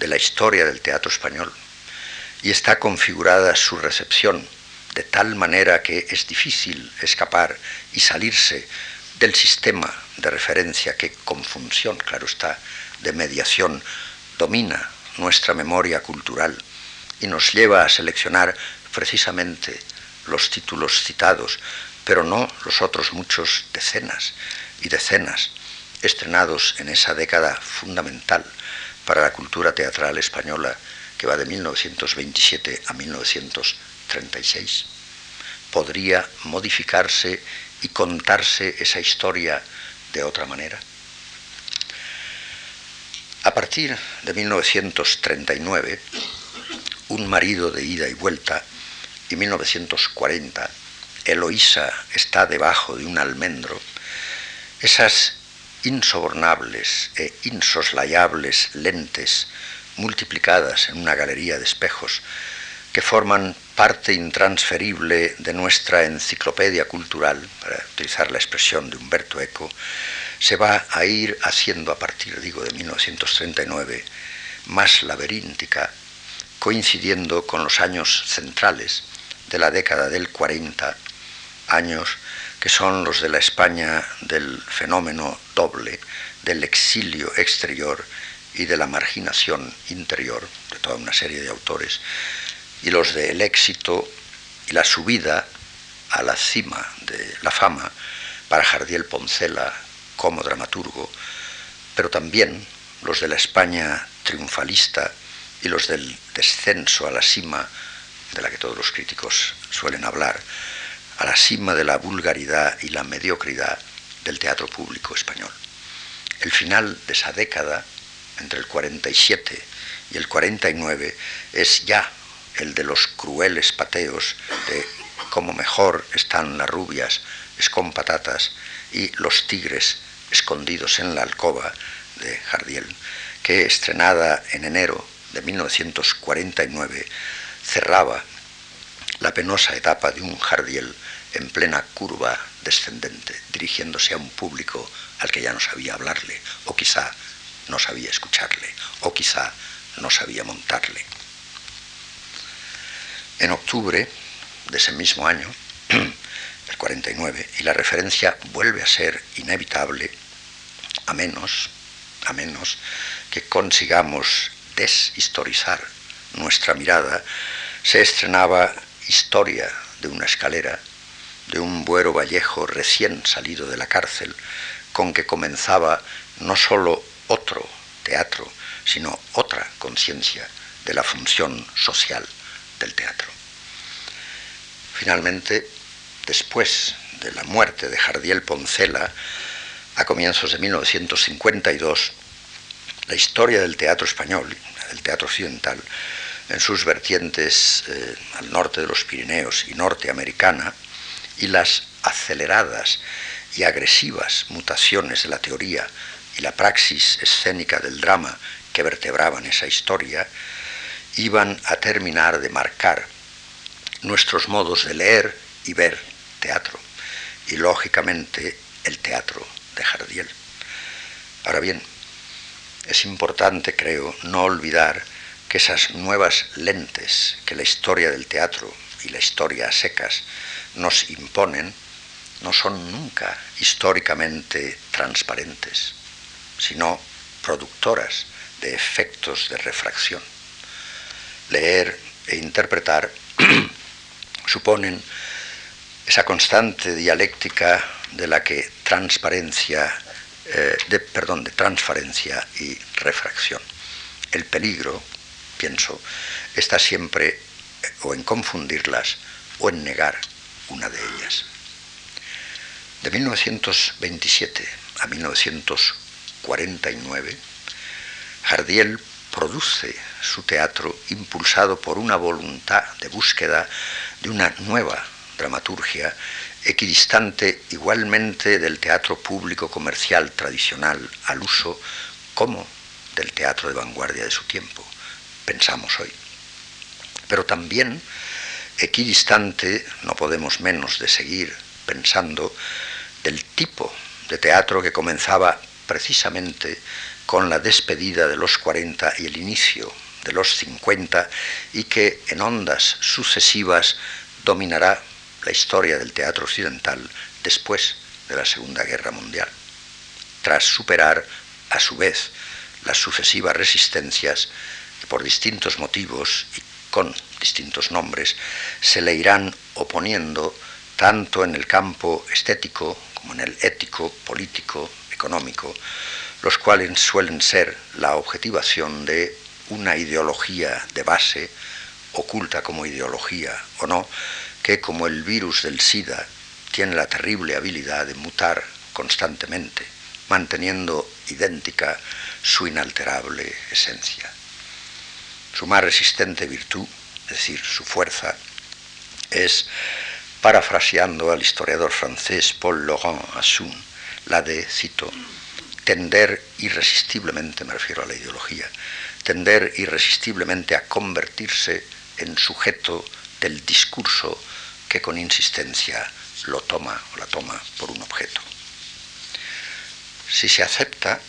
de 0.00 0.08
la 0.08 0.16
historia 0.16 0.64
del 0.64 0.80
teatro 0.80 1.10
español 1.10 1.52
y 2.42 2.50
está 2.50 2.78
configurada 2.78 3.56
su 3.56 3.76
recepción 3.76 4.46
de 4.94 5.02
tal 5.02 5.34
manera 5.34 5.82
que 5.82 6.06
es 6.10 6.26
difícil 6.26 6.90
escapar 7.02 7.56
y 7.92 8.00
salirse 8.00 8.68
del 9.18 9.34
sistema 9.34 9.92
de 10.16 10.30
referencia 10.30 10.96
que 10.96 11.12
con 11.24 11.42
función, 11.44 11.96
claro 11.96 12.26
está, 12.26 12.58
de 13.00 13.12
mediación 13.12 13.82
domina 14.38 14.90
nuestra 15.18 15.54
memoria 15.54 16.00
cultural 16.00 16.56
y 17.20 17.26
nos 17.26 17.52
lleva 17.52 17.84
a 17.84 17.88
seleccionar 17.88 18.54
precisamente 18.92 19.78
los 20.26 20.50
títulos 20.50 21.02
citados, 21.02 21.58
pero 22.04 22.22
no 22.22 22.48
los 22.64 22.82
otros 22.82 23.12
muchos 23.12 23.66
decenas 23.72 24.34
y 24.82 24.88
decenas 24.88 25.50
estrenados 26.02 26.74
en 26.78 26.88
esa 26.88 27.14
década 27.14 27.56
fundamental 27.56 28.44
para 29.04 29.22
la 29.22 29.32
cultura 29.32 29.74
teatral 29.74 30.18
española 30.18 30.76
que 31.16 31.26
va 31.26 31.36
de 31.36 31.46
1927 31.46 32.82
a 32.86 32.92
1936. 32.92 34.84
¿Podría 35.70 36.28
modificarse 36.44 37.42
y 37.82 37.88
contarse 37.88 38.76
esa 38.78 39.00
historia 39.00 39.62
de 40.12 40.22
otra 40.22 40.46
manera? 40.46 40.78
A 43.44 43.52
partir 43.52 43.96
de 44.22 44.34
1939, 44.34 46.00
Un 47.08 47.28
marido 47.28 47.70
de 47.70 47.84
ida 47.84 48.08
y 48.08 48.14
vuelta, 48.14 48.64
y 49.28 49.36
1940, 49.36 50.70
Eloísa 51.24 51.92
está 52.14 52.46
debajo 52.46 52.96
de 52.96 53.06
un 53.06 53.18
almendro, 53.18 53.80
esas 54.80 55.34
insobornables 55.84 57.10
e 57.16 57.32
insoslayables 57.44 58.74
lentes 58.74 59.48
multiplicadas 59.96 60.88
en 60.88 60.98
una 60.98 61.14
galería 61.14 61.58
de 61.58 61.64
espejos 61.64 62.22
que 62.92 63.02
forman 63.02 63.56
parte 63.74 64.12
intransferible 64.12 65.34
de 65.38 65.52
nuestra 65.52 66.04
enciclopedia 66.04 66.86
cultural, 66.86 67.48
para 67.60 67.84
utilizar 67.92 68.30
la 68.30 68.38
expresión 68.38 68.88
de 68.88 68.96
Humberto 68.96 69.40
Eco, 69.40 69.68
se 70.38 70.54
va 70.54 70.86
a 70.90 71.04
ir 71.04 71.36
haciendo 71.42 71.90
a 71.90 71.98
partir, 71.98 72.40
digo, 72.40 72.62
de 72.62 72.70
1939, 72.70 74.04
más 74.66 75.02
laberíntica, 75.02 75.90
coincidiendo 76.60 77.46
con 77.46 77.64
los 77.64 77.80
años 77.80 78.24
centrales 78.28 79.02
de 79.50 79.58
la 79.58 79.72
década 79.72 80.08
del 80.08 80.30
40, 80.30 80.96
años 81.74 82.16
que 82.60 82.68
son 82.68 83.04
los 83.04 83.20
de 83.20 83.28
la 83.28 83.38
España 83.38 84.02
del 84.22 84.60
fenómeno 84.62 85.38
doble, 85.54 86.00
del 86.42 86.64
exilio 86.64 87.32
exterior 87.36 88.04
y 88.54 88.64
de 88.64 88.76
la 88.76 88.86
marginación 88.86 89.72
interior, 89.90 90.48
de 90.70 90.78
toda 90.78 90.96
una 90.96 91.12
serie 91.12 91.42
de 91.42 91.50
autores, 91.50 92.00
y 92.82 92.90
los 92.90 93.14
del 93.14 93.40
éxito 93.40 94.08
y 94.68 94.72
la 94.72 94.84
subida 94.84 95.46
a 96.10 96.22
la 96.22 96.36
cima 96.36 96.86
de 97.02 97.36
la 97.42 97.50
fama 97.50 97.90
para 98.48 98.64
Jardiel 98.64 99.04
Poncela 99.04 99.72
como 100.16 100.42
dramaturgo, 100.42 101.10
pero 101.96 102.08
también 102.08 102.64
los 103.02 103.20
de 103.20 103.28
la 103.28 103.36
España 103.36 104.06
triunfalista 104.22 105.10
y 105.62 105.68
los 105.68 105.88
del 105.88 106.16
descenso 106.34 107.06
a 107.06 107.10
la 107.10 107.22
cima 107.22 107.68
de 108.32 108.42
la 108.42 108.50
que 108.50 108.58
todos 108.58 108.76
los 108.76 108.92
críticos 108.92 109.54
suelen 109.70 110.04
hablar, 110.04 110.40
a 111.18 111.24
la 111.24 111.36
cima 111.36 111.74
de 111.74 111.84
la 111.84 111.98
vulgaridad 111.98 112.76
y 112.82 112.88
la 112.88 113.04
mediocridad 113.04 113.78
del 114.24 114.38
teatro 114.38 114.66
público 114.66 115.14
español. 115.14 115.50
El 116.40 116.50
final 116.50 116.98
de 117.06 117.12
esa 117.12 117.32
década, 117.32 117.84
entre 118.40 118.58
el 118.58 118.66
47 118.66 119.62
y 120.12 120.16
el 120.16 120.28
49, 120.28 121.16
es 121.52 121.84
ya 121.84 122.10
el 122.56 122.74
de 122.74 122.84
los 122.84 123.06
crueles 123.08 123.72
pateos 123.72 124.36
de 124.68 124.86
cómo 125.30 125.52
mejor 125.52 126.06
están 126.14 126.58
las 126.58 126.68
rubias 126.68 127.20
es 127.58 127.70
con 127.70 127.92
patatas 127.92 128.52
y 128.92 129.10
Los 129.16 129.46
tigres 129.46 129.98
escondidos 130.30 130.98
en 130.98 131.14
la 131.14 131.22
alcoba 131.22 131.72
de 132.20 132.36
Jardiel, 132.36 132.86
que 133.42 133.66
estrenada 133.66 134.42
en 134.52 134.64
enero 134.64 135.06
de 135.32 135.42
1949 135.42 137.06
cerraba 137.64 138.22
la 139.20 139.34
penosa 139.34 139.74
etapa 139.76 140.10
de 140.12 140.22
un 140.22 140.38
Jardiel 140.38 140.94
en 141.34 141.50
plena 141.50 141.82
curva 141.94 142.38
descendente, 142.62 143.34
dirigiéndose 143.52 144.14
a 144.14 144.16
un 144.16 144.30
público 144.30 144.90
al 145.20 145.30
que 145.30 145.42
ya 145.42 145.52
no 145.52 145.60
sabía 145.60 145.94
hablarle, 145.94 146.40
o 146.66 146.74
quizá 146.74 147.10
no 147.68 147.78
sabía 147.78 148.10
escucharle, 148.10 148.68
o 149.00 149.12
quizá 149.12 149.52
no 149.98 150.10
sabía 150.10 150.44
montarle. 150.44 151.04
En 153.38 153.50
octubre 153.50 154.08
de 154.70 154.78
ese 154.78 154.92
mismo 154.92 155.26
año, 155.26 155.52
el 155.88 156.76
49, 156.76 157.48
y 157.58 157.62
la 157.62 157.72
referencia 157.72 158.36
vuelve 158.52 158.82
a 158.82 158.86
ser 158.86 159.22
inevitable, 159.36 160.10
a 161.06 161.14
menos, 161.14 161.70
a 162.26 162.32
menos 162.32 162.78
que 163.30 163.42
consigamos 163.48 164.50
deshistorizar 164.76 165.82
nuestra 166.34 166.74
mirada, 166.74 167.22
se 167.82 168.00
estrenaba 168.00 168.74
Historia 169.06 169.70
de 170.00 170.08
una 170.08 170.24
escalera 170.24 170.80
de 171.48 171.60
un 171.60 171.84
buero 171.84 172.12
vallejo 172.12 172.66
recién 172.66 173.24
salido 173.26 173.66
de 173.66 173.76
la 173.76 173.86
cárcel, 173.86 174.34
con 174.92 175.12
que 175.12 175.26
comenzaba 175.26 176.00
no 176.40 176.56
sólo 176.56 177.02
otro 177.28 177.66
teatro, 178.02 178.50
sino 178.84 179.18
otra 179.32 179.66
conciencia 179.78 180.48
de 180.84 180.94
la 180.94 181.02
función 181.02 181.66
social 181.74 182.26
del 182.78 182.94
teatro. 182.94 183.28
Finalmente, 184.94 185.68
después 186.26 186.94
de 187.20 187.32
la 187.32 187.42
muerte 187.44 187.88
de 187.88 187.96
Jardiel 187.96 188.42
Poncela, 188.42 189.10
a 189.96 190.04
comienzos 190.04 190.52
de 190.52 190.58
1952, 190.58 192.12
la 193.06 193.14
historia 193.14 193.60
del 193.60 193.76
teatro 193.76 194.06
español, 194.06 194.56
del 194.90 195.02
teatro 195.02 195.26
occidental, 195.26 195.80
en 196.48 196.60
sus 196.60 196.84
vertientes 196.84 197.84
eh, 197.88 198.14
al 198.34 198.52
norte 198.52 198.82
de 198.82 198.86
los 198.86 199.04
Pirineos 199.04 199.66
y 199.68 199.74
norteamericana, 199.74 200.74
y 201.38 201.48
las 201.48 201.84
aceleradas 202.02 203.00
y 203.56 203.62
agresivas 203.62 204.46
mutaciones 204.48 205.22
de 205.22 205.28
la 205.28 205.38
teoría 205.38 205.86
y 206.36 206.42
la 206.42 206.52
praxis 206.52 207.18
escénica 207.22 207.78
del 207.78 208.00
drama 208.00 208.36
que 208.72 208.82
vertebraban 208.82 209.46
esa 209.46 209.66
historia, 209.66 210.26
iban 211.16 211.58
a 211.64 211.76
terminar 211.76 212.40
de 212.40 212.48
marcar 212.48 213.06
nuestros 214.02 214.48
modos 214.48 214.84
de 214.84 214.94
leer 214.94 215.38
y 215.64 215.74
ver 215.74 215.98
teatro, 216.40 216.78
y 217.48 217.56
lógicamente 217.56 218.58
el 218.84 218.98
teatro 218.98 219.46
de 219.76 219.84
Jardiel. 219.84 220.28
Ahora 221.44 221.60
bien, 221.60 221.80
es 222.86 223.04
importante, 223.04 223.76
creo, 223.76 224.14
no 224.24 224.42
olvidar 224.42 225.02
que 225.48 225.58
esas 225.58 225.92
nuevas 225.92 226.46
lentes 226.56 227.38
que 227.46 227.54
la 227.54 227.62
historia 227.62 228.10
del 228.10 228.26
teatro 228.26 228.74
y 229.04 229.10
la 229.10 229.18
historia 229.18 229.68
a 229.68 229.72
secas 229.72 230.24
nos 230.76 231.10
imponen 231.10 231.72
no 232.42 232.52
son 232.52 232.92
nunca 232.92 233.36
históricamente 233.58 234.78
transparentes, 234.90 235.94
sino 236.58 237.00
productoras 237.42 238.26
de 238.60 238.74
efectos 238.74 239.48
de 239.48 239.56
refracción. 239.56 240.22
Leer 241.50 241.98
e 242.26 242.36
interpretar 242.36 243.10
suponen 244.46 245.02
esa 246.06 246.24
constante 246.24 246.94
dialéctica 246.94 247.82
de 248.12 248.26
la 248.26 248.42
que 248.42 248.70
transparencia, 248.82 249.90
eh, 250.46 250.76
de, 250.88 251.00
perdón, 251.00 251.44
de 251.44 251.50
transparencia 251.50 252.46
y 252.60 252.78
refracción. 252.96 253.60
El 254.32 254.44
peligro, 254.44 255.02
pienso, 255.56 256.00
está 256.54 256.78
siempre 256.78 257.40
o 258.02 258.14
en 258.14 258.22
confundirlas 258.22 259.16
o 259.58 259.70
en 259.70 259.82
negar 259.84 260.18
una 260.68 260.88
de 260.88 260.98
ellas. 260.98 261.44
De 263.02 263.10
1927 263.10 264.66
a 265.00 265.06
1949, 265.06 267.36
Jardiel 268.44 268.98
produce 269.30 269.94
su 270.22 270.42
teatro 270.42 270.98
impulsado 271.10 271.78
por 271.80 271.98
una 271.98 272.16
voluntad 272.16 272.82
de 273.00 273.08
búsqueda 273.08 273.68
de 274.22 274.30
una 274.30 274.54
nueva 274.60 275.04
dramaturgia 275.36 276.16
equidistante 276.64 277.62
igualmente 277.70 278.58
del 278.58 278.78
teatro 278.78 279.18
público 279.18 279.70
comercial 279.70 280.32
tradicional 280.32 281.10
al 281.26 281.42
uso 281.42 281.78
como 282.32 282.66
del 283.16 283.32
teatro 283.32 283.68
de 283.68 283.74
vanguardia 283.74 284.24
de 284.24 284.30
su 284.30 284.44
tiempo, 284.44 284.82
pensamos 285.44 286.00
hoy. 286.00 286.10
Pero 287.28 287.44
también 287.44 288.00
equidistante, 288.78 289.84
no 290.02 290.14
podemos 290.14 290.60
menos 290.60 290.98
de 290.98 291.08
seguir 291.08 291.54
pensando, 291.86 292.54
del 293.22 293.42
tipo 293.44 293.92
de 294.28 294.38
teatro 294.38 294.82
que 294.82 294.92
comenzaba 294.92 295.60
precisamente 295.86 296.78
con 297.26 297.48
la 297.48 297.58
despedida 297.58 298.28
de 298.28 298.36
los 298.36 298.58
40 298.58 299.14
y 299.18 299.26
el 299.26 299.36
inicio 299.36 299.92
de 300.24 300.32
los 300.32 300.56
50 300.56 301.28
y 301.72 301.84
que 301.84 302.22
en 302.28 302.40
ondas 302.40 302.96
sucesivas 303.00 303.96
dominará 304.44 305.00
la 305.44 305.52
historia 305.52 305.98
del 305.98 306.12
teatro 306.12 306.44
occidental 306.44 307.00
después 307.42 307.96
de 308.28 308.36
la 308.36 308.44
Segunda 308.44 308.84
Guerra 308.84 309.10
Mundial, 309.10 309.48
tras 310.42 310.64
superar 310.64 311.24
a 311.70 311.80
su 311.80 311.96
vez 311.96 312.30
las 312.84 312.98
sucesivas 312.98 313.56
resistencias 313.56 314.48
por 315.08 315.22
distintos 315.22 315.78
motivos 315.78 316.46
y 316.56 316.73
con 316.94 317.12
distintos 317.40 317.90
nombres 317.90 318.36
se 318.80 319.00
le 319.00 319.14
irán 319.14 319.52
oponiendo 319.74 320.54
tanto 320.94 321.42
en 321.42 321.56
el 321.56 321.66
campo 321.66 322.24
estético 322.32 322.96
como 323.14 323.32
en 323.32 323.40
el 323.40 323.58
ético, 323.62 324.14
político, 324.24 324.88
económico, 325.10 325.74
los 326.44 326.56
cuales 326.56 326.96
suelen 327.00 327.42
ser 327.42 327.76
la 327.98 328.14
objetivación 328.14 329.04
de 329.06 329.36
una 329.70 329.96
ideología 329.96 330.86
de 330.94 331.02
base, 331.02 331.50
oculta 332.12 332.62
como 332.62 332.86
ideología 332.86 333.60
o 333.80 333.88
no, 333.88 334.08
que 334.62 334.80
como 334.80 335.08
el 335.08 335.24
virus 335.24 335.64
del 335.64 335.80
SIDA 335.80 336.24
tiene 336.70 336.94
la 336.94 337.08
terrible 337.08 337.56
habilidad 337.56 338.06
de 338.06 338.14
mutar 338.14 338.62
constantemente, 338.92 339.84
manteniendo 340.28 341.10
idéntica 341.26 341.98
su 342.40 342.68
inalterable 342.68 343.52
esencia. 343.72 344.33
Su 345.54 345.66
más 345.66 345.84
resistente 345.84 346.46
virtud, 346.46 346.86
es 347.24 347.30
decir, 347.30 347.60
su 347.64 347.84
fuerza, 347.84 348.36
es, 349.30 349.66
parafraseando 350.40 351.30
al 351.30 351.40
historiador 351.40 351.92
francés 351.92 352.52
Paul 352.52 352.86
Laurent 352.86 353.22
Assun, 353.36 353.72
la 354.26 354.42
de, 354.42 354.64
cito, 354.64 355.10
tender 355.84 356.42
irresistiblemente, 356.58 357.64
me 357.64 357.74
refiero 357.74 358.02
a 358.02 358.06
la 358.06 358.14
ideología, 358.14 358.68
tender 359.22 359.72
irresistiblemente 359.76 360.74
a 360.74 360.84
convertirse 360.88 361.86
en 362.18 362.36
sujeto 362.36 363.04
del 363.40 363.64
discurso 363.64 364.40
que 364.88 365.00
con 365.00 365.18
insistencia 365.18 366.10
lo 366.46 366.60
toma 366.60 367.00
o 367.14 367.16
la 367.18 367.26
toma 367.26 367.60
por 367.78 367.90
un 367.90 368.00
objeto. 368.02 368.40
Si 370.30 370.48
se 370.48 370.62
acepta, 370.62 371.20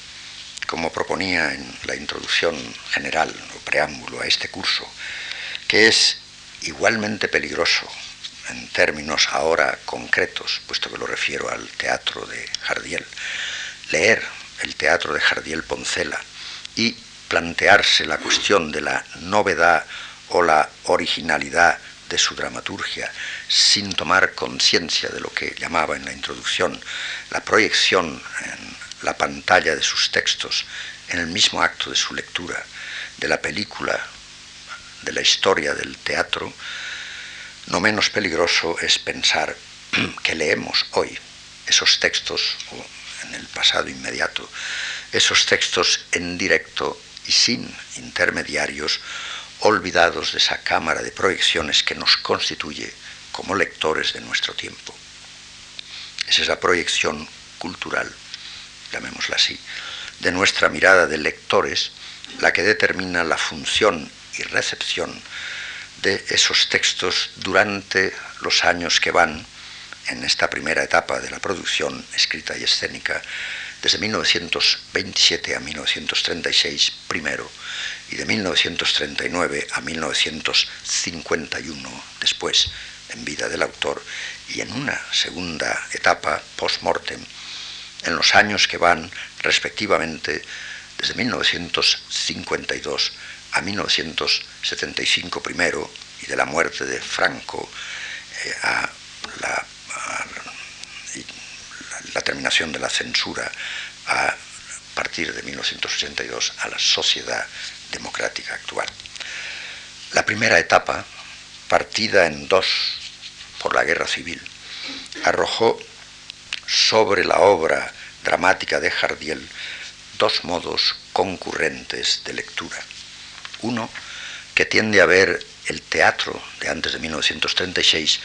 como 0.68 0.92
proponía 0.92 1.54
en 1.54 1.66
la 1.86 1.96
introducción 1.96 2.56
general 2.92 3.34
o 3.56 3.60
preámbulo 3.60 4.22
a 4.22 4.26
este 4.26 4.50
curso, 4.50 4.88
que 5.68 5.88
es 5.88 6.18
igualmente 6.62 7.28
peligroso 7.28 7.88
en 8.50 8.68
términos 8.70 9.28
ahora 9.32 9.80
concretos, 9.86 10.62
puesto 10.68 10.90
que 10.90 10.98
lo 10.98 11.08
refiero 11.08 11.50
al 11.50 11.68
teatro 11.70 12.26
de 12.26 12.48
Jardiel, 12.62 13.06
leer 13.92 14.24
el 14.62 14.76
teatro 14.76 15.14
de 15.14 15.20
Jardiel 15.20 15.64
Poncela 15.64 16.20
y 16.76 16.96
plantearse 17.28 18.06
la 18.06 18.18
cuestión 18.18 18.72
de 18.72 18.82
la 18.82 19.04
novedad 19.22 19.86
o 20.30 20.42
la 20.42 20.70
originalidad 20.86 21.80
de 22.10 22.18
su 22.18 22.36
dramaturgia 22.36 23.12
sin 23.48 23.94
tomar 23.94 24.34
conciencia 24.34 25.10
de 25.10 25.20
lo 25.20 25.30
que 25.30 25.56
llamaba 25.58 25.96
en 25.96 26.06
la 26.06 26.14
introducción 26.14 26.80
la 27.32 27.42
proyección 27.42 28.22
en 28.44 28.85
la 29.02 29.18
pantalla 29.18 29.76
de 29.76 29.84
sus 29.84 30.12
textos 30.12 30.66
en 31.10 31.20
el 31.20 31.28
mismo 31.28 31.62
acto 31.62 31.90
de 31.90 31.96
su 31.96 32.14
lectura 32.14 32.64
de 33.18 33.28
la 33.28 33.42
película 33.42 34.00
de 35.04 35.12
la 35.12 35.22
historia 35.22 35.74
del 35.74 35.98
teatro, 35.98 36.52
no 37.68 37.80
menos 37.80 38.10
peligroso 38.10 38.78
es 38.80 39.00
pensar 39.00 39.56
que 40.24 40.36
leemos 40.36 40.86
hoy 40.92 41.18
esos 41.68 42.00
textos, 42.00 42.58
o 42.72 42.86
en 43.28 43.36
el 43.36 43.46
pasado 43.48 43.90
inmediato, 43.90 44.48
esos 45.12 45.46
textos 45.46 46.06
en 46.12 46.38
directo 46.38 47.00
y 47.28 47.32
sin 47.32 47.76
intermediarios, 47.98 49.00
olvidados 49.60 50.34
de 50.34 50.38
esa 50.38 50.62
cámara 50.62 51.02
de 51.02 51.12
proyecciones 51.12 51.82
que 51.82 51.96
nos 51.96 52.18
constituye 52.18 52.94
como 53.32 53.56
lectores 53.56 54.14
de 54.14 54.22
nuestro 54.22 54.54
tiempo. 54.54 54.96
Es 56.28 56.40
esa 56.40 56.60
proyección 56.60 57.28
cultural, 57.58 58.12
llamémosla 58.92 59.36
así, 59.36 59.60
de 60.20 60.32
nuestra 60.32 60.70
mirada 60.70 61.08
de 61.08 61.18
lectores 61.18 61.92
la 62.40 62.54
que 62.54 62.64
determina 62.64 63.24
la 63.24 63.38
función 63.38 64.10
y 64.38 64.44
recepción 64.44 65.22
de 66.02 66.24
esos 66.30 66.70
textos 66.70 67.32
durante 67.38 68.14
los 68.42 68.64
años 68.64 69.00
que 69.00 69.12
van 69.12 69.46
en 70.08 70.24
esta 70.24 70.50
primera 70.50 70.84
etapa 70.84 71.20
de 71.20 71.32
la 71.32 71.40
producción 71.40 72.06
escrita 72.16 72.56
y 72.58 72.64
escénica, 72.64 73.22
desde 73.82 73.98
1927 73.98 75.56
a 75.56 75.60
1936 75.60 76.92
primero 77.08 77.52
y 78.12 78.18
de 78.18 78.26
1939 78.26 79.68
a 79.72 79.82
1951 79.82 82.04
después, 82.20 82.70
en 83.10 83.26
vida 83.26 83.50
del 83.50 83.62
autor, 83.62 84.02
y 84.50 84.62
en 84.62 84.72
una 84.74 85.00
segunda 85.12 85.88
etapa 85.92 86.42
post-mortem, 86.56 87.24
en 88.06 88.16
los 88.16 88.36
años 88.36 88.68
que 88.68 88.78
van 88.78 89.12
respectivamente 89.42 90.44
desde 90.98 91.16
1952 91.16 93.12
a 93.54 93.62
1975 93.62 95.42
primero 95.42 95.92
y 96.22 96.28
de 96.28 96.36
la 96.36 96.46
muerte 96.46 96.86
de 96.86 97.00
Franco 97.02 97.70
eh, 98.44 98.56
a, 98.64 98.90
la, 99.42 99.66
la, 102.14 102.22
terminación 102.22 102.72
de 102.72 102.80
la 102.80 102.90
censura 102.90 103.52
a 104.08 104.36
partir 104.94 105.34
de 105.34 105.42
1982 105.44 106.54
a 106.60 106.70
la 106.70 106.80
sociedad 106.80 107.46
democrática 107.92 108.54
actual. 108.54 108.88
La 110.14 110.26
primera 110.26 110.58
etapa, 110.60 111.06
partida 111.68 112.26
en 112.28 112.48
dos 112.48 112.66
por 113.60 113.76
la 113.76 113.84
guerra 113.84 114.08
civil, 114.08 114.42
arrojó 115.24 115.80
sobre 116.68 117.26
la 117.26 117.40
obra 117.40 117.92
dramática 118.24 118.80
de 118.80 118.92
Jardiel 118.92 119.50
dos 120.18 120.44
modos 120.44 120.96
concurrentes 121.14 122.24
de 122.24 122.34
lectura. 122.34 122.78
Uno, 123.62 123.88
que 124.54 124.66
tiende 124.66 125.02
a 125.02 125.06
ver 125.06 125.46
el 125.68 125.82
teatro 125.82 126.42
de 126.60 126.70
antes 126.70 126.92
de 126.94 127.00
1936 127.00 128.20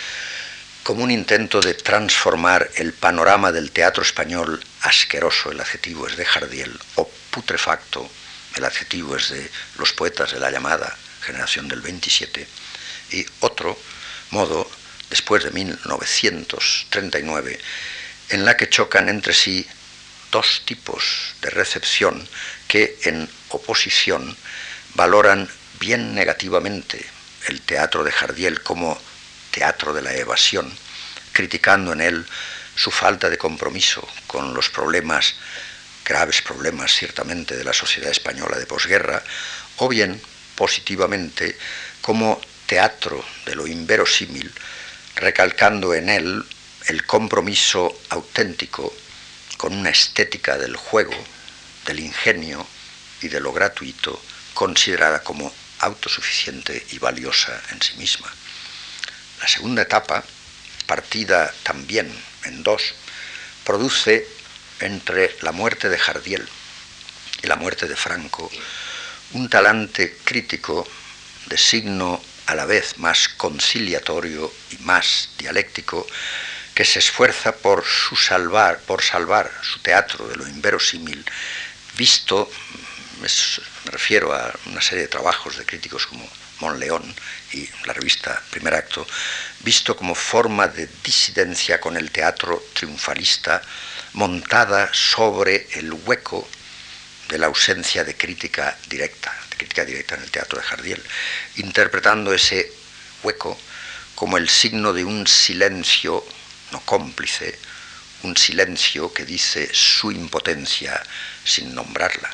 como 0.83 1.05
un 1.05 1.11
intento 1.11 1.61
de 1.61 1.75
transformar 1.75 2.71
el 2.77 2.95
panorama 2.95 3.53
del 3.53 3.71
teatro 3.71 4.03
español 4.03 4.65
asqueroso, 4.83 5.53
el 5.53 5.61
adjetivo 5.61 6.07
es 6.07 6.17
de 6.17 6.25
Jardiel, 6.25 6.73
o 6.97 7.07
putrefacto, 7.31 8.11
el 8.57 8.65
adjetivo 8.65 9.15
es 9.17 9.29
de 9.29 9.51
los 9.77 9.93
poetas 9.93 10.33
de 10.33 10.41
la 10.41 10.51
llamada 10.51 10.97
generación 11.21 11.69
del 11.69 11.83
27, 11.83 12.49
y 13.13 13.27
otro 13.41 13.79
modo, 14.31 14.71
después 15.11 15.45
de 15.45 15.51
1939, 15.51 17.61
en 18.31 18.45
la 18.45 18.57
que 18.57 18.69
chocan 18.69 19.09
entre 19.09 19.35
sí 19.35 19.67
dos 20.31 20.63
tipos 20.65 21.35
de 21.43 21.51
recepción 21.51 22.27
que 22.69 22.99
en 23.03 23.29
oposición 23.49 24.37
valoran 24.95 25.49
bien 25.79 26.15
negativamente 26.15 27.05
el 27.49 27.61
teatro 27.63 28.05
de 28.05 28.13
Jardiel 28.13 28.63
como 28.63 29.01
teatro 29.51 29.93
de 29.93 30.03
la 30.03 30.15
evasión, 30.15 30.73
criticando 31.33 31.93
en 31.93 32.01
él 32.01 32.27
su 32.77 32.91
falta 32.91 33.29
de 33.29 33.39
compromiso 33.39 34.07
con 34.27 34.55
los 34.55 34.71
problemas, 34.71 35.35
graves 36.05 36.43
problemas 36.43 36.93
ciertamente 36.93 37.57
de 37.57 37.65
la 37.65 37.73
sociedad 37.73 38.11
española 38.11 38.59
de 38.59 38.67
posguerra, 38.67 39.23
o 39.77 39.89
bien 39.89 40.21
positivamente 40.55 41.59
como 42.01 42.41
teatro 42.67 43.25
de 43.47 43.57
lo 43.57 43.67
inverosímil, 43.67 44.53
recalcando 45.17 45.95
en 45.95 46.09
él 46.09 46.45
el 46.87 47.07
compromiso 47.07 48.01
auténtico 48.09 48.95
con 49.57 49.75
una 49.75 49.91
estética 49.91 50.57
del 50.59 50.77
juego, 50.77 51.15
del 51.87 52.01
ingenio 52.01 52.67
y 53.21 53.29
de 53.29 53.41
lo 53.41 53.53
gratuito, 53.53 54.21
considerada 54.55 55.23
como 55.23 55.53
autosuficiente 55.81 56.87
y 56.91 56.99
valiosa 56.99 57.61
en 57.71 57.81
sí 57.83 57.97
misma. 57.97 58.33
La 59.41 59.49
segunda 59.49 59.83
etapa, 59.83 60.25
partida 60.87 61.53
también 61.63 62.11
en 62.45 62.63
dos, 62.63 62.95
produce 63.65 64.27
entre 64.81 65.37
la 65.43 65.53
muerte 65.53 65.89
de 65.89 65.99
Jardiel 65.99 66.49
y 67.43 67.47
la 67.47 67.57
muerte 67.57 67.87
de 67.87 67.97
Franco 67.97 68.51
un 69.33 69.49
talante 69.49 70.17
crítico 70.25 70.87
de 71.47 71.57
signo 71.57 72.21
a 72.47 72.55
la 72.55 72.67
vez 72.67 72.99
más 72.99 73.29
conciliatorio 73.29 74.53
y 74.73 74.83
más 74.83 75.31
dialéctico 75.39 76.07
que 76.75 76.85
se 76.85 76.99
esfuerza 76.99 77.57
por 77.57 77.85
su 77.85 78.17
salvar, 78.17 78.81
por 78.81 79.03
salvar 79.03 79.51
su 79.63 79.81
teatro 79.81 80.27
de 80.29 80.37
lo 80.37 80.49
inverosímil, 80.49 81.25
visto 81.97 82.51
me 83.21 83.29
refiero 83.93 84.33
a 84.33 84.53
una 84.67 84.81
serie 84.81 85.03
de 85.03 85.09
trabajos 85.09 85.59
de 85.59 85.67
críticos 85.67 86.07
como 86.07 86.27
Monleón 86.61 87.15
y 87.53 87.69
la 87.85 87.93
revista 87.93 88.43
Primer 88.51 88.75
Acto, 88.75 89.07
visto 89.61 89.97
como 89.97 90.15
forma 90.15 90.69
de 90.69 90.89
disidencia 91.05 91.81
con 91.81 91.97
el 91.97 92.11
teatro 92.11 92.63
triunfalista 92.73 93.61
montada 94.15 94.91
sobre 94.93 95.69
el 95.73 95.93
hueco 95.93 96.49
de 97.29 97.39
la 97.39 97.47
ausencia 97.47 98.05
de 98.05 98.17
crítica 98.17 98.77
directa, 98.89 99.35
de 99.51 99.57
crítica 99.57 99.85
directa 99.85 100.15
en 100.17 100.23
el 100.23 100.31
teatro 100.31 100.59
de 100.59 100.67
Jardiel, 100.67 101.03
interpretando 101.57 102.33
ese 102.33 102.73
hueco 103.23 103.59
como 104.15 104.37
el 104.37 104.49
signo 104.49 104.93
de 104.93 105.05
un 105.05 105.27
silencio 105.27 106.25
no 106.73 106.81
cómplice, 106.81 107.59
un 108.23 108.37
silencio 108.37 109.13
que 109.13 109.25
dice 109.25 109.71
su 109.73 110.13
impotencia 110.13 111.03
sin 111.45 111.75
nombrarla 111.75 112.31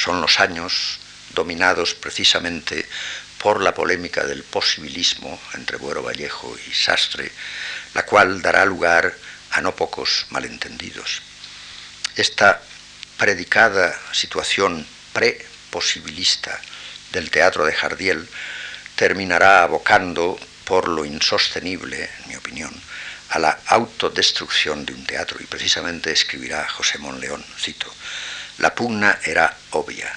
son 0.00 0.20
los 0.20 0.40
años 0.40 0.98
dominados 1.34 1.94
precisamente 1.94 2.88
por 3.38 3.62
la 3.62 3.74
polémica 3.74 4.24
del 4.24 4.44
posibilismo 4.44 5.38
entre 5.54 5.76
Buero 5.76 6.02
Vallejo 6.02 6.56
y 6.68 6.72
Sastre, 6.72 7.30
la 7.94 8.04
cual 8.04 8.40
dará 8.42 8.64
lugar 8.64 9.14
a 9.52 9.60
no 9.60 9.74
pocos 9.76 10.26
malentendidos. 10.30 11.22
Esta 12.16 12.62
predicada 13.18 13.98
situación 14.12 14.86
pre-posibilista 15.12 16.60
del 17.12 17.30
teatro 17.30 17.64
de 17.66 17.72
Jardiel 17.72 18.28
terminará 18.96 19.62
abocando, 19.62 20.38
por 20.64 20.88
lo 20.88 21.04
insostenible, 21.04 22.08
en 22.22 22.28
mi 22.28 22.36
opinión, 22.36 22.72
a 23.30 23.38
la 23.38 23.58
autodestrucción 23.66 24.84
de 24.84 24.92
un 24.92 25.06
teatro, 25.06 25.38
y 25.40 25.44
precisamente 25.44 26.12
escribirá 26.12 26.68
José 26.68 26.98
Monleón, 26.98 27.44
cito, 27.58 27.92
la 28.58 28.74
pugna 28.74 29.18
era 29.24 29.56
obvia, 29.70 30.12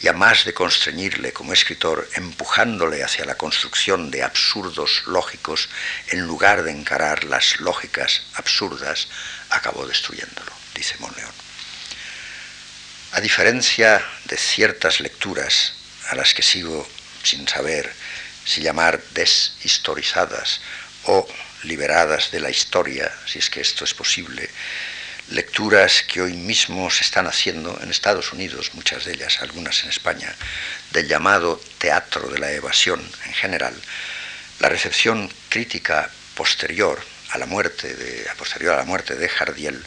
y 0.00 0.08
a 0.08 0.12
más 0.12 0.44
de 0.44 0.52
constreñirle 0.52 1.32
como 1.32 1.52
escritor, 1.52 2.08
empujándole 2.14 3.02
hacia 3.02 3.24
la 3.24 3.36
construcción 3.36 4.10
de 4.10 4.22
absurdos 4.22 5.02
lógicos, 5.06 5.68
en 6.08 6.26
lugar 6.26 6.62
de 6.62 6.72
encarar 6.72 7.24
las 7.24 7.60
lógicas 7.60 8.22
absurdas, 8.34 9.08
acabó 9.50 9.86
destruyéndolo, 9.86 10.52
dice 10.74 10.96
Monleón. 10.98 11.32
A 13.12 13.20
diferencia 13.20 14.04
de 14.24 14.36
ciertas 14.36 15.00
lecturas 15.00 15.74
a 16.08 16.16
las 16.16 16.34
que 16.34 16.42
sigo 16.42 16.86
sin 17.22 17.46
saber 17.46 17.92
si 18.44 18.60
llamar 18.60 19.02
deshistorizadas 19.14 20.60
o 21.04 21.26
liberadas 21.64 22.30
de 22.30 22.40
la 22.40 22.50
historia, 22.50 23.12
si 23.26 23.38
es 23.38 23.50
que 23.50 23.60
esto 23.60 23.84
es 23.84 23.94
posible, 23.94 24.48
lecturas 25.30 26.02
que 26.02 26.20
hoy 26.20 26.34
mismo 26.34 26.90
se 26.90 27.02
están 27.02 27.26
haciendo 27.26 27.78
en 27.82 27.90
Estados 27.90 28.32
Unidos, 28.32 28.70
muchas 28.74 29.04
de 29.04 29.14
ellas, 29.14 29.38
algunas 29.40 29.82
en 29.82 29.90
España, 29.90 30.34
del 30.92 31.08
llamado 31.08 31.60
teatro 31.78 32.28
de 32.28 32.38
la 32.38 32.52
evasión 32.52 33.00
en 33.26 33.32
general, 33.32 33.74
la 34.60 34.68
recepción 34.68 35.30
crítica 35.48 36.10
posterior 36.34 37.02
a 37.30 37.38
la 37.38 37.46
muerte 37.46 37.94
de, 37.94 38.26
posterior 38.36 38.74
a 38.74 38.78
la 38.78 38.84
muerte 38.84 39.16
de 39.16 39.28
Jardiel 39.28 39.82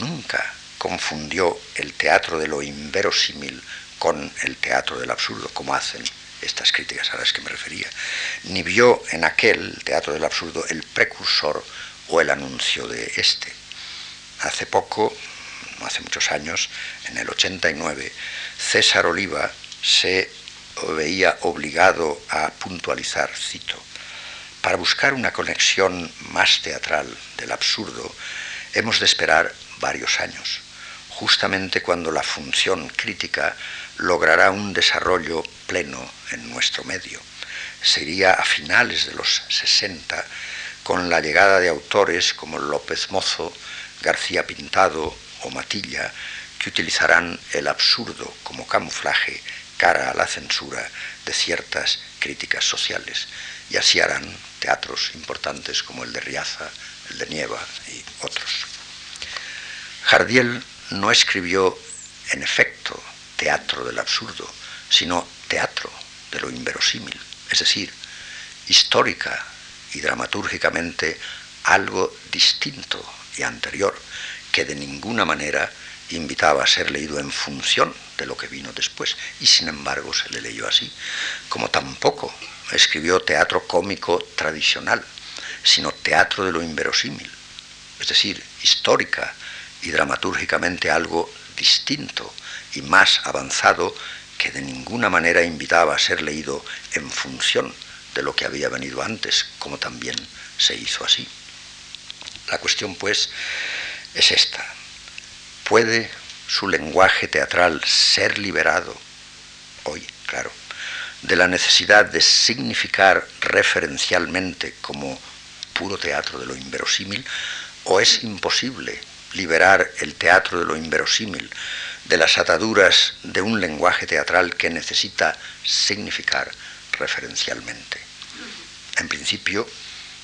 nunca 0.00 0.44
confundió 0.78 1.56
el 1.76 1.92
teatro 1.92 2.38
de 2.38 2.48
lo 2.48 2.62
inverosímil 2.62 3.62
con 3.98 4.32
el 4.42 4.56
teatro 4.56 4.98
del 4.98 5.10
absurdo, 5.10 5.48
como 5.54 5.74
hacen 5.74 6.02
estas 6.42 6.72
críticas 6.72 7.10
a 7.12 7.18
las 7.18 7.32
que 7.32 7.40
me 7.40 7.50
refería, 7.50 7.88
ni 8.44 8.62
vio 8.62 9.02
en 9.10 9.24
aquel 9.24 9.78
teatro 9.84 10.12
del 10.12 10.24
absurdo 10.24 10.64
el 10.68 10.82
precursor 10.82 11.64
o 12.08 12.20
el 12.20 12.30
anuncio 12.30 12.86
de 12.86 13.12
este. 13.16 13.52
Hace 14.40 14.66
poco, 14.66 15.14
no 15.78 15.86
hace 15.86 16.00
muchos 16.00 16.30
años, 16.30 16.68
en 17.08 17.18
el 17.18 17.28
89, 17.30 18.12
César 18.58 19.06
Oliva 19.06 19.50
se 19.82 20.30
veía 20.96 21.38
obligado 21.42 22.20
a 22.28 22.50
puntualizar, 22.50 23.30
cito, 23.34 23.80
para 24.60 24.76
buscar 24.76 25.14
una 25.14 25.32
conexión 25.32 26.10
más 26.30 26.62
teatral 26.62 27.06
del 27.36 27.52
absurdo, 27.52 28.14
hemos 28.74 29.00
de 29.00 29.06
esperar 29.06 29.52
varios 29.80 30.20
años, 30.20 30.60
justamente 31.22 31.82
cuando 31.82 32.10
la 32.10 32.24
función 32.24 32.88
crítica 32.88 33.54
logrará 33.98 34.50
un 34.50 34.72
desarrollo 34.72 35.44
pleno 35.68 36.02
en 36.32 36.50
nuestro 36.50 36.82
medio. 36.82 37.20
Sería 37.80 38.32
a 38.32 38.42
finales 38.42 39.06
de 39.06 39.14
los 39.14 39.44
60 39.48 40.24
con 40.82 41.08
la 41.08 41.20
llegada 41.20 41.60
de 41.60 41.68
autores 41.68 42.34
como 42.34 42.58
López 42.58 43.12
Mozo, 43.12 43.52
García 44.00 44.48
Pintado 44.48 45.16
o 45.42 45.50
Matilla, 45.50 46.12
que 46.58 46.70
utilizarán 46.70 47.38
el 47.52 47.68
absurdo 47.68 48.34
como 48.42 48.66
camuflaje 48.66 49.40
cara 49.76 50.10
a 50.10 50.14
la 50.14 50.26
censura 50.26 50.84
de 51.24 51.32
ciertas 51.32 52.00
críticas 52.18 52.64
sociales. 52.64 53.28
Y 53.70 53.76
así 53.76 54.00
harán 54.00 54.26
teatros 54.58 55.12
importantes 55.14 55.84
como 55.84 56.02
el 56.02 56.12
de 56.12 56.18
Riaza, 56.18 56.68
el 57.10 57.18
de 57.18 57.26
Nieva 57.26 57.64
y 57.86 58.04
otros. 58.22 58.66
Jardiel 60.02 60.64
no 60.92 61.10
escribió, 61.10 61.76
en 62.32 62.42
efecto, 62.42 63.00
teatro 63.36 63.84
del 63.84 63.98
absurdo, 63.98 64.48
sino 64.88 65.26
teatro 65.48 65.90
de 66.30 66.40
lo 66.40 66.50
inverosímil, 66.50 67.18
es 67.50 67.58
decir, 67.58 67.92
histórica 68.68 69.44
y 69.94 70.00
dramatúrgicamente 70.00 71.18
algo 71.64 72.14
distinto 72.30 73.04
y 73.36 73.42
anterior, 73.42 73.94
que 74.50 74.64
de 74.64 74.74
ninguna 74.74 75.24
manera 75.24 75.70
invitaba 76.10 76.62
a 76.62 76.66
ser 76.66 76.90
leído 76.90 77.18
en 77.18 77.30
función 77.30 77.94
de 78.18 78.26
lo 78.26 78.36
que 78.36 78.46
vino 78.46 78.72
después, 78.72 79.16
y 79.40 79.46
sin 79.46 79.68
embargo 79.68 80.12
se 80.12 80.28
le 80.30 80.40
leyó 80.40 80.68
así, 80.68 80.92
como 81.48 81.70
tampoco 81.70 82.34
escribió 82.70 83.20
teatro 83.20 83.66
cómico 83.66 84.18
tradicional, 84.36 85.04
sino 85.62 85.92
teatro 85.92 86.44
de 86.44 86.52
lo 86.52 86.62
inverosímil, 86.62 87.30
es 88.00 88.08
decir, 88.08 88.42
histórica 88.62 89.34
y 89.82 89.90
dramatúrgicamente 89.90 90.90
algo 90.90 91.32
distinto 91.56 92.32
y 92.74 92.82
más 92.82 93.20
avanzado 93.24 93.94
que 94.38 94.50
de 94.50 94.62
ninguna 94.62 95.10
manera 95.10 95.42
invitaba 95.42 95.94
a 95.94 95.98
ser 95.98 96.22
leído 96.22 96.64
en 96.94 97.10
función 97.10 97.72
de 98.14 98.22
lo 98.22 98.34
que 98.34 98.44
había 98.44 98.68
venido 98.68 99.02
antes, 99.02 99.46
como 99.58 99.78
también 99.78 100.16
se 100.58 100.74
hizo 100.74 101.04
así. 101.04 101.26
La 102.48 102.58
cuestión, 102.58 102.94
pues, 102.96 103.30
es 104.14 104.30
esta. 104.30 104.64
¿Puede 105.64 106.10
su 106.48 106.68
lenguaje 106.68 107.28
teatral 107.28 107.82
ser 107.84 108.38
liberado 108.38 108.94
hoy, 109.84 110.06
claro, 110.26 110.52
de 111.22 111.36
la 111.36 111.46
necesidad 111.46 112.04
de 112.04 112.20
significar 112.20 113.26
referencialmente 113.40 114.74
como 114.80 115.18
puro 115.72 115.96
teatro 115.96 116.38
de 116.38 116.46
lo 116.46 116.56
inverosímil, 116.56 117.24
o 117.84 118.00
es 118.00 118.22
imposible 118.24 119.00
liberar 119.34 119.90
el 120.00 120.14
teatro 120.14 120.60
de 120.60 120.66
lo 120.66 120.76
inverosímil 120.76 121.50
de 122.04 122.16
las 122.16 122.38
ataduras 122.38 123.14
de 123.22 123.40
un 123.40 123.60
lenguaje 123.60 124.06
teatral 124.06 124.56
que 124.56 124.70
necesita 124.70 125.36
significar 125.64 126.50
referencialmente. 126.92 128.00
En 128.98 129.08
principio, 129.08 129.68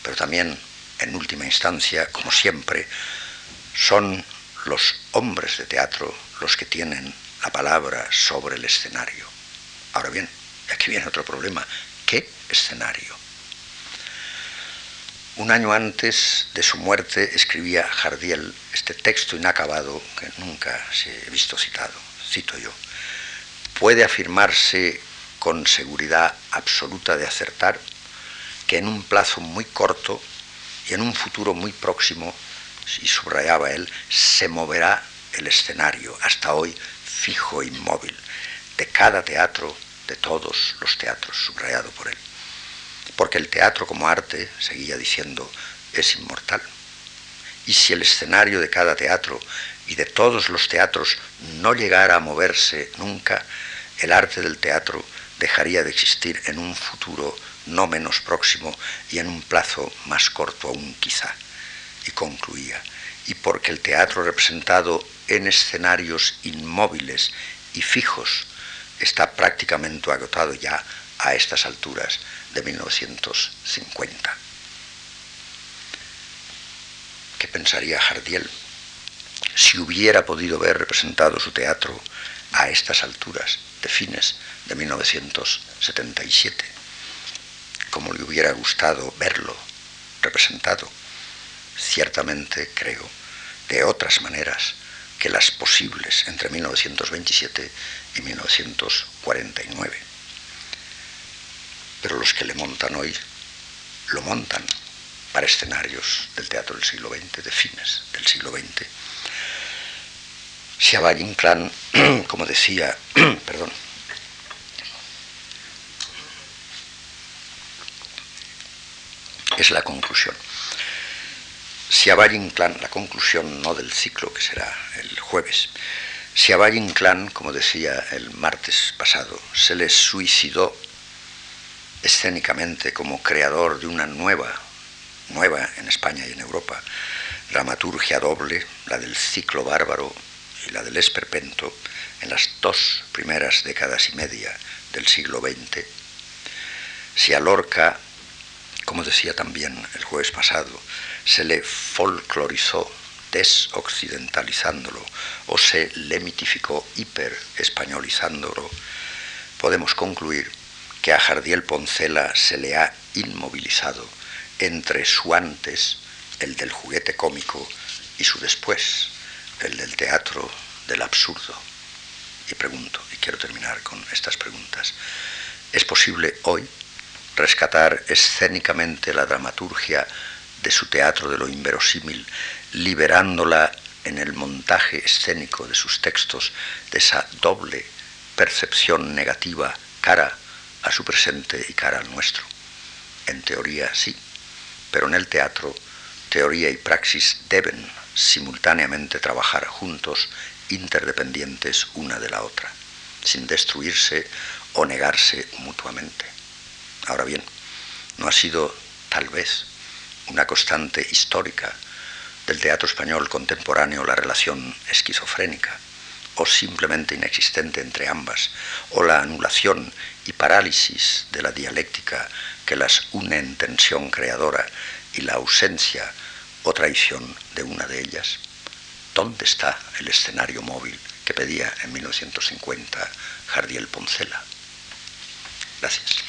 pero 0.02 0.16
también 0.16 0.58
en 0.98 1.14
última 1.14 1.44
instancia, 1.44 2.06
como 2.10 2.30
siempre, 2.30 2.86
son 3.74 4.24
los 4.64 4.96
hombres 5.12 5.58
de 5.58 5.66
teatro 5.66 6.14
los 6.40 6.56
que 6.56 6.66
tienen 6.66 7.14
la 7.42 7.50
palabra 7.50 8.08
sobre 8.10 8.56
el 8.56 8.64
escenario. 8.64 9.26
Ahora 9.92 10.10
bien, 10.10 10.28
aquí 10.72 10.90
viene 10.90 11.06
otro 11.06 11.24
problema. 11.24 11.66
¿Qué 12.04 12.28
escenario? 12.48 13.17
Un 15.38 15.52
año 15.52 15.72
antes 15.72 16.48
de 16.54 16.64
su 16.64 16.78
muerte 16.78 17.36
escribía 17.36 17.86
Jardiel 17.86 18.52
este 18.74 18.92
texto 18.92 19.36
inacabado 19.36 20.02
que 20.18 20.28
nunca 20.38 20.84
se 20.92 21.16
he 21.16 21.30
visto 21.30 21.56
citado, 21.56 21.94
cito 22.28 22.58
yo. 22.58 22.72
Puede 23.78 24.02
afirmarse 24.02 25.00
con 25.38 25.64
seguridad 25.64 26.34
absoluta 26.50 27.16
de 27.16 27.24
acertar 27.24 27.78
que 28.66 28.78
en 28.78 28.88
un 28.88 29.04
plazo 29.04 29.40
muy 29.40 29.64
corto 29.64 30.20
y 30.90 30.94
en 30.94 31.02
un 31.02 31.14
futuro 31.14 31.54
muy 31.54 31.70
próximo, 31.70 32.34
y 33.00 33.06
subrayaba 33.06 33.70
él, 33.70 33.88
se 34.10 34.48
moverá 34.48 35.00
el 35.34 35.46
escenario, 35.46 36.18
hasta 36.22 36.54
hoy 36.54 36.76
fijo 37.04 37.62
e 37.62 37.66
inmóvil, 37.66 38.16
de 38.76 38.86
cada 38.88 39.22
teatro, 39.22 39.76
de 40.08 40.16
todos 40.16 40.74
los 40.80 40.98
teatros, 40.98 41.36
subrayado 41.36 41.92
por 41.92 42.08
él 42.08 42.18
porque 43.16 43.38
el 43.38 43.48
teatro 43.48 43.86
como 43.86 44.08
arte, 44.08 44.48
seguía 44.58 44.96
diciendo, 44.96 45.50
es 45.92 46.16
inmortal. 46.16 46.60
Y 47.66 47.72
si 47.72 47.92
el 47.92 48.02
escenario 48.02 48.60
de 48.60 48.70
cada 48.70 48.96
teatro 48.96 49.38
y 49.86 49.94
de 49.94 50.04
todos 50.04 50.48
los 50.48 50.68
teatros 50.68 51.18
no 51.60 51.74
llegara 51.74 52.16
a 52.16 52.20
moverse 52.20 52.90
nunca, 52.98 53.44
el 53.98 54.12
arte 54.12 54.40
del 54.40 54.58
teatro 54.58 55.04
dejaría 55.38 55.82
de 55.82 55.90
existir 55.90 56.40
en 56.46 56.58
un 56.58 56.74
futuro 56.74 57.36
no 57.66 57.86
menos 57.86 58.20
próximo 58.20 58.76
y 59.10 59.18
en 59.18 59.28
un 59.28 59.42
plazo 59.42 59.92
más 60.06 60.30
corto 60.30 60.68
aún 60.68 60.94
quizá. 61.00 61.34
Y 62.06 62.10
concluía, 62.12 62.80
y 63.26 63.34
porque 63.34 63.70
el 63.70 63.80
teatro 63.80 64.22
representado 64.22 65.06
en 65.28 65.46
escenarios 65.46 66.38
inmóviles 66.44 67.32
y 67.74 67.82
fijos 67.82 68.46
está 69.00 69.32
prácticamente 69.32 70.10
agotado 70.10 70.54
ya 70.54 70.82
a 71.18 71.34
estas 71.34 71.66
alturas, 71.66 72.20
de 72.58 72.64
1950. 72.64 74.36
¿Qué 77.38 77.46
pensaría 77.46 78.00
Jardiel 78.00 78.50
si 79.54 79.78
hubiera 79.78 80.26
podido 80.26 80.58
ver 80.58 80.76
representado 80.76 81.38
su 81.38 81.52
teatro 81.52 82.02
a 82.52 82.68
estas 82.68 83.04
alturas 83.04 83.60
de 83.80 83.88
fines 83.88 84.34
de 84.66 84.74
1977? 84.74 86.64
¿Cómo 87.90 88.12
le 88.12 88.24
hubiera 88.24 88.50
gustado 88.52 89.14
verlo 89.18 89.56
representado? 90.20 90.90
Ciertamente, 91.78 92.72
creo, 92.74 93.08
de 93.68 93.84
otras 93.84 94.20
maneras 94.20 94.74
que 95.20 95.28
las 95.28 95.52
posibles 95.52 96.26
entre 96.26 96.50
1927 96.50 97.70
y 98.16 98.22
1949 98.22 100.07
pero 102.02 102.16
los 102.16 102.34
que 102.34 102.44
le 102.44 102.54
montan 102.54 102.94
hoy 102.94 103.14
lo 104.08 104.22
montan 104.22 104.64
para 105.32 105.46
escenarios 105.46 106.28
del 106.36 106.48
teatro 106.48 106.74
del 106.74 106.84
siglo 106.84 107.10
XX, 107.10 107.44
de 107.44 107.50
fines 107.50 108.02
del 108.12 108.26
siglo 108.26 108.50
XX. 108.50 108.86
Siabay 110.78 111.20
Inclán, 111.20 111.70
como 112.28 112.46
decía, 112.46 112.96
perdón, 113.46 113.70
es 119.58 119.70
la 119.70 119.82
conclusión. 119.82 120.36
Siabay 121.90 122.36
Inclán, 122.36 122.76
la 122.80 122.88
conclusión 122.88 123.60
no 123.62 123.74
del 123.74 123.92
ciclo 123.92 124.32
que 124.32 124.40
será 124.40 124.72
el 124.96 125.18
jueves. 125.18 125.70
Siabay 126.34 126.76
Inclán, 126.76 127.28
como 127.30 127.52
decía 127.52 128.06
el 128.12 128.30
martes 128.30 128.94
pasado, 128.96 129.40
se 129.52 129.74
le 129.74 129.88
suicidó 129.88 130.76
escénicamente 132.02 132.92
como 132.92 133.22
creador 133.22 133.80
de 133.80 133.86
una 133.86 134.06
nueva, 134.06 134.52
nueva 135.30 135.68
en 135.76 135.88
España 135.88 136.26
y 136.26 136.32
en 136.32 136.40
Europa, 136.40 136.80
dramaturgia 137.50 138.20
doble, 138.20 138.64
la 138.86 138.98
del 138.98 139.16
ciclo 139.16 139.64
bárbaro 139.64 140.14
y 140.66 140.70
la 140.70 140.82
del 140.82 140.96
esperpento, 140.96 141.72
en 142.20 142.30
las 142.30 142.50
dos 142.60 143.04
primeras 143.12 143.62
décadas 143.64 144.08
y 144.10 144.16
media 144.16 144.56
del 144.92 145.06
siglo 145.06 145.40
XX, 145.40 145.84
si 147.14 147.34
a 147.34 147.40
Lorca, 147.40 147.98
como 148.84 149.02
decía 149.02 149.34
también 149.34 149.76
el 149.94 150.04
jueves 150.04 150.30
pasado, 150.30 150.80
se 151.24 151.42
le 151.42 151.62
folclorizó 151.62 152.88
desoccidentalizándolo 153.32 155.04
o 155.48 155.58
se 155.58 155.90
le 155.96 156.20
mitificó 156.20 156.86
hiperespañolizándolo, 156.96 158.70
podemos 159.58 159.94
concluir 159.94 160.50
que 161.08 161.14
a 161.14 161.18
Jardiel 161.18 161.62
Poncela 161.62 162.36
se 162.36 162.58
le 162.58 162.76
ha 162.76 162.92
inmovilizado 163.14 164.06
entre 164.58 165.06
su 165.06 165.32
antes, 165.32 165.96
el 166.38 166.54
del 166.54 166.70
juguete 166.70 167.16
cómico, 167.16 167.66
y 168.18 168.24
su 168.24 168.38
después, 168.40 169.08
el 169.60 169.78
del 169.78 169.96
teatro 169.96 170.46
del 170.86 171.00
absurdo. 171.00 171.54
Y 172.50 172.54
pregunto, 172.56 173.00
y 173.10 173.16
quiero 173.16 173.38
terminar 173.38 173.82
con 173.82 174.04
estas 174.12 174.36
preguntas, 174.36 174.92
¿es 175.72 175.82
posible 175.86 176.34
hoy 176.42 176.68
rescatar 177.36 178.04
escénicamente 178.08 179.14
la 179.14 179.24
dramaturgia 179.24 180.06
de 180.62 180.70
su 180.70 180.90
teatro 180.90 181.30
de 181.30 181.38
lo 181.38 181.48
inverosímil, 181.48 182.26
liberándola 182.74 183.72
en 184.04 184.18
el 184.18 184.34
montaje 184.34 185.02
escénico 185.02 185.66
de 185.66 185.74
sus 185.74 186.02
textos 186.02 186.52
de 186.90 186.98
esa 186.98 187.26
doble 187.40 187.82
percepción 188.36 189.14
negativa 189.14 189.74
cara 190.02 190.36
a 190.88 190.92
su 190.92 191.04
presente 191.04 191.64
y 191.68 191.74
cara 191.74 191.98
al 191.98 192.10
nuestro. 192.10 192.42
En 193.26 193.42
teoría 193.42 193.94
sí, 193.94 194.16
pero 194.90 195.06
en 195.06 195.14
el 195.14 195.28
teatro 195.28 195.74
teoría 196.30 196.70
y 196.70 196.76
praxis 196.76 197.38
deben 197.48 197.86
simultáneamente 198.14 199.18
trabajar 199.18 199.66
juntos, 199.66 200.28
interdependientes 200.70 201.86
una 201.94 202.18
de 202.18 202.30
la 202.30 202.42
otra, 202.42 202.70
sin 203.22 203.46
destruirse 203.46 204.26
o 204.74 204.86
negarse 204.86 205.46
mutuamente. 205.58 206.24
Ahora 207.06 207.24
bien, 207.24 207.42
no 208.16 208.28
ha 208.28 208.32
sido 208.32 208.74
tal 209.08 209.28
vez 209.28 209.66
una 210.28 210.46
constante 210.46 211.06
histórica 211.10 211.72
del 212.46 212.60
teatro 212.60 212.88
español 212.88 213.28
contemporáneo 213.28 214.04
la 214.04 214.14
relación 214.14 214.74
esquizofrénica, 214.90 215.78
o 216.36 216.46
simplemente 216.46 217.14
inexistente 217.14 217.80
entre 217.80 218.08
ambas, 218.08 218.50
o 218.90 219.02
la 219.02 219.20
anulación 219.20 219.92
y 220.28 220.32
parálisis 220.34 221.26
de 221.32 221.40
la 221.40 221.52
dialéctica 221.52 222.28
que 222.66 222.76
las 222.76 223.08
une 223.12 223.38
en 223.38 223.56
tensión 223.56 224.10
creadora 224.10 224.66
y 225.14 225.22
la 225.22 225.34
ausencia 225.34 226.12
o 226.64 226.74
traición 226.74 227.34
de 227.54 227.62
una 227.62 227.86
de 227.86 228.00
ellas? 228.00 228.38
¿Dónde 229.14 229.46
está 229.46 229.78
el 229.98 230.08
escenario 230.08 230.60
móvil 230.60 231.00
que 231.24 231.32
pedía 231.32 231.72
en 231.82 231.94
1950 231.94 233.10
Jardiel 233.46 233.88
Poncela? 233.88 234.42
Gracias. 235.80 236.22